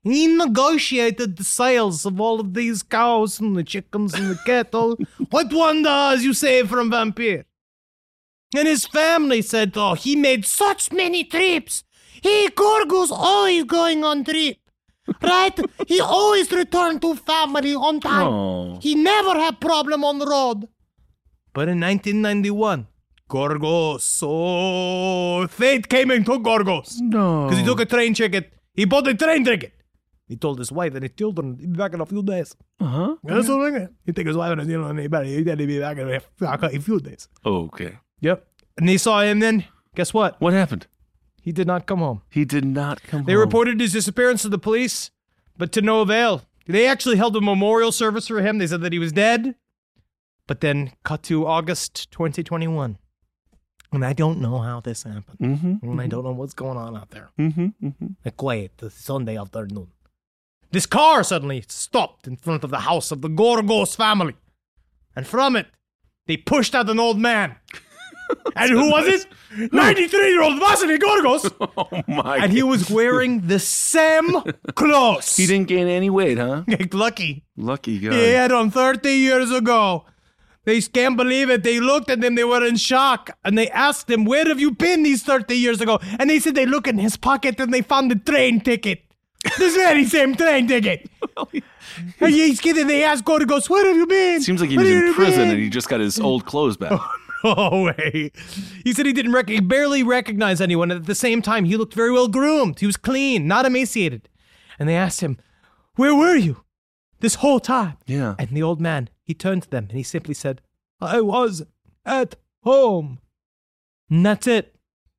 He 0.05 0.27
negotiated 0.27 1.35
the 1.35 1.43
sales 1.43 2.05
of 2.05 2.21
all 2.21 2.39
of 2.39 2.53
these 2.53 2.83
cows 2.83 3.39
and 3.39 3.55
the 3.55 3.63
chickens 3.63 4.13
and 4.13 4.29
the 4.29 4.39
cattle. 4.45 4.97
what 5.31 5.51
wonder, 5.51 5.89
as 5.89 6.23
you 6.23 6.31
say, 6.35 6.61
from 6.61 6.91
Vampire? 6.91 7.45
And 8.55 8.67
his 8.67 8.85
family 8.85 9.41
said, 9.41 9.73
oh, 9.75 9.95
he 9.95 10.15
made 10.15 10.45
such 10.45 10.91
many 10.91 11.23
trips. 11.23 11.83
He, 12.21 12.49
Gorgos, 12.49 13.11
always 13.11 13.63
going 13.63 14.03
on 14.03 14.23
trip. 14.23 14.57
Right? 15.23 15.59
he 15.87 15.99
always 16.17 16.51
returned 16.51 17.01
to 17.01 17.15
family 17.15 17.73
on 17.73 17.99
time. 17.99 18.27
Oh. 18.27 18.79
He 18.79 18.93
never 18.93 19.33
had 19.39 19.59
problem 19.59 20.03
on 20.03 20.19
the 20.19 20.27
road. 20.27 20.67
But 21.51 21.67
in 21.67 21.79
1991, 21.79 22.85
Gorgos, 23.27 24.19
oh, 24.21 25.47
fate 25.47 25.89
came 25.89 26.11
and 26.11 26.23
took 26.23 26.43
Gorgos. 26.43 26.99
No. 27.01 27.45
Because 27.45 27.59
he 27.59 27.65
took 27.65 27.79
a 27.79 27.85
train 27.85 28.13
ticket. 28.13 28.53
He 28.75 28.85
bought 28.85 29.07
a 29.07 29.15
train 29.15 29.43
ticket. 29.43 29.73
He 30.27 30.35
told 30.35 30.57
his 30.57 30.71
wife 30.71 30.95
and 30.95 31.03
his 31.03 31.11
children 31.15 31.57
he'd 31.59 31.71
be 31.73 31.77
back 31.77 31.93
in 31.93 32.01
a 32.01 32.05
few 32.05 32.23
days. 32.23 32.55
Uh 32.79 32.85
huh. 32.85 33.15
That's. 33.23 33.47
He 34.05 34.11
take 34.13 34.25
his 34.27 34.35
wife 34.37 34.51
and 34.51 34.61
his 34.61 34.69
children 34.69 34.89
and 34.91 34.99
anybody. 34.99 35.35
He 35.35 35.43
said 35.43 35.59
he'd 35.59 35.67
be 35.67 35.79
back 35.79 35.97
in 35.97 36.09
a, 36.09 36.79
few 36.81 36.99
days. 36.99 37.27
Okay. 37.45 37.99
Yep. 38.21 38.45
And 38.77 38.89
they 38.89 38.97
saw 38.97 39.21
him 39.21 39.39
then. 39.39 39.65
Guess 39.95 40.13
what? 40.13 40.39
What 40.41 40.53
happened? 40.53 40.87
He 41.41 41.51
did 41.51 41.67
not 41.67 41.85
come 41.85 41.99
home. 41.99 42.23
He 42.29 42.43
did 42.43 42.65
not 42.65 43.03
come 43.03 43.23
They 43.23 43.33
home. 43.33 43.41
reported 43.41 43.79
his 43.79 43.93
disappearance 43.93 44.41
to 44.41 44.49
the 44.49 44.57
police, 44.57 45.11
but 45.57 45.71
to 45.73 45.81
no 45.81 46.01
avail. 46.01 46.41
They 46.67 46.87
actually 46.87 47.17
held 47.17 47.35
a 47.35 47.41
memorial 47.41 47.91
service 47.91 48.27
for 48.27 48.41
him. 48.41 48.57
They 48.57 48.65
said 48.67 48.81
that 48.81 48.91
he 48.93 48.99
was 48.99 49.11
dead. 49.11 49.53
But 50.47 50.61
then, 50.61 50.91
cut 51.03 51.21
to 51.23 51.45
August 51.45 52.11
2021. 52.11 52.97
And 53.91 54.05
I 54.05 54.13
don't 54.13 54.41
know 54.41 54.59
how 54.59 54.79
this 54.81 55.03
happened. 55.03 55.37
Mm-hmm. 55.39 55.89
And 55.89 56.01
I 56.01 56.07
don't 56.07 56.23
know 56.23 56.31
what's 56.31 56.53
going 56.53 56.77
on 56.77 56.97
out 56.97 57.11
there. 57.11 57.29
Mm-hmm. 57.39 57.87
Mm-hmm. 57.87 58.07
A 58.25 58.31
quiet 58.31 58.71
Sunday 58.89 59.37
afternoon. 59.37 59.87
This 60.71 60.85
car 60.85 61.23
suddenly 61.23 61.63
stopped 61.67 62.27
in 62.27 62.35
front 62.37 62.63
of 62.63 62.69
the 62.71 62.79
house 62.81 63.11
of 63.11 63.21
the 63.21 63.29
Gorgos 63.29 63.95
family. 63.95 64.35
And 65.15 65.25
from 65.25 65.55
it, 65.55 65.67
they 66.27 66.37
pushed 66.37 66.75
out 66.75 66.89
an 66.89 66.99
old 66.99 67.19
man. 67.19 67.55
and 68.55 68.71
who 68.71 68.89
was 68.91 69.07
it? 69.07 69.27
93 69.71 70.29
year 70.29 70.41
old 70.41 70.59
Vasily 70.59 70.97
Gorgos. 70.97 71.49
Oh 71.77 71.87
my. 72.07 72.23
God. 72.23 72.43
And 72.43 72.51
he 72.51 72.63
was 72.63 72.89
wearing 72.89 73.47
the 73.47 73.59
same 73.59 74.41
clothes. 74.75 75.35
He 75.35 75.45
didn't 75.45 75.67
gain 75.67 75.87
any 75.87 76.09
weight, 76.09 76.37
huh? 76.37 76.63
Lucky. 76.91 77.43
Lucky 77.57 77.99
guy. 77.99 78.13
He 78.13 78.31
had 78.31 78.51
them 78.51 78.71
30 78.71 79.09
years 79.11 79.51
ago. 79.51 80.05
They 80.65 80.81
can't 80.81 81.15
believe 81.15 81.49
it. 81.49 81.63
They 81.63 81.79
looked 81.79 82.09
at 82.09 82.23
him. 82.23 82.35
They 82.35 82.43
were 82.43 82.65
in 82.65 82.75
shock. 82.77 83.29
And 83.43 83.57
they 83.57 83.69
asked 83.69 84.09
him, 84.09 84.25
Where 84.25 84.45
have 84.45 84.59
you 84.59 84.71
been 84.71 85.03
these 85.03 85.21
30 85.23 85.55
years 85.55 85.79
ago? 85.79 85.99
And 86.19 86.29
they 86.29 86.39
said 86.39 86.55
they 86.55 86.65
looked 86.65 86.87
in 86.87 86.97
his 86.97 87.17
pocket 87.17 87.59
and 87.59 87.73
they 87.73 87.81
found 87.81 88.09
the 88.09 88.15
train 88.15 88.59
ticket. 88.61 89.04
This 89.57 89.75
very 89.75 90.05
same 90.05 90.35
train 90.35 90.67
ticket. 90.67 91.09
and 92.19 92.33
he's 92.33 92.59
kidding. 92.59 92.87
They 92.87 93.01
to 93.01 93.45
go. 93.45 93.59
Where 93.67 93.85
have 93.87 93.95
you 93.95 94.07
been? 94.07 94.41
Seems 94.41 94.61
like 94.61 94.69
he 94.69 94.77
Where 94.77 94.85
was 94.85 94.93
have 94.93 95.01
in 95.03 95.07
you 95.07 95.13
prison 95.13 95.39
been?" 95.41 95.49
and 95.51 95.59
he 95.59 95.69
just 95.69 95.87
got 95.89 95.99
his 95.99 96.19
old 96.19 96.45
clothes 96.45 96.77
back. 96.77 96.99
Oh, 97.47 97.69
no 97.69 97.83
way. 97.83 98.31
He 98.83 98.91
said 98.91 99.05
he 99.05 99.13
didn't 99.13 99.33
rec- 99.33 99.49
he 99.49 99.59
barely 99.59 100.01
recognize 100.01 100.59
anyone. 100.59 100.89
And 100.89 101.01
at 101.01 101.05
the 101.05 101.13
same 101.13 101.43
time, 101.43 101.65
he 101.65 101.77
looked 101.77 101.93
very 101.93 102.11
well 102.11 102.27
groomed. 102.27 102.79
He 102.79 102.87
was 102.87 102.97
clean, 102.97 103.45
not 103.45 103.67
emaciated. 103.67 104.29
And 104.79 104.89
they 104.89 104.95
asked 104.95 105.21
him, 105.21 105.37
Where 105.95 106.15
were 106.15 106.35
you? 106.35 106.63
this 107.19 107.35
whole 107.35 107.59
time. 107.59 107.97
Yeah. 108.05 108.35
And 108.37 108.49
the 108.49 108.63
old 108.63 108.81
man, 108.81 109.09
he 109.23 109.33
turned 109.33 109.63
to 109.63 109.69
them 109.69 109.85
and 109.89 109.97
he 109.97 110.03
simply 110.03 110.33
said, 110.33 110.61
I 111.01 111.21
was 111.21 111.63
at 112.05 112.35
home. 112.63 113.19
And 114.09 114.25
that's 114.25 114.47
it. 114.47 114.74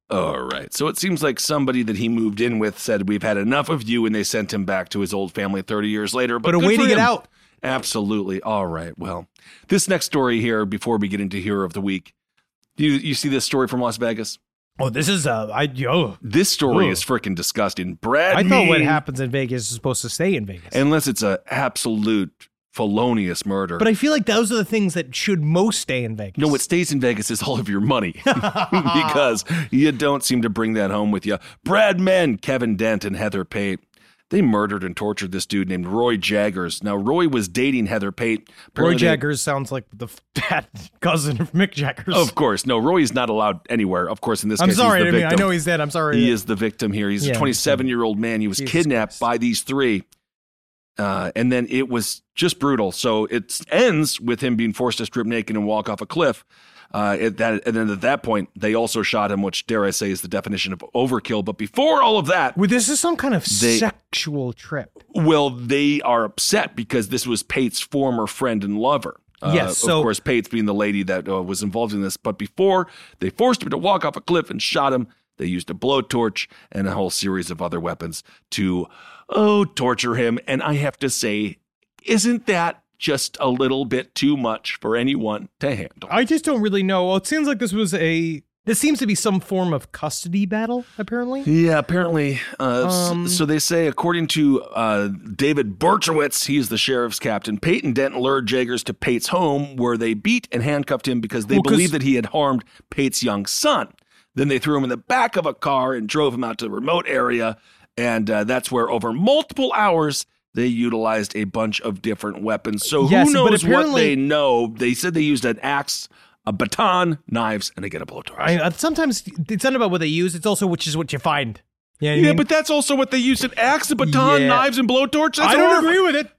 All 0.09 0.41
right. 0.41 0.73
So 0.73 0.87
it 0.87 0.97
seems 0.97 1.23
like 1.23 1.41
somebody 1.41 1.83
that 1.83 1.97
he 1.97 2.09
moved 2.09 2.41
in 2.41 2.59
with 2.59 2.79
said, 2.79 3.09
We've 3.09 3.23
had 3.23 3.37
enough 3.37 3.69
of 3.69 3.83
you, 3.83 4.07
and 4.07 4.15
they 4.15 4.25
sent 4.25 4.53
him 4.53 4.65
back 4.65 4.89
to 4.91 5.01
his 5.01 5.13
old 5.13 5.33
family 5.33 5.63
30 5.63 5.89
years 5.89 6.15
later. 6.15 6.39
But, 6.39 6.53
But 6.53 6.65
a 6.65 6.67
way 6.67 6.77
to 6.77 6.87
get 6.87 6.99
out. 6.99 7.27
Absolutely. 7.63 8.41
All 8.43 8.67
right. 8.67 8.97
Well, 8.97 9.27
this 9.69 9.89
next 9.89 10.07
story 10.07 10.41
here, 10.41 10.65
before 10.65 10.99
we 10.99 11.09
get 11.09 11.21
into 11.21 11.39
Hero 11.39 11.65
of 11.65 11.73
the 11.73 11.81
Week, 11.81 12.15
you, 12.77 12.93
you 12.93 13.15
see 13.15 13.29
this 13.29 13.45
story 13.45 13.67
from 13.67 13.81
Las 13.81 13.97
Vegas? 13.97 14.39
Oh, 14.79 14.91
this 14.91 15.09
is 15.09 15.27
uh, 15.27 15.49
I 15.53 15.63
yo. 15.63 16.19
This 16.21 16.51
story 16.51 16.87
Ugh. 16.87 16.93
is 16.93 17.03
freaking 17.03 17.35
disgusting. 17.35 17.95
Brad, 17.95 18.37
I 18.37 18.47
thought 18.47 18.69
what 18.69 18.83
happens 18.83 19.21
in 19.21 19.31
Vegas 19.31 19.63
is 19.63 19.69
supposed 19.69 20.03
to 20.03 20.11
stay 20.11 20.35
in 20.35 20.45
Vegas. 20.45 20.75
unless 20.75 21.09
it's 21.09 21.23
an 21.23 21.39
absolute 21.47 22.49
felonious 22.77 23.47
murder. 23.47 23.79
but 23.79 23.89
I 23.89 23.95
feel 23.95 24.12
like 24.12 24.27
those 24.27 24.53
are 24.53 24.57
the 24.57 24.64
things 24.64 24.93
that 24.95 25.14
should 25.16 25.43
most 25.43 25.81
stay 25.81 26.05
in 26.05 26.14
Vegas. 26.14 26.37
no, 26.37 26.47
what 26.47 26.61
stays 26.61 26.93
in 26.93 27.01
Vegas 27.01 27.31
is 27.31 27.43
all 27.43 27.59
of 27.59 27.68
your 27.70 27.81
money 27.81 28.12
because 28.24 29.45
you 29.70 29.91
don't 29.93 30.22
seem 30.22 30.43
to 30.43 30.51
bring 30.51 30.74
that 30.74 30.91
home 30.91 31.11
with 31.11 31.24
you. 31.27 31.39
Brad 31.64 31.99
Mann, 31.99 32.37
Kevin 32.37 32.77
Dent, 32.77 33.05
and 33.05 33.16
Heather 33.16 33.45
Pate. 33.45 33.81
They 34.31 34.43
murdered 34.43 34.83
and 34.83 34.97
tortured 34.97 35.31
this 35.31 35.47
dude 35.47 35.68
named 35.68 35.87
Roy 35.87 36.16
Jaggers. 36.16 36.83
Now, 36.83 36.97
Roy 36.97 37.29
was 37.29 37.47
dating 37.47 37.87
Heather 37.87 38.11
Pate. 38.11 38.41
Roy 38.49 38.55
Apparently 38.66 38.95
they- 38.95 38.99
Jaggers 39.01 39.41
sounds 39.41 39.70
like 39.70 39.85
the 39.93 40.09
fat 40.35 40.91
cousin 41.01 41.41
of 41.41 41.53
Mick 41.53 41.72
Jaggers. 41.72 42.14
Of 42.16 42.35
course. 42.35 42.66
No, 42.66 42.77
Roy 42.77 43.03
is 43.03 43.14
not 43.14 43.29
allowed 43.31 43.61
anywhere. 43.70 44.11
Of 44.11 44.20
course, 44.20 44.43
in 44.43 44.49
this 44.49 44.61
I'm 44.61 44.68
case, 44.68 44.77
sorry. 44.79 45.07
I 45.07 45.11
mean, 45.12 45.24
I 45.24 45.37
know 45.37 45.51
he's 45.51 45.64
dead. 45.64 45.81
I'm 45.81 45.91
sorry. 45.93 46.16
He 46.16 46.29
is 46.29 46.45
the 46.45 46.57
victim 46.57 46.93
here. 46.93 47.09
He's 47.09 47.24
Yeah, 47.27 47.35
a 47.35 47.39
27 47.39 47.87
year 47.87 48.03
old 48.03 48.18
man. 48.18 48.41
He 48.41 48.49
was 48.49 48.59
Jesus 48.59 48.72
kidnapped 48.72 49.12
Christ. 49.12 49.20
by 49.20 49.39
these 49.39 49.62
three. 49.62 50.03
Uh, 50.99 51.30
and 51.36 51.53
then 51.53 51.66
it 51.68 51.88
was 51.88 52.22
just 52.34 52.59
brutal. 52.59 52.90
So 52.92 53.26
it 53.26 53.61
ends 53.70 54.20
with 54.20 54.40
him 54.40 54.57
being 54.57 54.72
forced 54.72 54.99
to 54.99 55.07
strip 55.07 55.26
naked 55.26 55.55
and 55.57 55.66
walk 55.66 55.88
off 55.88 56.01
a 56.01 56.07
cliff. 56.07 56.44
Uh, 56.94 57.16
at 57.20 57.36
that, 57.36 57.66
and 57.66 57.74
then 57.76 57.90
at 57.90 58.01
that 58.01 58.22
point, 58.22 58.49
they 58.55 58.72
also 58.74 59.03
shot 59.03 59.30
him, 59.32 59.42
which 59.42 59.66
dare 59.66 59.84
I 59.84 59.90
say 59.90 60.11
is 60.11 60.20
the 60.22 60.28
definition 60.28 60.72
of 60.72 60.78
overkill. 60.94 61.44
But 61.44 61.59
before 61.59 62.01
all 62.01 62.16
of 62.16 62.26
that, 62.26 62.57
Well, 62.57 62.68
this 62.68 62.88
is 62.88 63.01
some 63.01 63.16
kind 63.16 63.34
of 63.34 63.44
They- 63.44 63.78
sexual 63.78 64.53
trip. 64.53 64.90
well, 65.14 65.51
they 65.51 66.01
are 66.03 66.24
upset 66.24 66.76
because 66.76 67.09
this 67.09 67.26
was 67.26 67.42
Pate's 67.42 67.80
former 67.80 68.26
friend 68.28 68.62
and 68.62 68.78
lover. 68.78 69.20
Uh, 69.42 69.53
Yes, 69.55 69.78
so- 69.78 69.99
of 69.99 70.03
course, 70.05 70.20
Pate's 70.20 70.49
being 70.49 70.64
the 70.64 70.72
lady 70.72 71.03
that 71.03 71.28
uh, 71.28 71.42
was 71.42 71.62
involved 71.62 71.92
in 71.92 72.03
this. 72.03 72.16
But 72.16 72.38
before 72.38 72.86
they 73.18 73.30
forced 73.30 73.62
him 73.64 73.70
to 73.70 73.76
walk 73.78 74.05
off 74.05 74.16
a 74.16 74.20
cliff 74.20 74.49
and 74.49 74.62
shot 74.62 74.92
him, 74.92 75.09
they 75.38 75.47
used 75.47 75.68
a 75.68 75.74
blowtorch 75.74 76.47
and 76.72 76.86
a 76.88 76.92
whole 76.92 77.11
series 77.11 77.51
of 77.51 77.61
other 77.61 77.80
weapons 77.80 78.22
to, 78.53 78.86
oh, 79.29 79.64
torture 79.64 80.14
him. 80.14 80.39
And 80.47 80.62
I 80.62 80.74
have 80.74 80.97
to 80.99 81.11
say, 81.11 81.59
isn't 82.05 82.47
that 82.47 82.83
just 82.99 83.37
a 83.41 83.49
little 83.49 83.85
bit 83.85 84.14
too 84.14 84.37
much 84.37 84.79
for 84.81 84.97
anyone 84.97 85.49
to 85.61 85.74
handle? 85.74 86.09
I 86.11 86.24
just 86.24 86.45
don't 86.45 86.62
really 86.62 86.83
know. 86.83 87.07
Well, 87.09 87.16
it 87.16 87.27
seems 87.27 87.47
like 87.47 87.59
this 87.59 87.72
was 87.72 87.95
a. 87.95 88.43
This 88.64 88.81
seems 88.81 88.99
to 88.99 89.07
be 89.07 89.14
some 89.14 89.39
form 89.39 89.72
of 89.72 89.93
custody 89.93 90.45
battle, 90.45 90.85
apparently. 90.99 91.43
Yeah, 91.43 91.79
apparently. 91.79 92.41
Uh, 92.59 92.89
Um, 93.12 93.29
so 93.29 93.47
they 93.47 93.61
say, 93.61 93.87
according 93.87 94.27
to 94.29 94.61
uh, 94.64 95.07
David 95.37 95.79
Berchowitz, 95.79 96.47
he's 96.47 96.68
the 96.68 96.77
sheriff's 96.77 97.20
captain. 97.20 97.59
Peyton 97.61 97.93
Dent 97.93 98.16
lured 98.18 98.47
Jaggers 98.47 98.83
to 98.83 98.93
Pate's 98.93 99.29
home, 99.29 99.77
where 99.77 99.97
they 99.97 100.14
beat 100.14 100.49
and 100.51 100.64
handcuffed 100.64 101.07
him 101.07 101.20
because 101.20 101.47
they 101.47 101.59
Well, 101.59 101.62
believed 101.62 101.93
that 101.93 102.03
he 102.03 102.16
had 102.16 102.27
harmed 102.27 102.64
Pate's 102.91 103.22
young 103.22 103.47
son. 103.47 103.93
Then 104.35 104.49
they 104.49 104.59
threw 104.59 104.77
him 104.77 104.83
in 104.83 104.91
the 104.91 104.97
back 104.97 105.37
of 105.37 105.47
a 105.47 105.55
car 105.55 105.95
and 105.95 106.09
drove 106.09 106.35
him 106.35 106.43
out 106.43 106.59
to 106.59 106.66
a 106.66 106.70
remote 106.70 107.05
area, 107.07 107.59
and 107.97 108.30
uh, 108.30 108.44
that's 108.44 108.70
where, 108.70 108.90
over 108.90 109.12
multiple 109.12 109.72
hours, 109.74 110.26
they 110.55 110.66
utilized 110.66 111.34
a 111.36 111.44
bunch 111.44 111.80
of 111.82 112.03
different 112.03 112.42
weapons. 112.42 112.86
So 112.88 113.09
Yes, 113.09 113.28
who 113.28 113.34
knows 113.34 113.64
what 113.64 113.94
they 113.94 114.16
know? 114.16 114.68
They 114.68 114.94
said 114.94 115.14
they 115.14 115.20
used 115.22 115.44
an 115.44 115.59
axe, 115.61 116.09
a 116.47 116.53
baton, 116.53 117.18
knives, 117.28 117.72
and 117.76 117.84
again 117.84 118.03
a 118.03 118.07
blowtorch. 118.07 118.38
I, 118.38 118.57
uh, 118.57 118.70
sometimes 118.70 119.22
it's 119.49 119.64
not 119.64 119.74
about 119.76 119.90
what 119.90 120.01
they 120.01 120.07
use; 120.07 120.34
it's 120.34 120.47
also 120.47 120.66
which 120.66 120.86
is 120.86 120.97
what 120.97 121.12
you 121.12 121.18
find. 121.18 121.61
You 122.01 122.09
know 122.11 122.14
what 122.16 122.20
Yeah, 122.22 122.28
mean? 122.28 122.36
but 122.36 122.49
that's 122.49 122.70
also 122.70 122.94
what 122.94 123.11
they 123.11 123.18
used 123.18 123.42
an 123.44 123.53
axe, 123.57 123.90
a 123.90 123.97
baton, 123.97 124.42
Yeah. 124.42 124.49
knives, 124.49 124.78
and 124.78 124.88
blowtorch. 124.88 125.36
That's 125.36 125.55
I 125.55 125.57
don't 125.57 125.84
agree 125.84 126.01
with 126.01 126.14
it. 126.16 126.30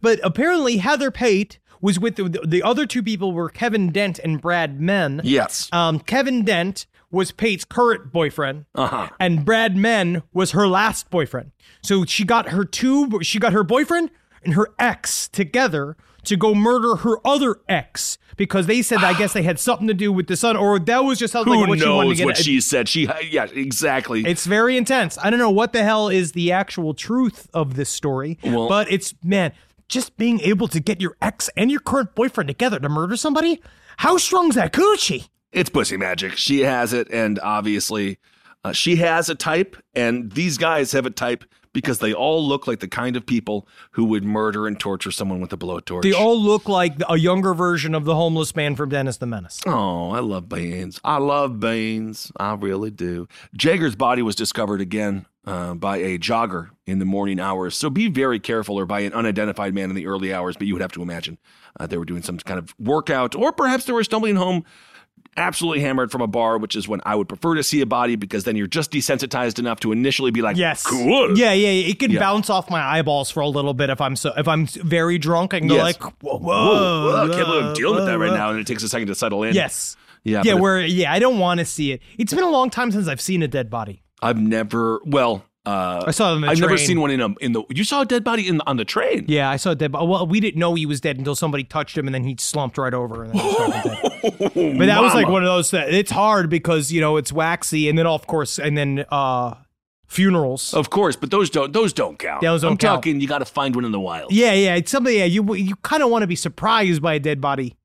But 0.00 0.18
apparently, 0.24 0.78
Heather 0.78 1.10
Pate 1.10 1.58
was 1.80 1.98
with 2.00 2.16
the, 2.16 2.28
the 2.46 2.62
other 2.62 2.84
two 2.86 3.02
people 3.02 3.32
were 3.32 3.48
Kevin 3.48 3.90
Dent 3.90 4.18
and 4.18 4.40
Brad 4.40 4.80
Mann. 4.80 5.20
Yes. 5.24 5.68
Um, 5.72 6.00
Kevin 6.00 6.44
Dent 6.44 6.86
was 7.14 7.32
Pate's 7.32 7.64
current 7.64 8.12
boyfriend, 8.12 8.66
Uh-huh. 8.74 9.08
and 9.18 9.44
Brad 9.44 9.76
Mann 9.76 10.22
was 10.34 10.50
her 10.50 10.66
last 10.68 11.08
boyfriend. 11.10 11.52
So 11.82 12.04
she 12.04 12.24
got 12.24 12.50
her 12.50 12.64
two, 12.64 13.20
she 13.22 13.38
got 13.38 13.52
her 13.54 13.62
boyfriend 13.64 14.10
and 14.44 14.54
her 14.54 14.68
ex 14.78 15.28
together 15.28 15.96
to 16.24 16.36
go 16.36 16.54
murder 16.54 16.96
her 16.96 17.16
other 17.26 17.56
ex 17.68 18.18
because 18.36 18.66
they 18.66 18.80
said 18.82 19.04
I 19.04 19.12
guess 19.16 19.32
they 19.34 19.42
had 19.42 19.58
something 19.60 19.86
to 19.88 19.94
do 19.94 20.10
with 20.10 20.26
the 20.26 20.36
son, 20.36 20.56
or 20.56 20.78
that 20.78 21.04
was 21.04 21.18
just 21.18 21.32
how 21.34 21.44
Who 21.44 21.50
like 21.60 21.68
what 21.68 21.78
she 21.78 21.86
wanted 21.88 22.00
to 22.00 22.08
knows 22.08 22.16
get. 22.18 22.24
what 22.26 22.36
she 22.38 22.60
said? 22.60 22.88
She, 22.88 23.08
yeah, 23.30 23.44
exactly. 23.44 24.24
It's 24.26 24.44
very 24.46 24.76
intense. 24.76 25.16
I 25.22 25.30
don't 25.30 25.38
know 25.38 25.50
what 25.50 25.72
the 25.72 25.84
hell 25.84 26.08
is 26.08 26.32
the 26.32 26.50
actual 26.52 26.94
truth 26.94 27.48
of 27.54 27.74
this 27.76 27.90
story, 27.90 28.38
Well- 28.42 28.68
but 28.68 28.90
it's 28.90 29.14
man, 29.22 29.52
just 29.88 30.16
being 30.16 30.40
able 30.40 30.66
to 30.68 30.80
get 30.80 31.00
your 31.00 31.14
ex 31.20 31.50
and 31.56 31.70
your 31.70 31.80
current 31.80 32.14
boyfriend 32.14 32.48
together 32.48 32.78
to 32.80 32.88
murder 32.88 33.16
somebody. 33.16 33.60
How 33.98 34.16
strong's 34.16 34.54
that 34.56 34.72
coochie? 34.72 35.28
It's 35.54 35.70
pussy 35.70 35.96
magic. 35.96 36.36
She 36.36 36.60
has 36.60 36.92
it, 36.92 37.08
and 37.12 37.38
obviously, 37.38 38.18
uh, 38.64 38.72
she 38.72 38.96
has 38.96 39.28
a 39.28 39.34
type, 39.34 39.76
and 39.94 40.32
these 40.32 40.58
guys 40.58 40.92
have 40.92 41.06
a 41.06 41.10
type 41.10 41.44
because 41.72 41.98
they 41.98 42.12
all 42.14 42.46
look 42.46 42.66
like 42.66 42.80
the 42.80 42.88
kind 42.88 43.16
of 43.16 43.26
people 43.26 43.68
who 43.92 44.04
would 44.04 44.24
murder 44.24 44.66
and 44.66 44.78
torture 44.80 45.10
someone 45.10 45.40
with 45.40 45.52
a 45.52 45.56
blowtorch. 45.56 46.02
They 46.02 46.12
all 46.12 46.40
look 46.40 46.68
like 46.68 46.94
a 47.08 47.18
younger 47.18 47.52
version 47.52 47.94
of 47.94 48.04
the 48.04 48.14
homeless 48.14 48.56
man 48.56 48.74
from 48.74 48.88
Dennis 48.88 49.18
the 49.18 49.26
Menace. 49.26 49.60
Oh, 49.66 50.10
I 50.10 50.20
love 50.20 50.48
beans. 50.48 51.00
I 51.04 51.18
love 51.18 51.60
beans. 51.60 52.32
I 52.38 52.54
really 52.54 52.90
do. 52.90 53.28
Jaggers' 53.56 53.96
body 53.96 54.22
was 54.22 54.36
discovered 54.36 54.80
again 54.80 55.26
uh, 55.46 55.74
by 55.74 55.98
a 55.98 56.18
jogger 56.18 56.70
in 56.86 57.00
the 57.00 57.04
morning 57.04 57.38
hours. 57.38 57.76
So 57.76 57.90
be 57.90 58.08
very 58.08 58.40
careful, 58.40 58.78
or 58.78 58.86
by 58.86 59.00
an 59.00 59.12
unidentified 59.12 59.74
man 59.74 59.90
in 59.90 59.96
the 59.96 60.06
early 60.06 60.32
hours. 60.32 60.56
But 60.56 60.66
you 60.66 60.74
would 60.74 60.82
have 60.82 60.92
to 60.92 61.02
imagine 61.02 61.38
uh, 61.78 61.86
they 61.86 61.98
were 61.98 62.04
doing 62.04 62.22
some 62.22 62.38
kind 62.38 62.58
of 62.58 62.74
workout, 62.78 63.34
or 63.34 63.52
perhaps 63.52 63.84
they 63.84 63.92
were 63.92 64.04
stumbling 64.04 64.36
home 64.36 64.64
absolutely 65.36 65.80
hammered 65.80 66.10
from 66.12 66.20
a 66.20 66.26
bar, 66.26 66.58
which 66.58 66.76
is 66.76 66.86
when 66.88 67.00
I 67.04 67.14
would 67.14 67.28
prefer 67.28 67.54
to 67.54 67.62
see 67.62 67.80
a 67.80 67.86
body 67.86 68.16
because 68.16 68.44
then 68.44 68.56
you're 68.56 68.66
just 68.66 68.90
desensitized 68.90 69.58
enough 69.58 69.80
to 69.80 69.92
initially 69.92 70.30
be 70.30 70.42
like, 70.42 70.56
Yes. 70.56 70.84
cool. 70.86 71.36
Yeah, 71.38 71.52
yeah. 71.52 71.68
It 71.88 71.98
can 71.98 72.10
Yeah. 72.10 72.20
bounce 72.20 72.50
off 72.50 72.70
my 72.70 72.80
eyeballs 72.80 73.30
for 73.30 73.40
a 73.40 73.48
little 73.48 73.74
bit 73.74 73.90
if 73.90 74.00
I'm 74.00 74.16
so 74.16 74.32
if 74.36 74.46
I'm 74.48 74.66
very 74.66 75.18
drunk. 75.18 75.54
I 75.54 75.58
can 75.60 75.68
go 75.68 75.76
like, 75.76 76.02
whoa, 76.02 76.38
whoa, 76.38 76.38
Whoa, 76.38 77.10
whoa, 77.10 77.24
I 77.24 77.34
can't 77.34 77.46
believe 77.46 77.64
I'm 77.64 77.74
dealing 77.74 77.96
with 77.96 78.06
that 78.06 78.18
right 78.18 78.32
now, 78.32 78.50
and 78.50 78.58
it 78.60 78.66
takes 78.66 78.82
a 78.82 78.88
second 78.88 79.08
to 79.08 79.14
settle 79.14 79.42
in. 79.42 79.54
Yes. 79.54 79.96
Yeah, 80.22 80.42
Yeah. 80.44 80.54
Where 80.54 80.80
yeah, 80.80 81.12
I 81.12 81.18
don't 81.18 81.38
want 81.38 81.58
to 81.60 81.66
see 81.66 81.92
it. 81.92 82.00
It's 82.18 82.32
been 82.32 82.44
a 82.44 82.50
long 82.50 82.70
time 82.70 82.90
since 82.92 83.08
I've 83.08 83.20
seen 83.20 83.42
a 83.42 83.48
dead 83.48 83.68
body. 83.70 84.02
I've 84.22 84.38
never. 84.40 85.00
Well, 85.04 85.44
uh, 85.66 86.04
I 86.06 86.10
saw 86.10 86.36
it 86.36 86.40
the 86.40 86.46
I've 86.46 86.60
never 86.60 86.76
seen 86.76 87.00
one 87.00 87.10
in 87.10 87.20
a 87.20 87.28
in 87.40 87.52
the. 87.52 87.62
You 87.70 87.84
saw 87.84 88.02
a 88.02 88.04
dead 88.04 88.22
body 88.22 88.46
in 88.46 88.60
on 88.62 88.76
the 88.76 88.84
train. 88.84 89.24
Yeah, 89.28 89.48
I 89.48 89.56
saw 89.56 89.70
a 89.70 89.74
dead 89.74 89.92
body. 89.92 90.06
Well, 90.06 90.26
we 90.26 90.38
didn't 90.40 90.58
know 90.58 90.74
he 90.74 90.84
was 90.86 91.00
dead 91.00 91.16
until 91.16 91.34
somebody 91.34 91.64
touched 91.64 91.96
him, 91.96 92.06
and 92.06 92.14
then 92.14 92.24
he 92.24 92.36
slumped 92.38 92.76
right 92.76 92.92
over. 92.92 93.24
And 93.24 93.32
then 93.32 93.42
he 93.42 93.56
dead. 93.88 94.78
But 94.78 94.86
that 94.86 95.00
was 95.02 95.14
like 95.14 95.28
one 95.28 95.42
of 95.42 95.46
those 95.48 95.70
that 95.70 95.92
it's 95.92 96.10
hard 96.10 96.50
because 96.50 96.92
you 96.92 97.00
know 97.00 97.16
it's 97.16 97.32
waxy, 97.32 97.88
and 97.88 97.96
then 97.98 98.06
of 98.06 98.26
course, 98.26 98.58
and 98.58 98.76
then 98.76 99.04
uh 99.10 99.54
funerals. 100.06 100.74
Of 100.74 100.90
course, 100.90 101.16
but 101.16 101.30
those 101.30 101.50
don't 101.50 101.72
those 101.72 101.92
don't 101.92 102.18
count. 102.18 102.42
Those 102.42 102.62
don't 102.62 102.72
I'm 102.72 102.76
count. 102.78 102.96
talking. 103.02 103.20
You 103.20 103.26
got 103.28 103.38
to 103.38 103.44
find 103.46 103.74
one 103.74 103.84
in 103.84 103.92
the 103.92 104.00
wild. 104.00 104.32
Yeah, 104.32 104.52
yeah, 104.52 104.74
it's 104.76 104.90
something. 104.90 105.16
Yeah, 105.16 105.24
you 105.24 105.54
you 105.54 105.76
kind 105.76 106.02
of 106.02 106.10
want 106.10 106.22
to 106.22 106.26
be 106.26 106.36
surprised 106.36 107.00
by 107.02 107.14
a 107.14 107.20
dead 107.20 107.40
body, 107.40 107.76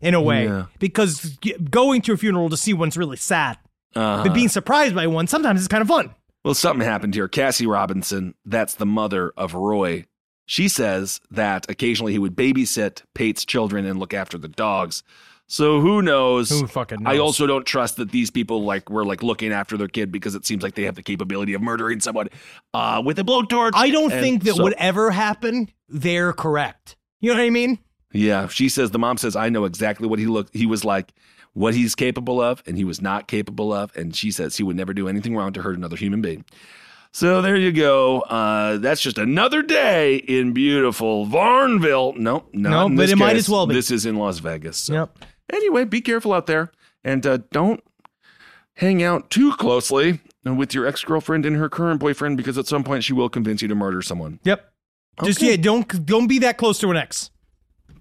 in 0.00 0.14
a 0.14 0.20
way, 0.20 0.44
Yeah. 0.44 0.66
because 0.78 1.38
going 1.70 2.02
to 2.02 2.12
a 2.12 2.16
funeral 2.16 2.50
to 2.50 2.56
see 2.56 2.72
one's 2.74 2.96
really 2.96 3.16
sad. 3.16 3.58
Uh-huh. 3.94 4.24
But 4.24 4.32
being 4.34 4.48
surprised 4.48 4.94
by 4.94 5.06
one 5.06 5.26
sometimes 5.26 5.60
is 5.60 5.68
kind 5.68 5.82
of 5.82 5.88
fun. 5.88 6.14
Well, 6.44 6.54
something 6.54 6.86
happened 6.86 7.14
here. 7.14 7.28
Cassie 7.28 7.66
Robinson, 7.66 8.34
that's 8.44 8.74
the 8.74 8.86
mother 8.86 9.32
of 9.36 9.54
Roy. 9.54 10.06
She 10.44 10.68
says 10.68 11.20
that 11.30 11.70
occasionally 11.70 12.12
he 12.12 12.18
would 12.18 12.34
babysit 12.36 13.02
Pate's 13.14 13.44
children 13.44 13.86
and 13.86 13.98
look 14.00 14.12
after 14.12 14.36
the 14.38 14.48
dogs. 14.48 15.02
So 15.46 15.80
who 15.80 16.02
knows? 16.02 16.50
Who 16.50 16.66
fucking 16.66 17.02
knows? 17.02 17.14
I 17.14 17.18
also 17.18 17.46
don't 17.46 17.64
trust 17.66 17.96
that 17.96 18.10
these 18.10 18.30
people 18.30 18.64
like 18.64 18.88
were 18.90 19.04
like 19.04 19.22
looking 19.22 19.52
after 19.52 19.76
their 19.76 19.88
kid 19.88 20.10
because 20.10 20.34
it 20.34 20.44
seems 20.46 20.62
like 20.62 20.74
they 20.74 20.84
have 20.84 20.94
the 20.94 21.02
capability 21.02 21.52
of 21.54 21.62
murdering 21.62 22.00
someone 22.00 22.28
uh, 22.74 23.02
with 23.04 23.18
a 23.18 23.22
blowtorch. 23.22 23.72
I 23.74 23.90
don't 23.90 24.10
And 24.12 24.20
think 24.20 24.44
that 24.44 24.56
so- 24.56 24.62
whatever 24.62 25.10
happened, 25.10 25.72
they're 25.88 26.32
correct. 26.32 26.96
You 27.20 27.30
know 27.30 27.36
what 27.38 27.44
I 27.44 27.50
mean? 27.50 27.78
Yeah, 28.12 28.48
she 28.48 28.68
says 28.68 28.90
the 28.90 28.98
mom 28.98 29.16
says 29.16 29.36
I 29.36 29.48
know 29.48 29.64
exactly 29.64 30.08
what 30.08 30.18
he 30.18 30.26
looked 30.26 30.54
he 30.54 30.66
was 30.66 30.84
like, 30.84 31.12
what 31.54 31.74
he's 31.74 31.94
capable 31.94 32.40
of 32.40 32.62
and 32.66 32.76
he 32.76 32.84
was 32.84 33.02
not 33.02 33.28
capable 33.28 33.72
of 33.72 33.94
and 33.96 34.16
she 34.16 34.30
says 34.30 34.56
he 34.56 34.62
would 34.62 34.76
never 34.76 34.94
do 34.94 35.08
anything 35.08 35.36
wrong 35.36 35.52
to 35.52 35.62
hurt 35.62 35.76
another 35.76 35.96
human 35.96 36.20
being. 36.22 36.44
So 37.14 37.42
there 37.42 37.56
you 37.56 37.72
go. 37.72 38.20
Uh, 38.20 38.78
that's 38.78 39.02
just 39.02 39.18
another 39.18 39.62
day 39.62 40.16
in 40.16 40.52
beautiful 40.52 41.26
Varnville. 41.26 42.16
Nope, 42.16 42.48
No, 42.54 42.86
in 42.86 42.96
but 42.96 43.02
this 43.02 43.12
it 43.12 43.16
might 43.18 43.36
as 43.36 43.50
well 43.50 43.66
be. 43.66 43.74
This 43.74 43.90
is 43.90 44.06
in 44.06 44.16
Las 44.16 44.38
Vegas. 44.38 44.78
So. 44.78 44.94
Yep. 44.94 45.18
Anyway, 45.52 45.84
be 45.84 46.00
careful 46.00 46.32
out 46.32 46.46
there 46.46 46.72
and 47.04 47.26
uh, 47.26 47.38
don't 47.50 47.82
hang 48.76 49.02
out 49.02 49.28
too 49.28 49.52
closely 49.56 50.20
with 50.44 50.72
your 50.74 50.86
ex 50.86 51.04
girlfriend 51.04 51.44
and 51.44 51.56
her 51.56 51.68
current 51.68 52.00
boyfriend 52.00 52.38
because 52.38 52.56
at 52.56 52.66
some 52.66 52.82
point 52.82 53.04
she 53.04 53.12
will 53.12 53.28
convince 53.28 53.60
you 53.60 53.68
to 53.68 53.74
murder 53.74 54.00
someone. 54.00 54.40
Yep. 54.44 54.72
Just 55.24 55.38
Okay. 55.40 55.50
yeah, 55.50 55.56
don't 55.56 56.06
don't 56.06 56.26
be 56.26 56.38
that 56.38 56.56
close 56.56 56.78
to 56.78 56.90
an 56.90 56.96
ex. 56.96 57.30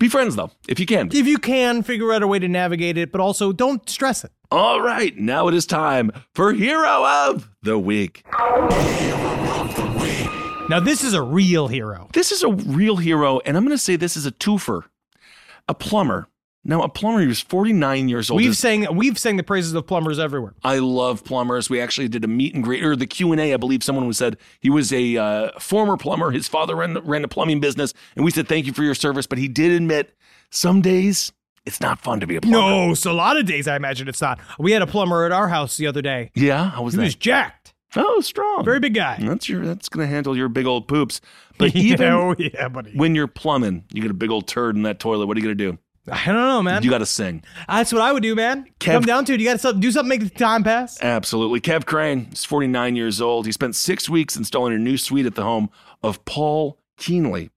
Be 0.02 0.10
friends 0.10 0.36
though, 0.36 0.50
if 0.68 0.80
you 0.80 0.88
can. 0.88 1.10
If 1.14 1.28
you 1.28 1.38
can, 1.38 1.84
figure 1.84 2.12
out 2.12 2.24
a 2.24 2.28
way 2.28 2.40
to 2.40 2.48
navigate 2.48 2.98
it, 2.98 3.12
but 3.12 3.22
also 3.22 3.52
don't 3.52 3.88
stress 3.88 4.24
it. 4.24 4.32
All 4.50 4.82
right, 4.82 5.16
now 5.16 5.48
it 5.48 5.54
is 5.54 5.68
time 5.68 6.12
for 6.34 6.54
Hero 6.54 7.06
of 7.06 7.52
the 7.62 7.78
Week. 7.78 8.26
Now 10.70 10.80
this 10.80 11.04
is 11.04 11.14
a 11.14 11.22
real 11.22 11.68
hero. 11.68 12.10
This 12.14 12.32
is 12.32 12.42
a 12.42 12.50
real 12.50 12.96
hero, 12.96 13.42
and 13.46 13.56
I'm 13.56 13.64
going 13.64 13.78
to 13.78 13.84
say 13.84 13.96
this 13.96 14.18
is 14.18 14.26
a 14.26 14.32
twofer. 14.32 14.86
A 15.68 15.76
plumber. 15.76 16.28
Now, 16.64 16.84
a 16.84 16.90
plumber 16.90 17.24
who's 17.24 17.40
49 17.42 18.08
years 18.08 18.30
old. 18.30 18.40
We've 18.40 18.52
is- 18.52 18.60
sang 18.60 18.86
we've 18.96 19.18
sang 19.18 19.38
the 19.38 19.44
praises 19.44 19.74
of 19.74 19.88
plumbers 19.88 20.20
everywhere. 20.20 20.54
I 20.64 20.78
love 20.78 21.24
plumbers. 21.24 21.70
We 21.70 21.82
actually 21.82 22.08
did 22.08 22.24
a 22.24 22.28
meet 22.28 22.54
and 22.54 22.64
greet, 22.64 22.84
or 22.84 22.96
the 22.96 23.08
Q 23.08 23.32
and 23.32 23.42
A. 23.42 23.54
I 23.54 23.58
believe 23.58 23.84
someone 23.84 24.06
was 24.06 24.18
said 24.18 24.38
he 24.60 24.70
was 24.70 24.94
a 24.94 25.18
uh, 25.18 25.60
former 25.60 25.98
plumber. 25.98 26.30
His 26.32 26.48
father 26.48 26.76
ran, 26.76 26.98
ran 27.06 27.24
a 27.24 27.28
plumbing 27.28 27.60
business, 27.62 27.94
and 28.16 28.24
we 28.24 28.30
said 28.32 28.48
thank 28.48 28.68
you 28.68 28.74
for 28.74 28.84
your 28.84 28.94
service. 28.96 29.26
But 29.26 29.40
he 29.40 29.48
did 29.48 29.72
admit 29.72 30.16
some 30.52 30.82
days 30.82 31.32
it's 31.66 31.82
not 31.82 32.00
fun 32.00 32.20
to 32.20 32.28
be 32.28 32.36
a 32.36 32.42
plumber. 32.42 32.58
No, 32.60 32.94
so 32.94 33.12
a 33.12 33.14
lot 33.14 33.38
of 33.38 33.46
days 33.48 33.68
I 33.68 33.76
imagine 33.76 34.08
it's 34.08 34.22
not. 34.22 34.40
We 34.60 34.72
had 34.72 34.82
a 34.84 34.88
plumber 34.88 35.26
at 35.26 35.32
our 35.32 35.48
house 35.48 35.78
the 35.78 35.88
other 35.88 36.02
day. 36.04 36.32
Yeah, 36.36 36.70
how 36.72 36.84
was 36.84 36.94
He 36.94 36.98
that? 36.98 37.04
He 37.04 37.08
was 37.08 37.16
jacked. 37.16 37.74
oh, 37.96 38.22
strong. 38.22 38.64
Very 38.66 38.80
big 38.80 38.94
guy. 38.94 39.18
That's 39.20 39.50
your. 39.50 39.66
That's 39.66 39.90
going 39.90 40.08
to 40.08 40.14
handle 40.14 40.38
your 40.38 40.48
big 40.48 40.66
old 40.68 40.88
poops. 40.88 41.22
But 41.58 41.76
Yeah, 41.76 41.94
even 41.94 42.08
oh, 42.14 42.36
yeah, 42.40 42.68
buddy. 42.70 42.92
when 42.96 43.14
you're 43.14 43.28
plumbing, 43.28 43.84
you 43.94 44.02
get 44.02 44.10
a 44.10 44.16
big 44.16 44.32
old 44.32 44.48
turd 44.48 44.76
in 44.76 44.82
that 44.84 45.00
toilet. 45.00 45.28
What 45.28 45.38
are 45.38 45.40
you 45.40 45.46
going 45.46 45.58
to 45.58 45.72
do? 45.72 45.78
I 46.12 46.26
don't 46.26 46.36
know, 46.36 46.64
man. 46.64 46.82
You 46.84 46.90
got 46.90 46.98
to 47.00 47.06
sing. 47.06 47.44
That's 47.68 47.94
what 47.94 48.02
I 48.02 48.12
would 48.12 48.24
do, 48.24 48.34
man. 48.34 48.66
Kev- 48.80 48.94
Come 48.94 49.04
down 49.04 49.26
to 49.26 49.34
it. 49.34 49.40
You 49.40 49.46
got 49.46 49.60
to 49.60 49.74
do 49.74 49.92
something, 49.92 50.10
make 50.10 50.22
the 50.22 50.30
time 50.30 50.64
pass. 50.64 51.02
Absolutely. 51.02 51.62
Kev 51.62 51.86
Crane 51.86 52.30
is 52.32 52.44
49 52.44 52.96
years 52.96 53.22
old. 53.22 53.46
He 53.46 53.52
spent 53.52 53.76
six 53.76 54.10
weeks 54.10 54.36
installing 54.36 54.74
a 54.74 54.80
new 54.80 54.98
suite 54.98 55.26
at 55.28 55.36
the 55.36 55.44
home 55.44 55.70
of 56.02 56.24
Paul 56.26 56.80
Keenley. 56.98 57.50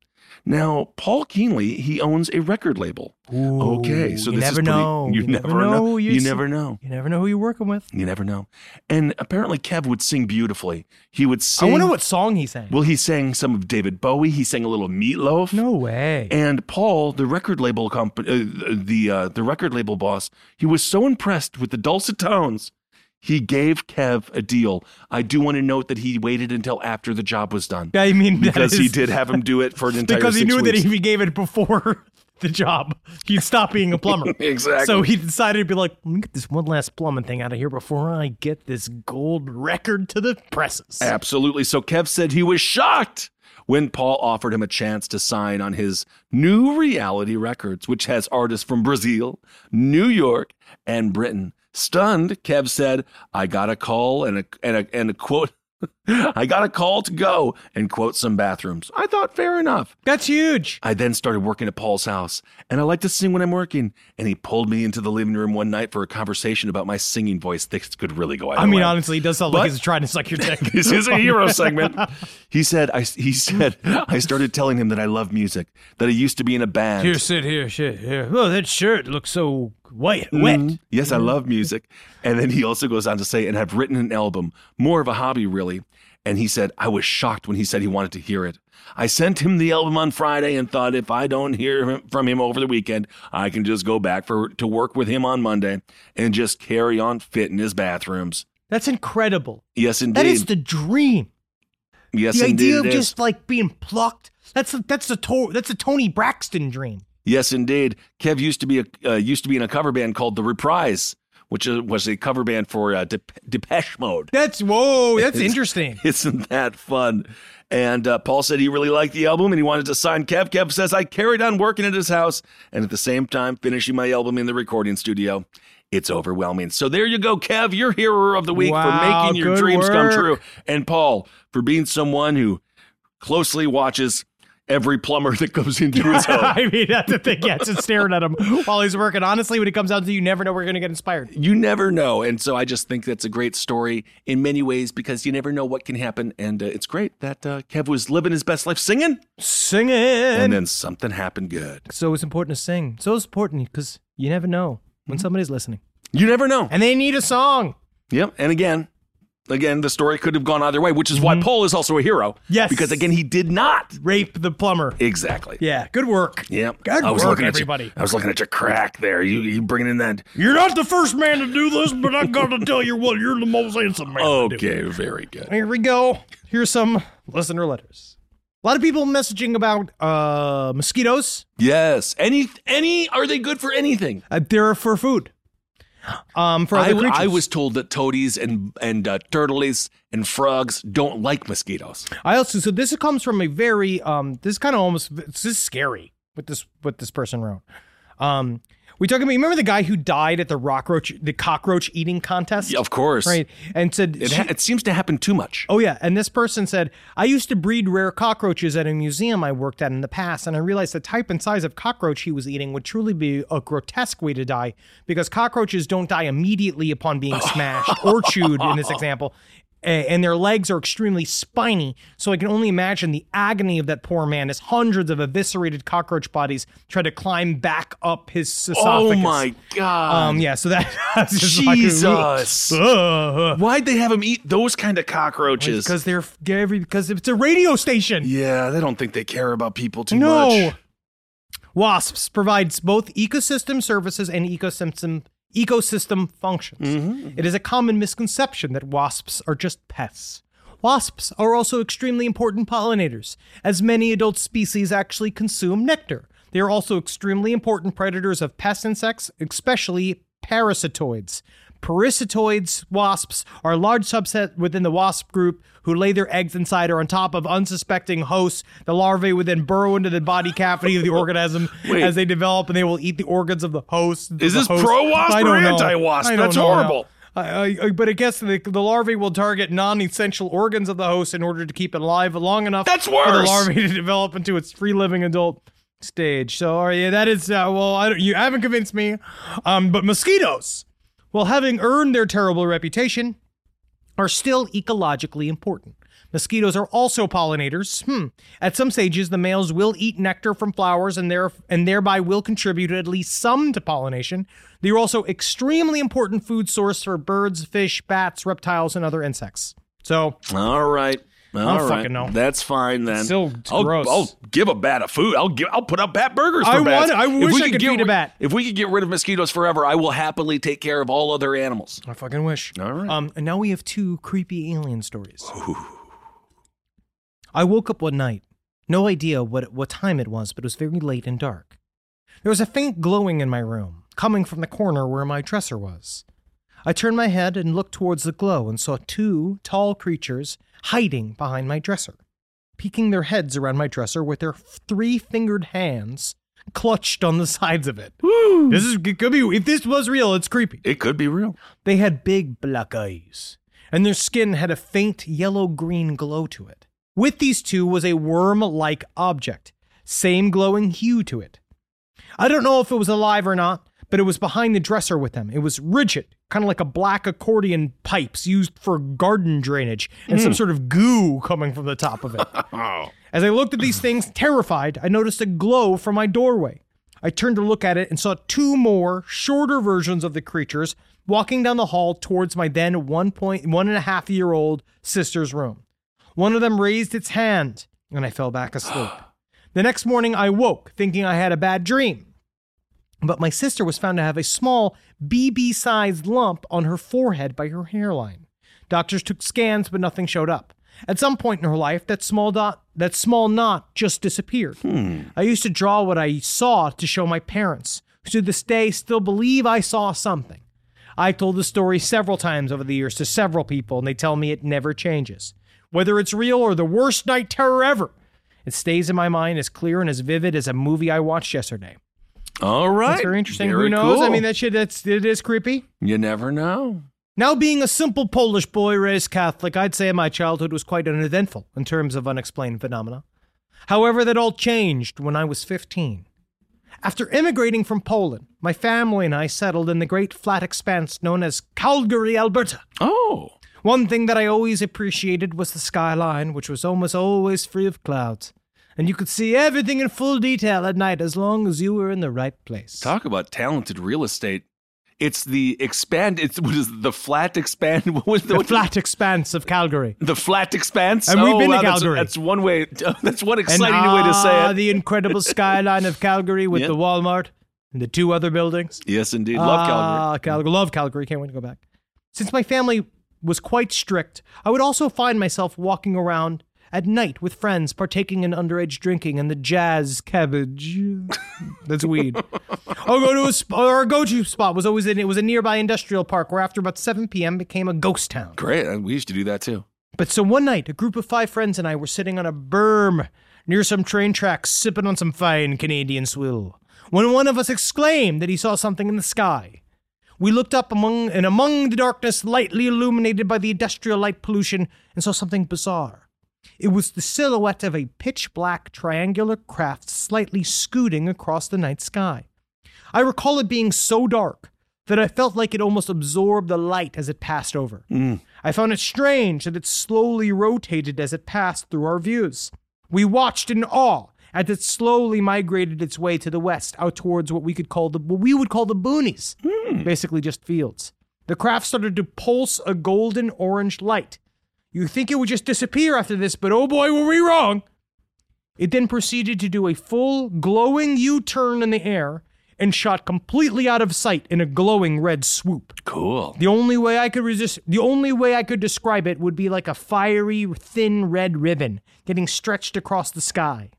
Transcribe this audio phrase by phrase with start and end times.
[0.47, 3.15] Now, Paul Keenley, he owns a record label.
[3.33, 5.09] okay, so you this never is pretty, know.
[5.11, 5.71] You, You never, never know.
[5.71, 6.79] know You never know.
[6.83, 7.87] You never know who you're working with.
[7.95, 8.47] You never know.
[8.91, 10.87] And apparently, Kev would sing beautifully.
[11.11, 11.69] He would sing.
[11.71, 12.69] I wonder what song he sang.
[12.71, 14.29] Well, he sang some of David Bowie.
[14.31, 15.55] He sang a little Meatloaf.
[15.55, 16.29] no way.
[16.31, 20.29] And Paul, the record label company, uh, the uh, the record label boss,
[20.59, 22.71] he was so impressed with the dulcet tones,
[23.25, 24.85] he gave Kev a deal.
[25.11, 28.13] I do want to note that he waited until after the job was done I
[28.13, 30.75] mean, because he did have him do it for an entire because he knew that
[30.75, 32.05] if he gave it before
[32.41, 32.95] the job,
[33.25, 34.35] he'd stop being a plumber.
[34.39, 34.85] Exactly.
[34.85, 37.51] So he decided to be like, let me get this one last plumbing thing out
[37.51, 41.01] of here before I get this gold record to the presses.
[41.01, 41.65] Absolutely.
[41.65, 43.31] So Kev said he was shocked
[43.65, 48.29] when Paul offered him a chance to sign on his new reality records, which has
[48.29, 49.41] artists from Brazil,
[49.73, 50.53] New York,
[50.87, 51.55] and Britain.
[51.75, 55.53] Stunned, Kev said, I got a call and a and a and a quote
[56.09, 58.91] I got a call to go and quote some bathrooms.
[58.97, 59.97] I thought fair enough.
[60.05, 60.79] That's huge.
[60.83, 63.93] I then started working at Paul's house, and I like to sing when I'm working.
[64.17, 66.97] And he pulled me into the living room one night for a conversation about my
[66.97, 67.67] singing voice.
[67.67, 68.83] This could really go I mean, way.
[68.83, 70.61] honestly, he does sound But- like he's trying to suck your dick.
[70.73, 71.97] this is a hero segment.
[72.49, 75.69] He said, I, he said, I started telling him that I love music,
[75.99, 77.05] that I used to be in a band.
[77.07, 78.29] Here, sit here, shit here.
[78.33, 80.59] Oh, that shirt looks so white, wet.
[80.61, 80.79] Mhm.
[80.91, 81.89] Yes, I love music.
[82.23, 85.09] And then he also goes on to say, and have written an album, more of
[85.09, 85.83] a hobby, really.
[86.27, 88.59] And he said, I was shocked when he said he wanted to hear it.
[88.97, 92.29] I sent him the album on Friday and thought if I don't hear him- from
[92.29, 95.41] him over the weekend, I can just go back for to work with him on
[95.43, 95.81] Monday
[96.17, 98.47] and just carry on fitting his bathrooms.
[98.71, 99.65] That's incredible.
[99.77, 100.17] Yes, indeed.
[100.21, 101.29] That is the dream.
[102.13, 102.79] yes, the indeed.
[102.79, 104.31] idea of just like being plucked.
[104.55, 107.03] That's a, that's a to- that's a Toni Braxton dream.
[107.25, 107.97] Yes, indeed.
[108.21, 110.43] Kev used to be a uh, used to be in a cover band called The
[110.43, 111.17] Reprise,
[111.49, 114.29] which was a cover band for uh, Dep- Depeche Mode.
[114.33, 115.19] That's whoa.
[115.19, 115.99] That's It's- interesting.
[116.05, 117.27] Isn't that fun?
[117.71, 120.51] And uh, Paul said he really liked the album and he wanted to sign Kev.
[120.51, 123.97] Kev says I carried on working at his house and at the same time finishing
[123.97, 125.45] my album in the recording studio.
[125.91, 126.71] It's overwhelming.
[126.71, 129.89] So there you go, Kev, your hero of the week Wow, for making your dreams
[129.89, 132.61] come true, and Paul for being someone who
[133.21, 134.25] closely watches
[134.69, 136.41] every plumber that comes into his home.
[136.43, 137.43] I mean, that's the thing.
[137.43, 138.35] Yeah, just staring at him
[138.65, 139.23] while he's working.
[139.23, 141.31] Honestly, when it comes down to you never know where you're going to get inspired.
[141.35, 142.23] you never know.
[142.23, 145.53] And so I just think that's a great story in many ways because you never
[145.53, 146.33] know what can happen.
[146.39, 149.91] And uh, it's great that uh, Kev was living his best life singing, Singing.
[149.95, 151.83] and then something happened good.
[151.91, 152.97] so it's important to sing.
[153.01, 155.81] So it's important because you never know when somebody's listening
[156.13, 156.69] You never know.
[156.71, 157.75] and they need a song.
[158.11, 158.35] Yep.
[158.39, 158.89] And again,
[159.49, 162.03] again, the story could have gone either way, which is why Paul is also a
[162.03, 162.33] hero.
[162.33, 162.55] Mm-hmm.
[162.55, 162.71] Yes.
[162.71, 163.97] Because again, he did not.
[164.03, 164.95] Rape the plumber.
[165.01, 165.59] Exactly.
[165.61, 166.47] Yeah, good work.
[166.49, 166.85] Yep.
[166.85, 167.85] Good I was work, looking everybody.
[167.85, 169.23] At you, I was looking at your crack there.
[169.23, 170.23] You you bringing in that?
[170.35, 173.19] You're not the first man to do this, but I got to tell you what,
[173.19, 174.49] you're the most handsome man.
[174.51, 174.67] to do.
[174.67, 175.49] Okay, very good.
[175.51, 176.19] Here we go.
[176.47, 178.17] Here's some listener letters.
[178.63, 181.45] A lot of people messaging about uh, mosquitoes.
[181.59, 182.15] Yes.
[182.19, 184.23] Any any are they good for anything?
[184.31, 185.33] Uh, they're for food.
[186.35, 187.19] Um, for I, other creatures.
[187.19, 192.07] I was told that toadies and and uh, turtles and frogs don't like mosquitoes.
[192.25, 195.45] I also so this comes from a very um this is kind of almost this
[195.45, 197.63] is scary what this what this person wrote.
[198.19, 198.61] Um
[198.99, 202.71] we talking about remember the guy who died at the rockroach the cockroach eating contest?
[202.71, 203.27] Yeah, of course.
[203.27, 203.49] Right.
[203.75, 205.67] And said It, ha- it seems to happen too much.
[205.69, 209.43] Oh yeah, and this person said, "I used to breed rare cockroaches at a museum
[209.43, 212.23] I worked at in the past, and I realized the type and size of cockroach
[212.23, 214.75] he was eating would truly be a grotesque way to die
[215.07, 219.35] because cockroaches don't die immediately upon being smashed or chewed in this example."
[219.85, 221.95] A- and their legs are extremely spiny.
[222.17, 225.85] So I can only imagine the agony of that poor man as hundreds of eviscerated
[225.85, 228.79] cockroach bodies try to climb back up his esophagus.
[228.87, 230.15] Oh my god.
[230.31, 232.73] Um, yeah, so that that's just like, Jesus.
[232.73, 235.85] uh, Why'd they have him eat those kind of cockroaches?
[235.85, 236.25] because they're
[236.69, 238.23] because it's a radio station.
[238.27, 240.49] yeah, they don't think they care about people too No.
[240.67, 240.75] much.
[241.75, 245.23] Wasps provides both ecosystem services and ecosystem
[245.55, 246.89] ecosystem functions.
[246.89, 247.39] Mm-hmm, mm-hmm.
[247.39, 250.43] It is a common misconception that wasps are just pests.
[250.83, 256.29] Wasps are also extremely important pollinators, as many adult species actually consume nectar.
[256.51, 261.43] They are also extremely important predators of pest insects, especially parasitoids.
[261.85, 266.91] Parasitoids, wasps, are a large subset within the wasp group who lay their eggs inside
[266.91, 268.63] or on top of unsuspecting hosts.
[268.87, 272.03] The larvae would then burrow into the body cavity of the organism Wait.
[272.03, 274.33] as they develop, and they will eat the organs of the host.
[274.41, 275.69] Is The this host- pro-wasp I or don't know.
[275.73, 276.31] anti-wasp?
[276.31, 276.75] I don't That's know now.
[276.75, 277.07] horrible.
[277.37, 281.35] I, I, but I guess the, the larvae will target non-essential organs of the host
[281.35, 284.57] in order to keep it alive long enough That's for the larvae to develop into
[284.57, 285.69] its free-living adult
[286.01, 286.57] stage.
[286.57, 289.17] So, right, yeah, that is uh, well, I don't, you haven't convinced me.
[289.65, 290.85] Um, but mosquitoes,
[291.35, 293.35] well, having earned their terrible reputation,
[294.17, 295.97] are still ecologically important.
[296.33, 298.05] Mosquitoes are also pollinators.
[298.05, 298.29] Hmm.
[298.61, 302.41] At some stages, the males will eat nectar from flowers and, there, and thereby will
[302.41, 304.47] contribute at least some to pollination.
[304.81, 309.75] They are also extremely important food source for birds, fish, bats, reptiles, and other insects.
[310.05, 311.21] So, All right.
[311.57, 311.97] All I don't right.
[311.99, 312.29] fucking know.
[312.31, 313.25] That's fine then.
[313.25, 314.07] Still, it's I'll, gross.
[314.09, 315.37] I'll give a bat a food.
[315.37, 315.69] I'll give.
[315.71, 317.11] I'll put up bat burgers for I bats.
[317.13, 318.35] want- I If wish we I could get feed a bat.
[318.41, 321.33] If we could get rid of mosquitoes forever, I will happily take care of all
[321.33, 322.01] other animals.
[322.07, 322.73] I fucking wish.
[322.81, 323.09] All right.
[323.09, 325.45] Um, and now we have two creepy alien stories.
[327.55, 328.43] I woke up one night,
[328.89, 331.79] no idea what what time it was, but it was very late and dark.
[332.43, 335.79] There was a faint glowing in my room, coming from the corner where my dresser
[335.79, 336.25] was.
[336.87, 341.33] I turned my head and looked towards the glow and saw two tall creatures hiding
[341.33, 342.15] behind my dresser,
[342.77, 346.35] peeking their heads around my dresser with their three-fingered hands
[346.73, 348.13] clutched on the sides of it.
[348.71, 350.81] This is it could be if this was real, it's creepy.
[350.85, 351.57] It could be real.
[351.85, 353.59] They had big black eyes,
[353.91, 356.87] and their skin had a faint yellow green glow to it.
[357.17, 359.73] With these two was a worm like object,
[360.05, 361.61] same glowing hue to it.
[362.39, 365.19] I don't know if it was alive or not, but it was behind the dresser
[365.19, 365.51] with them.
[365.53, 370.41] It was rigid, kind of like a black accordion pipes used for garden drainage, and
[370.41, 370.57] some hmm.
[370.57, 372.47] sort of goo coming from the top of it.
[372.73, 373.11] Oh.
[373.33, 376.83] As I looked at these things, terrified, I noticed a glow from my doorway.
[377.25, 380.95] I turned to look at it and saw two more, shorter versions of the creatures
[381.27, 384.85] walking down the hall towards my then one point one and a half year old
[385.03, 385.83] sister's room.
[386.37, 389.11] One of them raised its hand, and I fell back asleep.
[389.73, 392.34] The next morning, I woke thinking I had a bad dream.
[393.27, 397.57] But my sister was found to have a small BB sized lump on her forehead
[397.57, 398.47] by her hairline.
[398.89, 400.75] Doctors took scans, but nothing showed up.
[401.09, 404.79] At some point in her life, that small dot, that small knot just disappeared.
[404.79, 405.23] Hmm.
[405.37, 408.91] I used to draw what I saw to show my parents, who to this day
[408.91, 410.61] still believe I saw something.
[411.17, 414.37] I've told the story several times over the years to several people, and they tell
[414.37, 415.55] me it never changes.
[415.91, 418.11] Whether it's real or the worst night terror ever,
[418.67, 421.55] it stays in my mind as clear and as vivid as a movie I watched
[421.55, 421.97] yesterday.
[422.63, 423.11] All right.
[423.11, 423.71] That's very interesting.
[423.71, 424.21] Very Who knows?
[424.21, 425.85] I mean, that shit, that's, it is creepy.
[426.01, 427.03] you never know.
[427.37, 431.67] Now, being a simple Polish boy raised Catholic, I'd say my childhood was quite uneventful
[431.77, 433.25] in terms of unexplained phenomena.
[433.89, 436.27] However, that all changed when I was 15.
[437.03, 441.43] After immigrating from Poland, my family and I settled in the great flat expanse known
[441.43, 442.81] as Calgary, Alberta.
[443.01, 443.51] Oh.
[443.83, 448.03] One thing that I always appreciated was the skyline, which was almost always free of
[448.05, 448.55] clouds.
[448.97, 452.11] And you could see everything in full detail at night as long as you were
[452.11, 453.01] in the right place.
[453.01, 454.65] Talk about talented real estate.
[455.21, 456.39] It's the expand.
[456.41, 458.03] It's what is the flat expand?
[458.15, 460.17] What was the, the flat expanse of Calgary.
[460.19, 461.29] The flat expanse.
[461.29, 462.19] And we've Oh, been to wow, that's- Calgary.
[462.19, 462.85] That's, one way.
[463.23, 464.75] That's one And exciting way to say ah, it.
[464.75, 466.89] the incredible skyline of Calgary with Yeah.
[466.89, 467.47] the Walmart
[467.93, 469.01] and the two other buildings.
[469.07, 469.57] yes, indeed.
[469.59, 469.95] Love Calgary.
[469.95, 470.71] Ah, Calgary.
[470.71, 471.27] Love Calgary.
[471.27, 471.79] Can't wait to go back.
[472.33, 473.07] Since my family
[473.41, 476.65] was quite strict, I would also find myself walking around
[476.95, 480.97] at night with friends, partaking in underage drinking and the jazz cabbage.
[481.87, 482.37] That's weed.
[482.99, 485.43] I'll go to a sp- or a go-to spot was always in it was a
[485.43, 487.59] nearby industrial park where after about 7 p.m.
[487.59, 488.53] became a ghost town.
[488.55, 489.03] Great.
[489.03, 489.85] We used to do that too.
[490.17, 492.53] But so one night, a group of five friends and I were sitting on a
[492.53, 493.29] berm
[493.67, 496.79] near some train tracks, sipping on some fine Canadian swill,
[497.11, 499.83] when one of us exclaimed that he saw something in the sky.
[500.39, 504.87] We looked up among and among the darkness, lightly illuminated by the industrial light pollution,
[505.17, 506.24] and saw something bizarre.
[506.79, 512.01] It was the silhouette of a pitch black triangular craft slightly scooting across the night
[512.01, 512.47] sky.
[513.13, 514.71] I recall it being so dark
[515.07, 518.05] that I felt like it almost absorbed the light as it passed over.
[518.11, 518.41] Mm.
[518.63, 522.71] I found it strange that it slowly rotated as it passed through our views.
[523.11, 527.53] We watched in awe as it slowly migrated its way to the west, out towards
[527.53, 530.03] what we could call the what we would call the boonies, hmm.
[530.05, 531.13] basically just fields.
[531.47, 534.39] The craft started to pulse a golden orange light.
[534.95, 537.83] You think it would just disappear after this, but oh boy, were we wrong!
[538.77, 542.45] It then proceeded to do a full glowing U turn in the air
[542.79, 545.95] and shot completely out of sight in a glowing red swoop.
[546.05, 546.55] Cool.
[546.61, 549.69] The only way I could resist, the only way I could describe it would be
[549.69, 553.91] like a fiery, thin red ribbon getting stretched across the sky.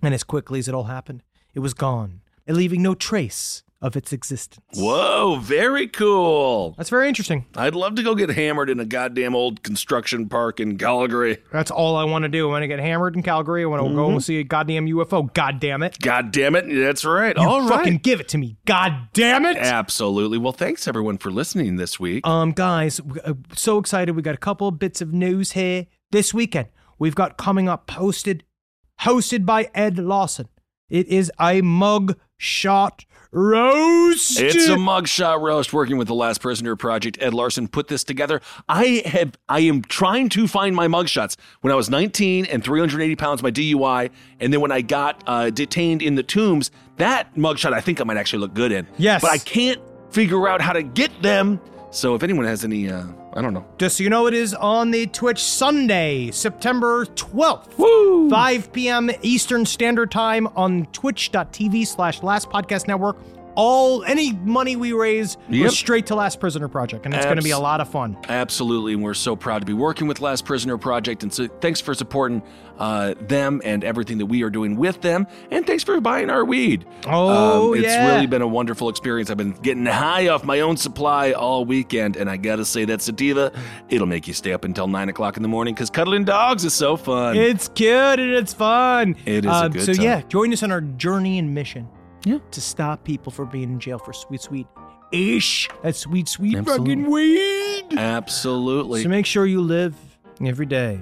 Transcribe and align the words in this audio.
And 0.00 0.14
as 0.14 0.24
quickly 0.24 0.58
as 0.58 0.68
it 0.68 0.74
all 0.74 0.84
happened, 0.84 1.22
it 1.52 1.60
was 1.60 1.74
gone, 1.74 2.22
leaving 2.48 2.82
no 2.82 2.94
trace 2.94 3.62
of 3.84 3.96
its 3.96 4.14
existence. 4.14 4.64
Whoa, 4.76 5.36
very 5.42 5.86
cool. 5.86 6.74
That's 6.78 6.88
very 6.88 7.06
interesting. 7.06 7.44
I'd 7.54 7.74
love 7.74 7.96
to 7.96 8.02
go 8.02 8.14
get 8.14 8.30
hammered 8.30 8.70
in 8.70 8.80
a 8.80 8.86
goddamn 8.86 9.36
old 9.36 9.62
construction 9.62 10.26
park 10.26 10.58
in 10.58 10.78
Calgary. 10.78 11.36
That's 11.52 11.70
all 11.70 11.94
I 11.94 12.04
want 12.04 12.22
to 12.22 12.30
do. 12.30 12.48
I 12.48 12.52
want 12.52 12.62
to 12.62 12.66
get 12.66 12.78
hammered 12.78 13.14
in 13.14 13.22
Calgary, 13.22 13.62
I 13.62 13.66
want 13.66 13.86
to 13.86 13.94
go 13.94 14.10
and 14.10 14.24
see 14.24 14.40
a 14.40 14.42
goddamn 14.42 14.86
UFO. 14.86 15.32
God 15.34 15.60
damn 15.60 15.82
it. 15.82 15.98
God 16.00 16.32
damn 16.32 16.56
it. 16.56 16.64
That's 16.66 17.04
right. 17.04 17.36
You 17.36 17.42
All 17.46 17.60
right. 17.60 17.80
fucking 17.80 17.98
give 17.98 18.20
it 18.20 18.28
to 18.28 18.38
me. 18.38 18.56
God 18.64 19.08
damn 19.12 19.44
it. 19.44 19.58
Absolutely. 19.58 20.38
Well, 20.38 20.54
thanks 20.54 20.88
everyone 20.88 21.18
for 21.18 21.30
listening 21.30 21.76
this 21.76 22.00
week. 22.00 22.26
Um, 22.26 22.52
guys, 22.52 23.02
uh, 23.22 23.34
so 23.54 23.76
excited. 23.76 24.16
We 24.16 24.22
got 24.22 24.34
a 24.34 24.38
couple 24.38 24.66
of 24.66 24.78
bits 24.78 25.02
of 25.02 25.12
news 25.12 25.52
here 25.52 25.88
this 26.10 26.32
weekend. 26.32 26.68
We've 26.98 27.14
got 27.14 27.36
coming 27.36 27.68
up 27.68 27.86
posted, 27.86 28.44
hosted 29.02 29.44
by 29.44 29.68
Ed 29.74 29.98
Larson. 29.98 30.48
It 30.88 31.06
is 31.08 31.30
a 31.38 31.60
mug 31.60 32.16
shot 32.38 33.04
roast. 33.34 34.40
It's 34.40 34.68
a 34.68 34.76
mugshot 34.76 35.40
roast 35.40 35.72
working 35.72 35.98
with 35.98 36.08
the 36.08 36.14
Last 36.14 36.40
Prisoner 36.40 36.76
Project. 36.76 37.18
Ed 37.20 37.34
Larson 37.34 37.68
put 37.68 37.88
this 37.88 38.04
together. 38.04 38.40
I 38.68 39.02
have 39.04 39.32
I 39.48 39.60
am 39.60 39.82
trying 39.82 40.28
to 40.30 40.46
find 40.46 40.74
my 40.74 40.86
mugshots. 40.86 41.36
When 41.60 41.72
I 41.72 41.76
was 41.76 41.90
19 41.90 42.46
and 42.46 42.62
380 42.62 43.16
pounds, 43.16 43.42
my 43.42 43.50
DUI, 43.50 44.10
and 44.40 44.52
then 44.52 44.60
when 44.60 44.72
I 44.72 44.80
got 44.80 45.22
uh, 45.26 45.50
detained 45.50 46.00
in 46.02 46.14
the 46.14 46.22
tombs, 46.22 46.70
that 46.96 47.34
mugshot 47.34 47.72
I 47.72 47.80
think 47.80 48.00
I 48.00 48.04
might 48.04 48.16
actually 48.16 48.40
look 48.40 48.54
good 48.54 48.72
in. 48.72 48.86
Yes. 48.96 49.20
But 49.20 49.32
I 49.32 49.38
can't 49.38 49.80
figure 50.10 50.48
out 50.48 50.60
how 50.60 50.72
to 50.72 50.82
get 50.82 51.10
them. 51.22 51.60
So 51.90 52.14
if 52.14 52.22
anyone 52.22 52.44
has 52.44 52.64
any, 52.64 52.90
uh, 52.90 53.06
I 53.36 53.42
don't 53.42 53.52
know. 53.52 53.64
Just 53.78 53.96
so 53.96 54.04
you 54.04 54.10
know, 54.10 54.26
it 54.28 54.34
is 54.34 54.54
on 54.54 54.92
the 54.92 55.06
Twitch 55.06 55.42
Sunday, 55.42 56.30
September 56.30 57.04
12th. 57.04 57.76
Woo! 57.76 58.30
5 58.30 58.72
p.m. 58.72 59.10
Eastern 59.22 59.66
Standard 59.66 60.12
Time 60.12 60.46
on 60.54 60.86
twitch.tv 60.92 61.84
slash 61.86 62.22
Last 62.22 62.48
Podcast 62.48 62.86
Network. 62.86 63.16
All 63.56 64.02
any 64.04 64.32
money 64.32 64.76
we 64.76 64.92
raise 64.92 65.36
Yep. 65.48 65.64
goes 65.64 65.78
straight 65.78 66.06
to 66.06 66.14
Last 66.14 66.40
Prisoner 66.40 66.68
Project, 66.68 67.04
and 67.06 67.14
it's 67.14 67.24
going 67.24 67.36
to 67.36 67.42
be 67.42 67.50
a 67.50 67.58
lot 67.58 67.80
of 67.80 67.88
fun. 67.88 68.16
Absolutely, 68.28 68.94
and 68.94 69.02
we're 69.02 69.14
so 69.14 69.36
proud 69.36 69.60
to 69.60 69.66
be 69.66 69.72
working 69.72 70.06
with 70.08 70.20
Last 70.20 70.44
Prisoner 70.44 70.76
Project. 70.78 71.22
And 71.22 71.32
so, 71.32 71.46
thanks 71.60 71.80
for 71.80 71.94
supporting 71.94 72.42
uh, 72.78 73.14
them 73.28 73.62
and 73.64 73.84
everything 73.84 74.18
that 74.18 74.26
we 74.26 74.42
are 74.42 74.50
doing 74.50 74.74
with 74.76 75.00
them. 75.00 75.28
And 75.52 75.64
thanks 75.64 75.84
for 75.84 76.00
buying 76.00 76.28
our 76.30 76.44
weed. 76.44 76.84
Oh, 77.06 77.72
it's 77.74 77.84
yeah. 77.84 78.12
really 78.14 78.26
been 78.26 78.42
a 78.42 78.48
wonderful 78.48 78.88
experience. 78.88 79.30
I've 79.30 79.36
been 79.36 79.52
getting 79.52 79.86
high 79.86 80.26
off 80.28 80.42
my 80.42 80.58
own 80.60 80.76
supply 80.76 81.30
all 81.32 81.64
weekend, 81.64 82.16
and 82.16 82.28
I 82.28 82.36
gotta 82.36 82.64
say 82.64 82.84
that 82.86 83.00
sativa, 83.00 83.52
it'll 83.88 84.08
make 84.08 84.26
you 84.26 84.34
stay 84.34 84.52
up 84.52 84.64
until 84.64 84.88
nine 84.88 85.08
o'clock 85.08 85.36
in 85.36 85.42
the 85.44 85.48
morning 85.48 85.74
because 85.74 85.90
cuddling 85.90 86.24
dogs 86.24 86.64
is 86.64 86.74
so 86.74 86.96
fun. 86.96 87.36
It's 87.36 87.68
cute 87.68 87.90
and 88.18 88.32
it's 88.32 88.52
fun. 88.52 89.14
It 89.24 89.44
is 89.44 89.50
a 89.50 89.54
Uh, 89.54 89.68
good 89.68 89.82
So 89.82 89.92
time. 89.92 90.02
yeah, 90.04 90.22
join 90.28 90.52
us 90.52 90.62
on 90.64 90.72
our 90.72 90.80
journey 90.80 91.38
and 91.38 91.54
mission. 91.54 91.86
Yeah. 92.24 92.38
To 92.52 92.60
stop 92.60 93.04
people 93.04 93.30
from 93.32 93.50
being 93.50 93.64
in 93.64 93.80
jail 93.80 93.98
for 93.98 94.12
sweet, 94.12 94.40
sweet 94.40 94.66
ish. 95.12 95.68
That 95.82 95.96
sweet, 95.96 96.28
sweet 96.28 96.56
Absolutely. 96.56 96.94
fucking 96.96 97.10
weed. 97.10 97.98
Absolutely. 97.98 99.02
So 99.02 99.08
make 99.08 99.26
sure 99.26 99.46
you 99.46 99.60
live 99.60 99.94
every 100.44 100.66
day 100.66 101.00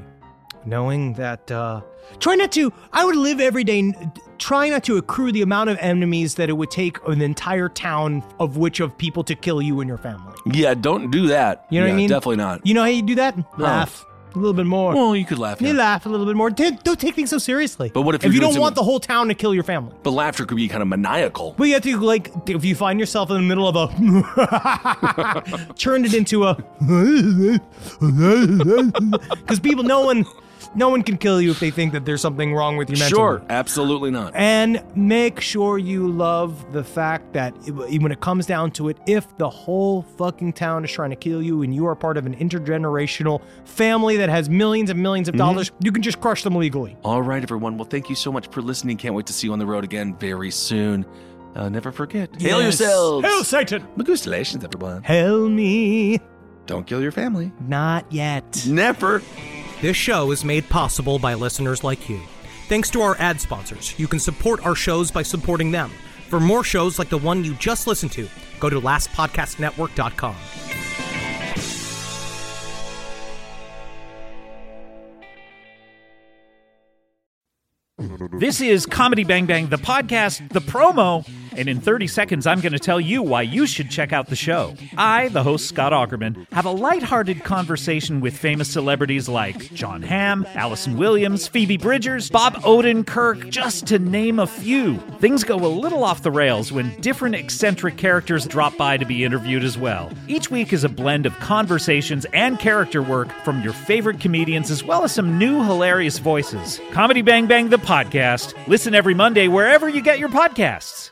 knowing 0.64 1.12
that 1.14 1.50
uh 1.50 1.80
try 2.20 2.34
not 2.34 2.52
to 2.52 2.72
I 2.92 3.04
would 3.04 3.16
live 3.16 3.40
every 3.40 3.64
day 3.64 3.92
try 4.38 4.68
not 4.68 4.84
to 4.84 4.96
accrue 4.96 5.32
the 5.32 5.42
amount 5.42 5.70
of 5.70 5.78
enemies 5.78 6.36
that 6.36 6.48
it 6.48 6.52
would 6.52 6.70
take 6.70 6.98
an 7.08 7.20
entire 7.20 7.68
town 7.68 8.22
of 8.38 8.56
which 8.56 8.80
of 8.80 8.96
people 8.96 9.24
to 9.24 9.34
kill 9.34 9.62
you 9.62 9.80
and 9.80 9.88
your 9.88 9.98
family. 9.98 10.34
yeah, 10.46 10.74
don't 10.74 11.10
do 11.10 11.28
that. 11.28 11.66
You 11.70 11.80
know 11.80 11.86
what 11.86 11.92
I 11.94 11.96
mean? 11.96 12.08
Definitely 12.08 12.36
not. 12.36 12.66
You 12.66 12.74
know 12.74 12.82
how 12.82 12.88
you 12.88 13.02
do 13.02 13.14
that? 13.16 13.36
Laugh 13.58 14.04
a 14.34 14.38
little 14.38 14.52
bit 14.54 14.66
more. 14.66 14.94
Well, 14.94 15.14
you 15.16 15.24
could 15.24 15.38
laugh. 15.38 15.60
you 15.60 15.68
Yeah. 15.68 15.74
laugh 15.74 16.06
a 16.06 16.08
little 16.08 16.26
bit 16.26 16.36
more. 16.36 16.50
Don't 16.50 16.82
don't 16.84 16.98
take 17.00 17.14
things 17.14 17.30
so 17.30 17.38
seriously. 17.38 17.90
But 17.92 18.02
what 18.02 18.14
if 18.14 18.22
you're 18.24 18.32
you 18.32 18.40
doing 18.40 18.52
don't 18.54 18.60
want 18.60 18.74
the 18.74 18.82
whole 18.82 19.00
town 19.00 19.28
to 19.28 19.34
kill 19.34 19.54
your 19.54 19.64
family? 19.64 19.94
But 20.02 20.10
laughter 20.12 20.44
could 20.46 20.56
be 20.56 20.68
kind 20.68 20.82
of 20.82 20.88
maniacal. 20.88 21.54
Well, 21.58 21.66
you 21.68 21.74
have 21.74 21.82
to 21.84 21.98
like 22.00 22.30
if 22.48 22.64
you 22.64 22.74
find 22.74 22.98
yourself 23.00 23.30
in 23.30 23.36
the 23.36 23.42
middle 23.42 23.68
of 23.68 23.76
a 23.76 23.88
turn 25.78 26.04
it 26.04 26.14
into 26.14 26.44
a 26.44 26.54
because 28.00 29.60
people 29.60 29.84
no 29.84 30.00
one 30.04 30.24
no 30.74 30.88
one 30.88 31.02
can 31.02 31.16
kill 31.16 31.40
you 31.40 31.50
if 31.50 31.60
they 31.60 31.70
think 31.70 31.92
that 31.92 32.04
there's 32.04 32.20
something 32.20 32.54
wrong 32.54 32.76
with 32.76 32.90
you 32.90 32.96
mentally. 32.98 33.10
Sure, 33.18 33.42
absolutely 33.48 34.10
not. 34.10 34.32
And 34.34 34.82
make 34.94 35.40
sure 35.40 35.78
you 35.78 36.08
love 36.08 36.72
the 36.72 36.84
fact 36.84 37.32
that 37.34 37.54
it- 37.66 37.72
when 38.02 38.12
it 38.12 38.20
comes 38.20 38.46
down 38.46 38.70
to 38.72 38.88
it, 38.88 38.98
if 39.06 39.36
the 39.38 39.48
whole 39.48 40.02
fucking 40.16 40.52
town 40.54 40.84
is 40.84 40.90
trying 40.90 41.10
to 41.10 41.16
kill 41.16 41.42
you 41.42 41.62
and 41.62 41.74
you 41.74 41.86
are 41.86 41.94
part 41.94 42.16
of 42.16 42.26
an 42.26 42.34
intergenerational 42.36 43.40
family 43.64 44.16
that 44.16 44.28
has 44.28 44.48
millions 44.48 44.90
and 44.90 45.00
millions 45.02 45.28
of 45.28 45.36
dollars, 45.36 45.70
you 45.80 45.92
can 45.92 46.02
just 46.02 46.20
crush 46.20 46.42
them 46.42 46.54
legally. 46.56 46.96
All 47.04 47.22
right, 47.22 47.42
everyone. 47.42 47.76
Well, 47.76 47.88
thank 47.88 48.08
you 48.08 48.16
so 48.16 48.30
much 48.32 48.48
for 48.48 48.62
listening. 48.62 48.96
Can't 48.96 49.14
wait 49.14 49.26
to 49.26 49.32
see 49.32 49.46
you 49.46 49.52
on 49.52 49.58
the 49.58 49.66
road 49.66 49.84
again 49.84 50.16
very 50.18 50.50
soon. 50.50 51.04
Uh, 51.54 51.68
never 51.68 51.92
forget. 51.92 52.30
Hail 52.40 52.62
Yes. 52.62 52.80
yourselves. 52.80 53.26
Hail 53.26 53.44
Satan! 53.44 53.84
Congratulations, 53.96 54.64
everyone. 54.64 55.02
Hail 55.02 55.48
me! 55.50 56.18
Don't 56.66 56.86
kill 56.86 57.02
your 57.02 57.12
family. 57.12 57.52
Not 57.68 58.06
yet. 58.10 58.64
Never. 58.66 59.20
This 59.82 59.96
show 59.96 60.30
is 60.30 60.44
made 60.44 60.68
possible 60.68 61.18
by 61.18 61.34
listeners 61.34 61.82
like 61.82 62.08
you. 62.08 62.20
Thanks 62.68 62.88
to 62.90 63.02
our 63.02 63.16
ad 63.18 63.40
sponsors, 63.40 63.98
you 63.98 64.06
can 64.06 64.20
support 64.20 64.64
our 64.64 64.76
shows 64.76 65.10
by 65.10 65.24
supporting 65.24 65.72
them. 65.72 65.90
For 66.28 66.38
more 66.38 66.62
shows 66.62 67.00
like 67.00 67.08
the 67.08 67.18
one 67.18 67.42
you 67.42 67.54
just 67.54 67.88
listened 67.88 68.12
to, 68.12 68.28
go 68.60 68.70
to 68.70 68.80
lastpodcastnetwork.com. 68.80 70.36
This 78.38 78.60
is 78.60 78.86
Comedy 78.86 79.24
Bang 79.24 79.46
Bang, 79.46 79.66
the 79.66 79.78
podcast, 79.78 80.48
the 80.50 80.60
promo, 80.60 81.28
and 81.56 81.68
in 81.68 81.80
30 81.80 82.06
seconds, 82.06 82.46
I'm 82.46 82.60
going 82.60 82.72
to 82.72 82.78
tell 82.78 83.00
you 83.00 83.22
why 83.22 83.42
you 83.42 83.66
should 83.66 83.90
check 83.90 84.12
out 84.12 84.28
the 84.28 84.36
show. 84.36 84.74
I, 84.96 85.28
the 85.28 85.42
host 85.42 85.68
Scott 85.68 85.92
Aukerman, 85.92 86.46
have 86.52 86.66
a 86.66 86.70
lighthearted 86.70 87.44
conversation 87.44 88.20
with 88.20 88.36
famous 88.36 88.68
celebrities 88.68 89.28
like 89.28 89.72
Jon 89.74 90.02
Hamm, 90.02 90.46
Allison 90.54 90.96
Williams, 90.96 91.46
Phoebe 91.46 91.76
Bridgers, 91.76 92.30
Bob 92.30 92.54
Odenkirk, 92.62 93.50
just 93.50 93.86
to 93.86 93.98
name 93.98 94.38
a 94.38 94.46
few. 94.46 94.98
Things 95.20 95.44
go 95.44 95.56
a 95.56 95.66
little 95.68 96.04
off 96.04 96.22
the 96.22 96.30
rails 96.30 96.72
when 96.72 96.98
different 97.00 97.34
eccentric 97.34 97.96
characters 97.96 98.46
drop 98.46 98.76
by 98.76 98.96
to 98.96 99.04
be 99.04 99.24
interviewed 99.24 99.64
as 99.64 99.78
well. 99.78 100.10
Each 100.28 100.50
week 100.50 100.72
is 100.72 100.84
a 100.84 100.88
blend 100.88 101.26
of 101.26 101.38
conversations 101.38 102.26
and 102.32 102.58
character 102.58 103.02
work 103.02 103.30
from 103.44 103.62
your 103.62 103.72
favorite 103.72 104.20
comedians 104.20 104.70
as 104.70 104.82
well 104.82 105.04
as 105.04 105.12
some 105.12 105.38
new 105.38 105.62
hilarious 105.62 106.18
voices. 106.18 106.80
Comedy 106.92 107.22
Bang 107.22 107.46
Bang, 107.46 107.68
the 107.68 107.76
podcast. 107.76 108.54
Listen 108.66 108.94
every 108.94 109.14
Monday 109.14 109.48
wherever 109.48 109.88
you 109.88 110.02
get 110.02 110.18
your 110.18 110.28
podcasts. 110.28 111.11